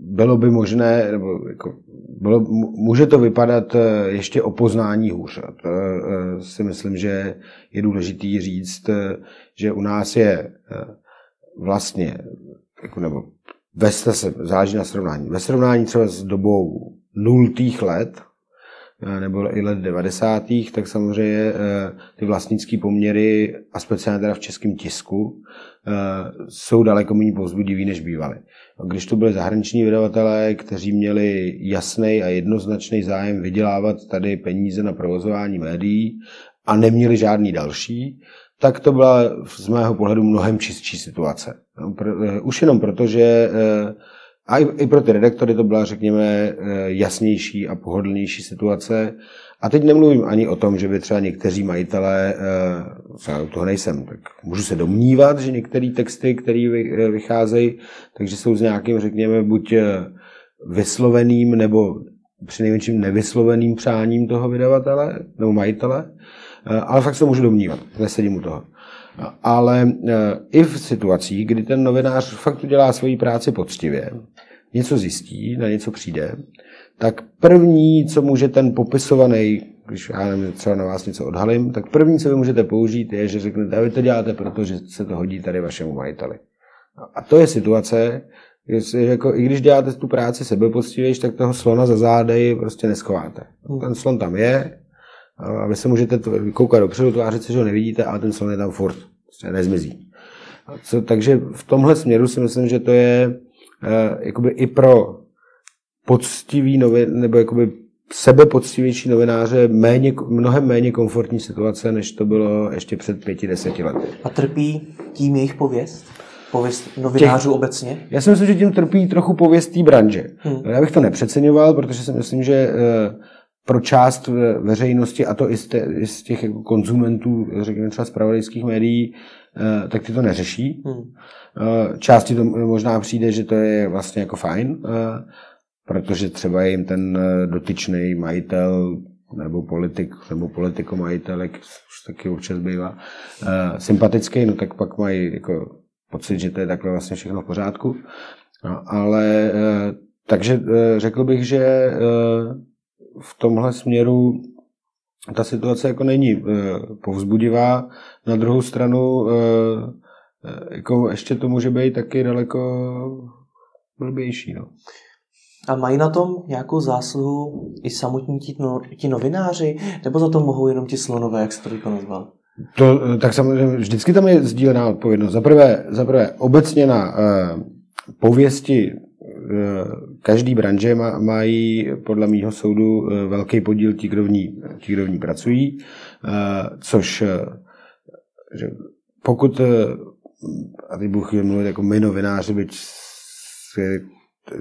bylo 0.00 0.36
by 0.36 0.50
možné, 0.50 1.12
nebo 1.12 1.48
jako 1.48 1.74
bylo, 2.20 2.40
může 2.76 3.06
to 3.06 3.18
vypadat 3.18 3.74
eh, 3.74 4.08
ještě 4.08 4.42
o 4.42 4.50
poznání 4.50 5.10
hůř. 5.10 5.40
To 5.62 5.68
eh, 5.68 6.40
si 6.40 6.62
myslím, 6.62 6.96
že 6.96 7.40
je 7.72 7.82
důležitý 7.82 8.40
říct, 8.40 8.88
eh, 8.88 9.16
že 9.54 9.72
u 9.72 9.80
nás 9.80 10.16
je 10.16 10.52
vlastně, 11.58 12.18
jako 12.82 13.00
nebo 13.00 13.22
ve 13.74 13.92
se 13.92 14.34
záleží 14.40 14.76
na 14.76 14.84
srovnání. 14.84 15.30
Ve 15.30 15.40
srovnání 15.40 15.84
třeba 15.84 16.06
s 16.06 16.24
dobou 16.24 16.92
nultých 17.14 17.82
let, 17.82 18.22
nebo 19.20 19.56
i 19.56 19.62
let 19.62 19.78
90. 19.78 20.44
tak 20.72 20.86
samozřejmě 20.86 21.52
ty 22.16 22.26
vlastnické 22.26 22.78
poměry, 22.78 23.54
a 23.72 23.80
speciálně 23.80 24.20
teda 24.20 24.34
v 24.34 24.38
českém 24.38 24.76
tisku, 24.76 25.42
jsou 26.48 26.82
daleko 26.82 27.14
méně 27.14 27.32
povzbudivý, 27.32 27.84
než 27.84 28.00
bývaly. 28.00 28.36
Když 28.86 29.06
to 29.06 29.16
byly 29.16 29.32
zahraniční 29.32 29.84
vydavatelé, 29.84 30.54
kteří 30.54 30.92
měli 30.92 31.56
jasný 31.60 32.22
a 32.22 32.28
jednoznačný 32.28 33.02
zájem 33.02 33.42
vydělávat 33.42 33.96
tady 34.10 34.36
peníze 34.36 34.82
na 34.82 34.92
provozování 34.92 35.58
médií 35.58 36.18
a 36.66 36.76
neměli 36.76 37.16
žádný 37.16 37.52
další, 37.52 38.20
tak 38.60 38.80
to 38.80 38.92
byla 38.92 39.22
z 39.46 39.68
mého 39.68 39.94
pohledu 39.94 40.22
mnohem 40.22 40.58
čistší 40.58 40.98
situace. 40.98 41.54
No, 41.80 41.94
eh, 42.06 42.40
už 42.40 42.62
jenom 42.62 42.80
proto, 42.80 43.06
že 43.06 43.22
eh, 43.22 43.94
a 44.48 44.58
i 44.58 44.86
pro 44.86 45.00
ty 45.00 45.12
redaktory 45.12 45.54
to 45.54 45.64
byla, 45.64 45.84
řekněme, 45.84 46.24
eh, 46.24 46.54
jasnější 46.86 47.68
a 47.68 47.74
pohodlnější 47.74 48.42
situace. 48.42 49.14
A 49.60 49.68
teď 49.70 49.84
nemluvím 49.84 50.24
ani 50.24 50.48
o 50.48 50.56
tom, 50.56 50.78
že 50.78 50.88
by 50.88 51.00
třeba 51.00 51.20
někteří 51.20 51.62
majitelé, 51.62 52.34
já 53.28 53.44
toho 53.44 53.66
nejsem, 53.66 54.04
tak 54.04 54.18
můžu 54.44 54.62
se 54.62 54.76
domnívat, 54.76 55.40
že 55.40 55.52
některé 55.52 55.90
texty, 55.90 56.34
které 56.34 56.68
vycházejí, 57.10 57.78
takže 58.18 58.36
jsou 58.36 58.54
s 58.54 58.60
nějakým, 58.60 59.00
řekněme, 59.00 59.42
buď 59.42 59.74
vysloveným 60.66 61.54
nebo 61.56 61.94
přinejmenším 62.46 63.00
nevysloveným 63.00 63.74
přáním 63.74 64.28
toho 64.28 64.48
vydavatele 64.48 65.18
nebo 65.38 65.52
majitele, 65.52 66.10
ale 66.86 67.00
fakt 67.00 67.14
se 67.14 67.24
můžu 67.24 67.42
domnívat, 67.42 67.78
nesedím 67.98 68.34
u 68.34 68.40
toho. 68.40 68.64
Ale 69.42 69.92
i 70.50 70.62
v 70.62 70.80
situacích, 70.80 71.46
kdy 71.46 71.62
ten 71.62 71.82
novinář 71.82 72.34
fakt 72.34 72.64
udělá 72.64 72.92
svoji 72.92 73.16
práci 73.16 73.52
poctivě, 73.52 74.10
něco 74.74 74.98
zjistí, 74.98 75.56
na 75.56 75.68
něco 75.68 75.90
přijde, 75.90 76.36
tak 76.98 77.22
první, 77.40 78.06
co 78.06 78.22
může 78.22 78.48
ten 78.48 78.74
popisovaný, 78.74 79.62
když 79.86 80.08
já 80.08 80.24
nevím, 80.24 80.52
třeba 80.52 80.76
na 80.76 80.84
vás 80.84 81.06
něco 81.06 81.26
odhalím, 81.26 81.72
tak 81.72 81.90
první, 81.90 82.18
co 82.18 82.28
vy 82.28 82.34
můžete 82.34 82.64
použít, 82.64 83.12
je, 83.12 83.28
že 83.28 83.40
řeknete, 83.40 83.76
a 83.76 83.80
vy 83.80 83.90
to 83.90 84.00
děláte, 84.00 84.32
protože 84.34 84.78
se 84.78 85.04
to 85.04 85.16
hodí 85.16 85.40
tady 85.40 85.60
vašemu 85.60 85.92
majiteli. 85.92 86.38
A 87.14 87.22
to 87.22 87.36
je 87.38 87.46
situace, 87.46 88.22
že 88.68 89.02
jako, 89.02 89.34
i 89.34 89.42
když 89.42 89.60
děláte 89.60 89.92
tu 89.92 90.08
práci 90.08 90.44
sebepoctivější, 90.44 91.20
tak 91.20 91.34
toho 91.34 91.54
slona 91.54 91.86
za 91.86 91.96
zádej 91.96 92.56
prostě 92.56 92.86
neschováte. 92.86 93.42
Hmm. 93.68 93.80
Ten 93.80 93.94
slon 93.94 94.18
tam 94.18 94.36
je, 94.36 94.78
a 95.38 95.66
vy 95.66 95.76
se 95.76 95.88
můžete 95.88 96.20
koukat 96.52 96.80
dopředu, 96.80 97.12
tvářit 97.12 97.42
se, 97.42 97.52
že 97.52 97.58
ho 97.58 97.64
nevidíte, 97.64 98.04
ale 98.04 98.18
ten 98.18 98.32
slon 98.32 98.50
je 98.50 98.56
tam 98.56 98.70
furt, 98.70 98.96
prostě 99.24 99.50
nezmizí. 99.52 100.08
Co, 100.82 101.02
takže 101.02 101.40
v 101.52 101.64
tomhle 101.64 101.96
směru 101.96 102.28
si 102.28 102.40
myslím, 102.40 102.68
že 102.68 102.78
to 102.78 102.90
je 102.90 103.38
eh, 103.82 104.18
jakoby 104.20 104.50
i 104.50 104.66
pro 104.66 105.20
poctivý 106.06 106.78
novin, 106.78 107.20
nebo 107.20 107.38
jakoby 107.38 107.72
sebepoctivější 108.12 109.08
novináře 109.08 109.68
méně, 109.68 110.14
mnohem 110.28 110.66
méně 110.66 110.92
komfortní 110.92 111.40
situace, 111.40 111.92
než 111.92 112.12
to 112.12 112.24
bylo 112.24 112.72
ještě 112.72 112.96
před 112.96 113.24
pěti, 113.24 113.46
deseti 113.46 113.82
lety. 113.82 114.06
A 114.24 114.28
trpí 114.28 114.94
tím 115.12 115.36
jejich 115.36 115.54
pověst? 115.54 116.04
Pověst 116.52 116.98
novinářů 116.98 117.50
Těch, 117.50 117.56
obecně? 117.56 118.06
Já 118.10 118.20
si 118.20 118.30
myslím, 118.30 118.46
že 118.46 118.54
tím 118.54 118.72
trpí 118.72 119.08
trochu 119.08 119.34
pověst 119.34 119.68
té 119.68 119.82
branže. 119.82 120.24
Hmm. 120.38 120.62
Já 120.64 120.80
bych 120.80 120.90
to 120.90 121.00
nepřeceňoval, 121.00 121.74
protože 121.74 122.02
si 122.02 122.12
myslím, 122.12 122.42
že 122.42 122.54
eh, 122.54 123.14
pro 123.68 123.80
část 123.80 124.28
veřejnosti, 124.60 125.26
a 125.26 125.34
to 125.34 125.50
i 125.50 125.56
z, 125.56 125.66
te, 125.66 125.78
i 125.78 126.06
z 126.06 126.22
těch 126.22 126.42
jako 126.42 126.62
konzumentů, 126.62 127.46
řekněme 127.60 127.90
třeba 127.90 128.04
zpravodajských 128.04 128.64
médií, 128.64 129.14
eh, 129.56 129.88
tak 129.88 130.02
ty 130.02 130.12
to 130.12 130.22
neřeší. 130.22 130.82
Hmm. 130.86 131.02
Eh, 131.60 131.98
části 131.98 132.34
to 132.34 132.44
možná 132.44 133.00
přijde, 133.00 133.32
že 133.32 133.44
to 133.44 133.54
je 133.54 133.88
vlastně 133.88 134.22
jako 134.22 134.36
fajn, 134.36 134.82
protože 135.86 136.30
třeba 136.30 136.64
jim 136.64 136.84
ten 136.84 137.18
eh, 137.18 137.46
dotyčný 137.46 138.14
majitel 138.14 138.96
nebo 139.36 139.62
politik, 139.62 140.14
nebo 140.30 140.48
politikomajitel, 140.48 141.42
jak 141.42 141.52
už 141.56 142.04
taky 142.06 142.28
občas 142.28 142.58
bývá, 142.58 142.98
sympatický, 143.78 144.46
no 144.46 144.52
tak 144.52 144.74
pak 144.74 144.98
mají 144.98 145.32
jako 145.32 145.76
pocit, 146.10 146.40
že 146.40 146.50
to 146.50 146.60
je 146.60 146.66
takhle 146.66 146.90
vlastně 146.90 147.16
všechno 147.16 147.42
v 147.42 147.46
pořádku. 147.46 147.96
No, 148.64 148.82
ale 148.86 149.52
takže 150.26 150.60
řekl 150.96 151.24
bych, 151.24 151.46
že 151.46 151.92
v 153.20 153.38
tomhle 153.38 153.72
směru 153.72 154.40
ta 155.34 155.44
situace 155.44 155.88
jako 155.88 156.04
není 156.04 156.42
povzbudivá. 157.04 157.88
Na 158.26 158.36
druhou 158.36 158.62
stranu 158.62 159.26
jako 160.70 161.10
ještě 161.10 161.34
to 161.34 161.48
může 161.48 161.70
být 161.70 161.94
taky 161.94 162.24
daleko 162.24 162.58
blbější. 163.98 164.54
No. 164.54 164.66
A 165.68 165.76
mají 165.76 165.96
na 165.96 166.10
tom 166.10 166.36
nějakou 166.46 166.80
zásluhu 166.80 167.72
i 167.82 167.90
samotní 167.90 168.38
ti, 168.38 168.56
no, 168.60 168.80
ti 168.96 169.08
novináři, 169.08 169.76
nebo 170.04 170.18
za 170.18 170.28
to 170.28 170.40
mohou 170.40 170.68
jenom 170.68 170.86
ti 170.86 170.96
slonové, 170.96 171.40
jak 171.40 171.52
se 171.52 171.68
to 171.82 171.90
nazval? 171.90 172.32
To, 172.76 173.18
tak 173.18 173.34
samozřejmě 173.34 173.76
vždycky 173.76 174.12
tam 174.12 174.28
je 174.28 174.42
sdílená 174.42 174.88
odpovědnost. 174.88 175.32
Za 175.32 175.40
prvé, 175.40 175.86
za 175.88 176.04
prvé 176.04 176.32
obecně 176.38 176.86
na 176.86 177.08
uh, 177.08 177.62
pověsti 178.20 178.92
každý 180.22 180.54
branže 180.54 180.94
má, 180.94 181.18
mají 181.18 181.90
podle 182.06 182.26
mého 182.26 182.52
soudu 182.52 182.98
uh, 182.98 183.08
velký 183.10 183.60
podíl 183.60 183.92
ti, 183.92 184.08
kdo 184.08 184.24
kdo 184.92 185.04
v 185.04 185.10
ní 185.10 185.18
pracují, 185.18 185.78
uh, 185.78 186.78
což 186.80 187.24
že 188.54 188.70
pokud, 189.22 189.60
a 190.90 190.98
teď 190.98 191.08
budu 191.08 191.26
mluvit 191.42 191.66
jako 191.66 191.82
my 191.82 192.00
novináři, 192.00 192.54
byť 192.54 192.78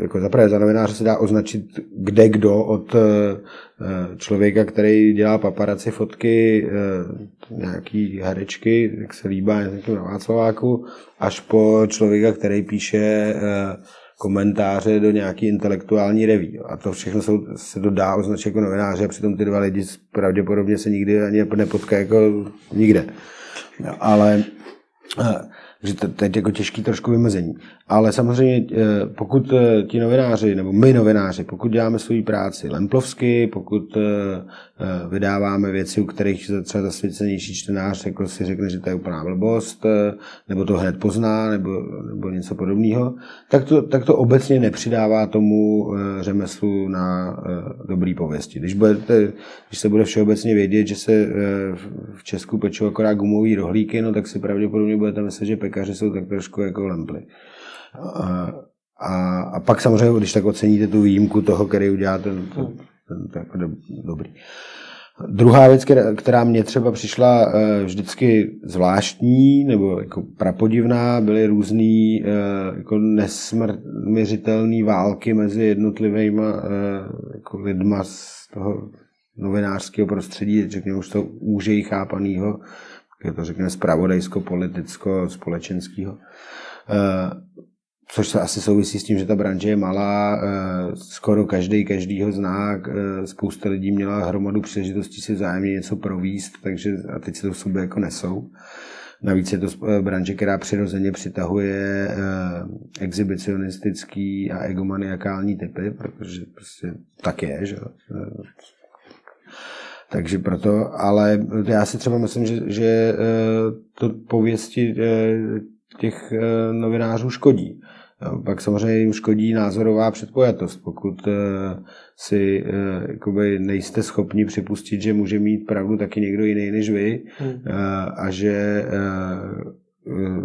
jako 0.01 0.21
zaprvé 0.21 0.49
za 0.49 0.59
novináře 0.59 0.93
se 0.93 1.03
dá 1.03 1.17
označit 1.17 1.65
kde 1.97 2.29
kdo 2.29 2.63
od 2.65 2.95
eh, 2.95 4.17
člověka, 4.17 4.65
který 4.65 5.13
dělá 5.13 5.37
paparaci 5.37 5.91
fotky 5.91 6.67
eh, 6.67 7.55
nějaký 7.55 8.19
herečky, 8.19 8.97
jak 9.01 9.13
se 9.13 9.27
líbá 9.27 9.59
na 9.95 10.01
Václaváku, 10.01 10.85
až 11.19 11.39
po 11.39 11.83
člověka, 11.87 12.31
který 12.31 12.61
píše 12.61 12.97
eh, 12.97 13.77
komentáře 14.17 14.99
do 14.99 15.11
nějaký 15.11 15.47
intelektuální 15.47 16.25
reví. 16.25 16.59
A 16.59 16.77
to 16.77 16.91
všechno 16.91 17.21
jsou, 17.21 17.45
se 17.55 17.79
to 17.79 17.89
dá 17.89 18.15
označit 18.15 18.49
jako 18.49 18.61
novináře 18.61 19.05
a 19.05 19.07
přitom 19.07 19.37
ty 19.37 19.45
dva 19.45 19.59
lidi 19.59 19.85
pravděpodobně 20.11 20.77
se 20.77 20.89
nikdy 20.89 21.21
ani 21.23 21.45
nepotkají 21.55 22.01
jako 22.01 22.45
nikde. 22.73 23.05
Ale 23.99 24.43
že 25.83 25.93
to, 25.93 26.07
to 26.07 26.25
je 26.25 26.31
jako 26.35 26.51
těžký 26.51 26.83
trošku 26.83 27.11
vymezení. 27.11 27.55
Ale 27.87 28.11
samozřejmě, 28.11 28.65
eh, 28.71 29.05
pokud 29.05 29.53
eh, 29.53 29.83
ti 29.83 29.99
novináři, 29.99 30.55
nebo 30.55 30.71
my 30.71 30.93
novináři, 30.93 31.43
pokud 31.43 31.71
děláme 31.71 31.99
svou 31.99 32.23
práci 32.23 32.69
lemplovsky, 32.69 33.47
pokud 33.47 33.97
eh, 33.97 34.01
vydáváme 35.09 35.71
věci, 35.71 36.01
u 36.01 36.05
kterých 36.05 36.51
třeba 36.63 36.83
zasvěcenější 36.83 37.55
čtenář 37.55 38.05
jako 38.05 38.27
si 38.27 38.45
řekne, 38.45 38.69
že 38.69 38.79
to 38.79 38.89
je 38.89 38.95
úplná 38.95 39.23
blbost, 39.23 39.85
nebo 40.49 40.65
to 40.65 40.77
hned 40.77 40.99
pozná, 40.99 41.49
nebo, 41.49 41.69
nebo 42.13 42.29
něco 42.29 42.55
podobného, 42.55 43.15
tak 43.49 43.63
to, 43.63 43.81
tak 43.81 44.05
to 44.05 44.17
obecně 44.17 44.59
nepřidává 44.59 45.27
tomu 45.27 45.91
řemeslu 46.21 46.87
na 46.87 47.37
dobrý 47.87 48.13
pověsti. 48.13 48.59
Když, 48.59 48.73
budete, 48.73 49.33
když 49.69 49.79
se 49.79 49.89
bude 49.89 50.03
všeobecně 50.03 50.53
vědět, 50.53 50.87
že 50.87 50.95
se 50.95 51.27
v 52.13 52.23
Česku 52.23 52.57
pečou 52.57 52.87
akorát 52.87 53.13
gumový 53.13 53.55
rohlíky, 53.55 54.01
no 54.01 54.13
tak 54.13 54.27
si 54.27 54.39
pravděpodobně 54.39 54.97
budete 54.97 55.21
myslet, 55.21 55.45
že 55.45 55.57
pekaři 55.67 55.95
jsou 55.95 56.13
tak 56.13 56.27
trošku 56.27 56.61
jako 56.61 56.87
lemply. 56.87 57.25
A, 58.13 58.51
a, 58.99 59.41
a 59.41 59.59
pak 59.59 59.81
samozřejmě, 59.81 60.19
když 60.19 60.33
tak 60.33 60.45
oceníte 60.45 60.87
tu 60.87 61.01
výjimku 61.01 61.41
toho, 61.41 61.65
který 61.65 61.89
udělá 61.89 62.17
ten, 62.17 62.45
ten, 62.55 62.67
ten, 63.07 63.27
ten 63.27 63.41
jako 63.41 63.57
dobrý. 64.03 64.33
Druhá 65.27 65.67
věc, 65.67 65.85
která, 66.17 66.43
mě 66.43 66.63
třeba 66.63 66.91
přišla 66.91 67.51
eh, 67.53 67.83
vždycky 67.83 68.59
zvláštní 68.63 69.63
nebo 69.63 69.99
jako 69.99 70.23
prapodivná, 70.37 71.21
byly 71.21 71.47
různé 71.47 72.19
eh, 72.23 72.29
jako 72.77 72.97
nesmrtelné 74.03 74.83
války 74.83 75.33
mezi 75.33 75.63
jednotlivými 75.63 76.41
eh, 76.41 76.63
jako 77.33 77.59
lidma 77.59 78.03
z 78.03 78.47
toho 78.53 78.89
novinářského 79.37 80.07
prostředí, 80.07 80.69
řekněme 80.69 80.97
už 80.97 81.09
toho 81.09 81.25
úžej 81.39 81.83
chápaného, 81.83 82.59
je 83.23 83.33
to 83.33 83.45
řekněme 83.45 83.69
spravodajsko-politicko-společenského 83.69 86.17
což 88.09 88.27
se 88.27 88.39
asi 88.39 88.61
souvisí 88.61 88.99
s 88.99 89.03
tím, 89.03 89.19
že 89.19 89.25
ta 89.25 89.35
branže 89.35 89.69
je 89.69 89.75
malá, 89.75 90.37
eh, 90.37 90.95
skoro 90.95 91.45
každý 91.45 91.85
každýho 91.85 92.31
zná, 92.31 92.75
eh, 92.75 93.27
spousta 93.27 93.69
lidí 93.69 93.91
měla 93.91 94.25
hromadu 94.25 94.61
příležitostí 94.61 95.21
si 95.21 95.33
vzájemně 95.33 95.71
něco 95.71 95.95
províst, 95.95 96.53
takže 96.63 96.93
a 97.15 97.19
teď 97.19 97.35
se 97.35 97.47
to 97.47 97.53
v 97.53 97.57
sobě 97.57 97.81
jako 97.81 97.99
nesou. 97.99 98.49
Navíc 99.21 99.51
je 99.51 99.57
to 99.57 99.67
eh, 99.67 100.01
branže, 100.01 100.33
která 100.33 100.57
přirozeně 100.57 101.11
přitahuje 101.11 102.09
exhibicionistický 102.99 104.51
a 104.51 104.59
egomaniakální 104.59 105.57
typy, 105.57 105.91
protože 105.91 106.41
prostě 106.55 106.93
tak 107.21 107.43
je, 107.43 107.65
že 107.65 107.77
takže 110.11 110.39
proto, 110.39 111.01
ale 111.01 111.45
já 111.65 111.85
si 111.85 111.97
třeba 111.97 112.17
myslím, 112.17 112.45
že, 112.45 112.61
že 112.65 113.13
to 113.99 114.09
pověsti 114.27 114.95
těch 115.99 116.33
novinářů 116.71 117.29
škodí. 117.29 117.81
Pak 118.45 118.61
samozřejmě 118.61 118.99
jim 118.99 119.13
škodí 119.13 119.53
názorová 119.53 120.11
předpojatost. 120.11 120.83
Pokud 120.83 121.27
eh, 121.27 121.31
si 122.15 122.63
eh, 122.65 123.11
jakoby 123.11 123.59
nejste 123.59 124.03
schopni 124.03 124.45
připustit, 124.45 125.01
že 125.01 125.13
může 125.13 125.39
mít 125.39 125.57
pravdu 125.57 125.97
taky 125.97 126.21
někdo 126.21 126.45
jiný 126.45 126.71
než 126.71 126.89
vy 126.89 127.23
hmm. 127.37 127.61
Eh, 127.65 127.71
a 128.15 128.29
že 128.29 128.85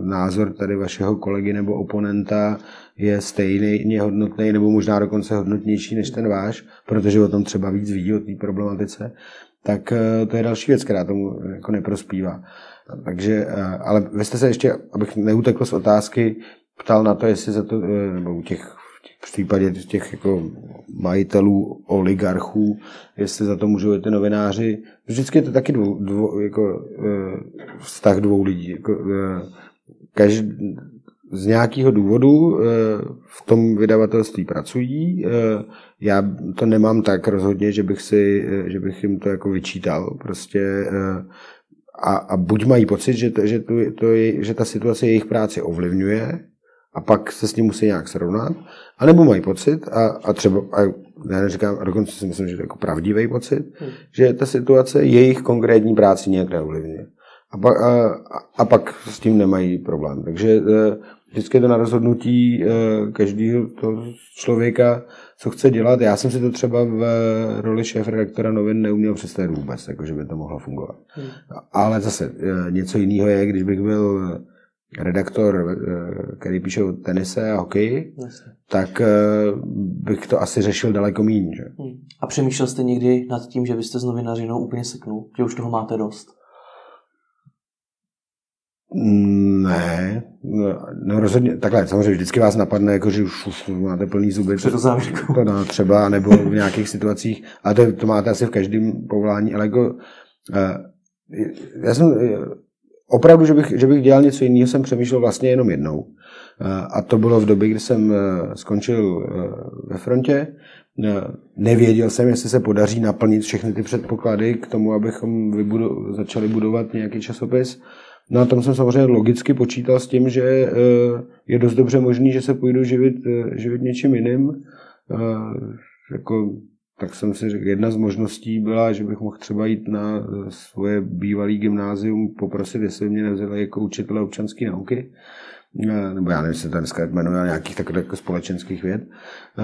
názor 0.02 0.52
tady 0.52 0.76
vašeho 0.76 1.16
kolegy 1.16 1.52
nebo 1.52 1.74
oponenta 1.74 2.58
je 2.98 3.20
stejný 3.20 3.98
hodnotný 3.98 4.52
nebo 4.52 4.70
možná 4.70 4.98
dokonce 4.98 5.36
hodnotnější 5.36 5.94
než 5.94 6.10
ten 6.10 6.28
váš, 6.28 6.64
protože 6.86 7.20
o 7.20 7.28
tom 7.28 7.44
třeba 7.44 7.70
víc 7.70 7.90
ví 7.90 8.14
o 8.14 8.18
té 8.18 8.34
problematice, 8.40 9.12
tak 9.62 9.92
to 10.30 10.36
je 10.36 10.42
další 10.42 10.72
věc, 10.72 10.84
která 10.84 11.04
tomu 11.04 11.40
jako 11.54 11.72
neprospívá. 11.72 12.42
Takže, 13.04 13.46
ale 13.80 14.00
vy 14.12 14.24
jste 14.24 14.38
se 14.38 14.46
ještě, 14.48 14.72
abych 14.92 15.16
neutekl 15.16 15.64
z 15.64 15.72
otázky, 15.72 16.36
ptal 16.82 17.04
na 17.04 17.14
to, 17.14 17.26
jestli 17.26 17.52
za 17.52 17.62
to, 17.62 17.82
eh, 17.84 18.14
nebo 18.14 18.34
u 18.34 18.42
těch, 18.42 18.76
v 19.20 19.32
případě 19.32 19.70
těch 19.70 20.12
jako 20.12 20.50
majitelů, 21.00 21.82
oligarchů, 21.86 22.78
jestli 23.16 23.46
za 23.46 23.56
to 23.56 23.66
můžou 23.66 24.00
ty 24.00 24.10
novináři. 24.10 24.82
Vždycky 25.06 25.38
je 25.38 25.42
to 25.42 25.52
taky 25.52 25.72
dvou, 25.72 26.04
dvou, 26.04 26.40
jako, 26.40 26.84
eh, 26.98 27.40
vztah 27.78 28.16
dvou 28.16 28.42
lidí. 28.42 28.70
Jako, 28.70 28.92
eh, 28.92 29.42
každý, 30.14 30.76
z 31.32 31.46
nějakého 31.46 31.90
důvodu 31.90 32.58
v 33.26 33.42
tom 33.46 33.76
vydavatelství 33.76 34.44
pracují. 34.44 35.26
Já 36.00 36.22
to 36.56 36.66
nemám 36.66 37.02
tak 37.02 37.28
rozhodně, 37.28 37.72
že 37.72 37.82
bych, 37.82 38.02
si, 38.02 38.48
že 38.66 38.80
bych 38.80 39.02
jim 39.02 39.18
to 39.18 39.28
jako 39.28 39.50
vyčítal. 39.50 40.16
Prostě 40.20 40.86
a, 42.02 42.16
a 42.16 42.36
buď 42.36 42.66
mají 42.66 42.86
pocit, 42.86 43.12
že, 43.12 43.30
to, 43.30 43.46
že, 43.46 43.60
to, 43.60 43.74
to 43.94 44.06
je, 44.06 44.44
že 44.44 44.54
ta 44.54 44.64
situace 44.64 45.06
jejich 45.06 45.24
práci 45.24 45.62
ovlivňuje, 45.62 46.40
a 46.94 47.00
pak 47.00 47.32
se 47.32 47.48
s 47.48 47.56
ním 47.56 47.66
musí 47.66 47.86
nějak 47.86 48.08
srovnat, 48.08 48.52
anebo 48.98 49.24
mají 49.24 49.40
pocit, 49.40 49.88
a, 49.88 50.06
a 50.06 50.32
třeba, 50.32 50.60
a 50.72 50.82
já 51.30 51.40
neříkám, 51.40 51.76
a 51.80 51.84
dokonce 51.84 52.12
si 52.12 52.26
myslím, 52.26 52.48
že 52.48 52.56
to 52.56 52.62
je 52.62 52.64
jako 52.64 52.78
pravdivý 52.78 53.28
pocit, 53.28 53.64
hmm. 53.78 53.90
že 54.12 54.32
ta 54.32 54.46
situace 54.46 55.04
jejich 55.04 55.42
konkrétní 55.42 55.94
práci 55.94 56.30
nějak 56.30 56.50
neovlivňuje. 56.50 57.06
A 57.50 57.58
pak, 57.58 57.80
a, 57.80 58.20
a 58.58 58.64
pak 58.64 58.94
s 59.08 59.20
tím 59.20 59.38
nemají 59.38 59.78
problém. 59.78 60.22
Takže 60.22 60.60
vždycky 61.32 61.56
je 61.56 61.60
to 61.60 61.68
na 61.68 61.76
rozhodnutí 61.76 62.64
e, 62.64 62.68
každého 63.12 63.66
člověka, 64.36 65.02
co 65.38 65.50
chce 65.50 65.70
dělat. 65.70 66.00
Já 66.00 66.16
jsem 66.16 66.30
si 66.30 66.40
to 66.40 66.50
třeba 66.50 66.84
v 66.84 67.04
roli 67.60 67.84
šéf 67.84 68.08
redaktora 68.08 68.52
novin 68.52 68.82
neuměl 68.82 69.14
představit 69.14 69.48
vůbec, 69.48 69.88
jako 69.88 70.06
že 70.06 70.14
by 70.14 70.26
to 70.26 70.36
mohlo 70.36 70.58
fungovat. 70.58 70.96
Hmm. 71.08 71.26
Ale 71.72 72.00
zase 72.00 72.24
e, 72.24 72.70
něco 72.70 72.98
jiného 72.98 73.28
je, 73.28 73.46
když 73.46 73.62
bych 73.62 73.80
byl 73.80 74.38
redaktor, 74.98 75.78
eh, 75.88 76.36
který 76.36 76.60
píše 76.60 76.84
o 76.84 76.92
tenise 76.92 77.52
a 77.52 77.60
hokeji, 77.60 78.14
Jasně. 78.24 78.52
tak 78.70 79.00
eh, 79.00 79.06
bych 79.76 80.26
to 80.26 80.40
asi 80.40 80.62
řešil 80.62 80.92
daleko 80.92 81.22
méně. 81.22 81.56
Že? 81.56 81.64
Hmm. 81.78 82.00
A 82.20 82.26
přemýšlel 82.26 82.68
jste 82.68 82.82
někdy 82.82 83.26
nad 83.30 83.46
tím, 83.48 83.66
že 83.66 83.76
byste 83.76 83.98
s 83.98 84.04
novinařinou 84.04 84.64
úplně 84.64 84.84
seknul? 84.84 85.30
Že 85.36 85.44
už 85.44 85.54
toho 85.54 85.70
máte 85.70 85.96
dost? 85.96 86.28
Ne, 88.94 90.22
no, 91.04 91.20
rozhodně, 91.20 91.56
takhle, 91.56 91.86
samozřejmě 91.86 92.10
vždycky 92.10 92.40
vás 92.40 92.56
napadne, 92.56 92.92
jako, 92.92 93.10
že 93.10 93.22
už, 93.22 93.46
už 93.46 93.68
máte 93.68 94.06
plný 94.06 94.30
zuby. 94.30 94.56
Před 94.56 94.70
to 94.70 95.44
no, 95.44 95.64
třeba, 95.64 96.08
nebo 96.08 96.30
v 96.30 96.54
nějakých 96.54 96.88
situacích, 96.88 97.44
ale 97.64 97.74
to, 97.74 97.92
to 97.92 98.06
máte 98.06 98.30
asi 98.30 98.46
v 98.46 98.50
každém 98.50 98.92
povolání, 99.10 99.54
ale 99.54 99.64
jako, 99.64 99.80
uh, 99.80 99.96
já 101.82 101.94
jsem, 101.94 102.14
opravdu, 103.12 103.44
že 103.46 103.54
bych, 103.54 103.72
že 103.76 103.86
bych 103.86 104.02
dělal 104.02 104.22
něco 104.22 104.44
jiného, 104.44 104.66
jsem 104.66 104.82
přemýšlel 104.82 105.20
vlastně 105.20 105.50
jenom 105.50 105.70
jednou. 105.70 106.06
A 106.94 107.02
to 107.02 107.18
bylo 107.18 107.40
v 107.40 107.46
době, 107.46 107.68
kdy 107.68 107.80
jsem 107.80 108.12
eh, 108.12 108.16
skončil 108.56 109.26
eh, 109.26 109.92
ve 109.92 109.98
frontě. 109.98 110.46
Nevěděl 111.56 112.10
jsem, 112.10 112.28
jestli 112.28 112.48
se 112.48 112.60
podaří 112.60 113.00
naplnit 113.00 113.42
všechny 113.42 113.72
ty 113.72 113.82
předpoklady 113.82 114.54
k 114.54 114.66
tomu, 114.66 114.92
abychom 114.92 115.52
vybudu- 115.52 116.14
začali 116.14 116.48
budovat 116.48 116.92
nějaký 116.92 117.20
časopis. 117.20 117.82
No 118.30 118.40
a 118.40 118.44
tam 118.44 118.62
jsem 118.62 118.74
samozřejmě 118.74 119.04
logicky 119.04 119.54
počítal 119.54 120.00
s 120.00 120.06
tím, 120.06 120.28
že 120.28 120.42
eh, 120.42 120.72
je 121.46 121.58
dost 121.58 121.74
dobře 121.74 122.00
možný, 122.00 122.32
že 122.32 122.42
se 122.42 122.54
půjdu 122.54 122.84
živit, 122.84 123.16
živit 123.56 123.82
něčím 123.82 124.14
jiným. 124.14 124.64
Jako 126.12 126.52
tak 127.02 127.14
jsem 127.14 127.34
si 127.34 127.50
řekl, 127.50 127.66
jedna 127.66 127.90
z 127.90 127.96
možností 127.96 128.60
byla, 128.60 128.92
že 128.92 129.04
bych 129.04 129.20
mohl 129.20 129.36
třeba 129.36 129.66
jít 129.66 129.88
na 129.88 130.18
eh, 130.18 130.50
svoje 130.50 131.00
bývalý 131.00 131.58
gymnázium, 131.58 132.34
poprosit, 132.38 132.82
jestli 132.82 133.08
mě 133.08 133.22
nevzali 133.22 133.60
jako 133.60 133.80
učitele 133.80 134.20
občanské 134.20 134.70
nauky, 134.70 135.12
eh, 135.88 136.14
nebo 136.14 136.30
já 136.30 136.42
nevím, 136.42 136.52
jestli 136.52 136.70
to 136.70 136.78
dneska 136.78 137.06
jmenuje 137.06 137.44
nějakých 137.44 137.76
takových 137.76 138.04
jako 138.04 138.16
společenských 138.16 138.82
věd, 138.82 139.02
eh, 139.58 139.62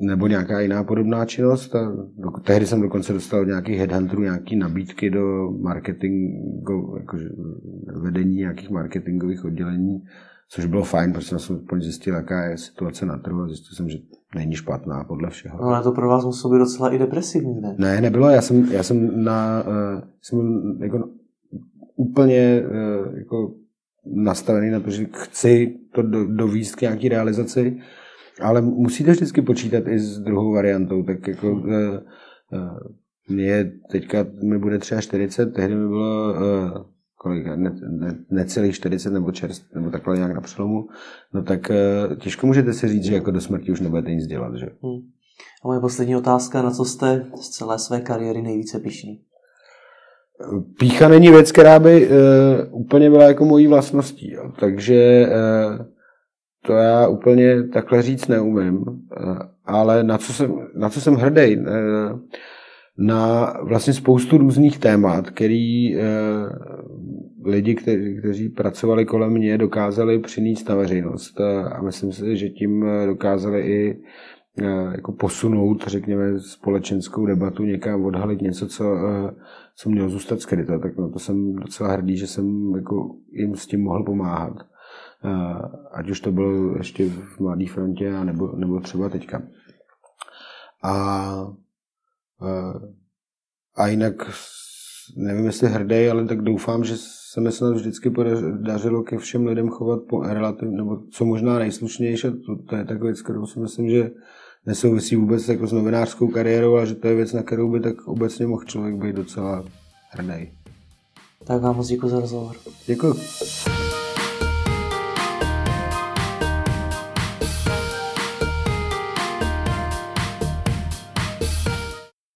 nebo 0.00 0.26
nějaká 0.26 0.60
jiná 0.60 0.84
podobná 0.84 1.24
činnost. 1.24 1.74
A 1.74 1.92
tehdy 2.44 2.66
jsem 2.66 2.80
dokonce 2.80 3.12
dostal 3.12 3.44
nějakých 3.44 3.78
headhunterů, 3.78 4.22
nějaké 4.22 4.56
nabídky 4.56 5.10
do 5.10 5.50
marketingu, 5.50 6.96
jakože 6.98 7.28
vedení 8.02 8.36
nějakých 8.36 8.70
marketingových 8.70 9.44
oddělení 9.44 10.02
což 10.52 10.66
bylo 10.66 10.84
fajn, 10.84 11.12
protože 11.12 11.38
jsem 11.38 11.56
aspoň 11.56 11.80
zjistil, 11.80 12.14
jaká 12.14 12.44
je 12.44 12.58
situace 12.58 13.06
na 13.06 13.18
trhu 13.18 13.40
a 13.40 13.48
zjistil 13.48 13.76
jsem, 13.76 13.88
že 13.88 13.98
není 14.34 14.54
špatná 14.54 15.04
podle 15.04 15.30
všeho. 15.30 15.58
No, 15.58 15.64
ale 15.64 15.82
to 15.82 15.92
pro 15.92 16.08
vás 16.08 16.24
muselo 16.24 16.52
být 16.54 16.58
docela 16.58 16.94
i 16.94 16.98
depresivní, 16.98 17.60
ne? 17.60 17.74
Ne, 17.78 18.00
nebylo, 18.00 18.30
já 18.30 18.42
jsem, 18.42 18.64
já 18.72 18.82
jsem 18.82 19.24
na, 19.24 19.64
uh, 19.66 20.02
jsem 20.22 20.38
jako 20.80 21.08
úplně 21.96 22.62
uh, 22.64 23.18
jako 23.18 23.54
nastavený 24.04 24.70
na 24.70 24.80
to, 24.80 24.90
že 24.90 25.06
chci 25.12 25.78
to 25.94 26.02
do, 26.02 26.26
dovíst 26.26 26.76
k 26.76 26.80
nějaký 26.80 27.08
realizaci, 27.08 27.78
ale 28.40 28.62
musíte 28.62 29.10
vždycky 29.10 29.42
počítat 29.42 29.88
i 29.88 29.98
s 29.98 30.18
druhou 30.18 30.52
variantou, 30.52 31.02
tak 31.02 31.28
jako 31.28 31.52
uh, 31.52 31.60
uh, 31.62 32.78
mě 33.28 33.72
teďka 33.90 34.26
mi 34.42 34.58
bude 34.58 34.78
třeba 34.78 35.00
40, 35.00 35.46
tehdy 35.46 35.74
mi 35.74 35.88
bylo 35.88 36.32
uh, 36.32 36.82
kolik, 37.16 37.46
ne, 37.46 37.72
ne, 37.88 38.18
necelých 38.30 38.74
40 38.74 39.10
nebo 39.10 39.32
čerst, 39.32 39.74
nebo 39.74 39.90
takhle 39.90 40.16
nějak 40.16 40.34
na 40.34 40.40
přelomu, 40.40 40.86
no 41.34 41.42
tak 41.42 41.70
těžko 42.20 42.46
můžete 42.46 42.72
si 42.72 42.88
říct, 42.88 43.04
že 43.04 43.14
jako 43.14 43.30
do 43.30 43.40
smrti 43.40 43.72
už 43.72 43.80
nebudete 43.80 44.10
nic 44.10 44.26
dělat, 44.26 44.54
že? 44.54 44.66
Hmm. 44.82 45.00
A 45.64 45.68
moje 45.68 45.80
poslední 45.80 46.16
otázka, 46.16 46.62
na 46.62 46.70
co 46.70 46.84
jste 46.84 47.26
z 47.40 47.48
celé 47.48 47.78
své 47.78 48.00
kariéry 48.00 48.42
nejvíce 48.42 48.78
pišný? 48.78 49.20
Pícha 50.78 51.08
není 51.08 51.28
věc, 51.28 51.52
která 51.52 51.78
by 51.78 52.08
uh, 52.08 52.14
úplně 52.80 53.10
byla 53.10 53.24
jako 53.24 53.44
mojí 53.44 53.66
vlastností, 53.66 54.32
jo. 54.32 54.52
takže 54.60 55.26
uh, 55.28 55.86
to 56.66 56.72
já 56.72 57.08
úplně 57.08 57.68
takhle 57.68 58.02
říct 58.02 58.28
neumím, 58.28 58.78
uh, 58.78 59.38
ale 59.64 60.04
na 60.04 60.18
co 60.18 60.32
jsem, 60.32 60.68
na 60.74 60.90
co 60.90 61.00
jsem 61.00 61.14
hrdý, 61.14 61.56
uh, 61.56 61.64
na 62.98 63.52
vlastně 63.62 63.92
spoustu 63.92 64.38
různých 64.38 64.78
témat, 64.78 65.30
který 65.30 65.96
uh, 65.96 66.02
lidi, 67.44 67.74
kteří, 67.74 68.18
kteří 68.18 68.48
pracovali 68.48 69.04
kolem 69.04 69.32
mě, 69.32 69.58
dokázali 69.58 70.18
přinést 70.18 70.68
na 70.68 70.74
veřejnost. 70.74 71.40
A 71.72 71.82
myslím 71.82 72.12
si, 72.12 72.36
že 72.36 72.48
tím 72.48 72.86
dokázali 73.06 73.60
i 73.60 74.02
eh, 74.62 74.64
jako 74.92 75.12
posunout, 75.12 75.86
řekněme, 75.86 76.40
společenskou 76.40 77.26
debatu 77.26 77.64
někam, 77.64 78.04
odhalit 78.04 78.40
něco, 78.40 78.68
co, 78.68 78.96
eh, 78.96 79.34
co 79.76 79.90
mělo 79.90 80.08
zůstat 80.08 80.40
skryto. 80.40 80.78
Tak 80.78 80.96
no, 80.96 81.10
to 81.10 81.18
jsem 81.18 81.54
docela 81.54 81.92
hrdý, 81.92 82.16
že 82.16 82.26
jsem 82.26 82.74
jako 82.76 83.16
jim 83.32 83.54
s 83.54 83.66
tím 83.66 83.82
mohl 83.82 84.04
pomáhat. 84.04 84.54
Ať 85.92 86.10
už 86.10 86.20
to 86.20 86.32
bylo 86.32 86.76
ještě 86.76 87.08
v 87.08 87.40
Mladé 87.40 87.66
frontě, 87.66 88.10
nebo, 88.24 88.52
nebo 88.56 88.80
třeba 88.80 89.08
teďka. 89.08 89.42
A, 90.82 91.46
a 93.76 93.86
jinak 93.86 94.14
nevím, 95.16 95.44
jestli 95.44 95.68
hrdý, 95.68 96.08
ale 96.08 96.24
tak 96.24 96.42
doufám, 96.42 96.84
že 96.84 96.94
se 97.32 97.40
mi 97.40 97.52
snad 97.52 97.74
vždycky 97.74 98.10
podařilo 98.10 99.02
ke 99.02 99.18
všem 99.18 99.46
lidem 99.46 99.68
chovat 99.68 100.00
po 100.08 100.22
relativ, 100.22 100.68
nebo 100.68 100.98
co 101.12 101.24
možná 101.24 101.58
nejslušnější. 101.58 102.22
To, 102.22 102.56
to 102.68 102.76
je 102.76 102.84
taková 102.84 103.04
věc, 103.04 103.22
kterou 103.22 103.46
si 103.46 103.60
myslím, 103.60 103.90
že 103.90 104.10
nesouvisí 104.66 105.16
vůbec 105.16 105.48
jako 105.48 105.66
s 105.66 105.72
novinářskou 105.72 106.28
kariérou, 106.28 106.74
ale 106.76 106.86
že 106.86 106.94
to 106.94 107.08
je 107.08 107.14
věc, 107.14 107.32
na 107.32 107.42
kterou 107.42 107.70
by 107.70 107.80
tak 107.80 108.08
obecně 108.08 108.46
mohl 108.46 108.64
člověk 108.64 108.96
být 108.96 109.16
docela 109.16 109.64
hrdý. 110.10 110.52
Tak 111.44 111.62
vám 111.62 111.76
moc 111.76 111.88
děkuji 111.88 112.08
za 112.08 112.20
rozhovor. 112.20 112.56
Děkuji. 112.86 113.14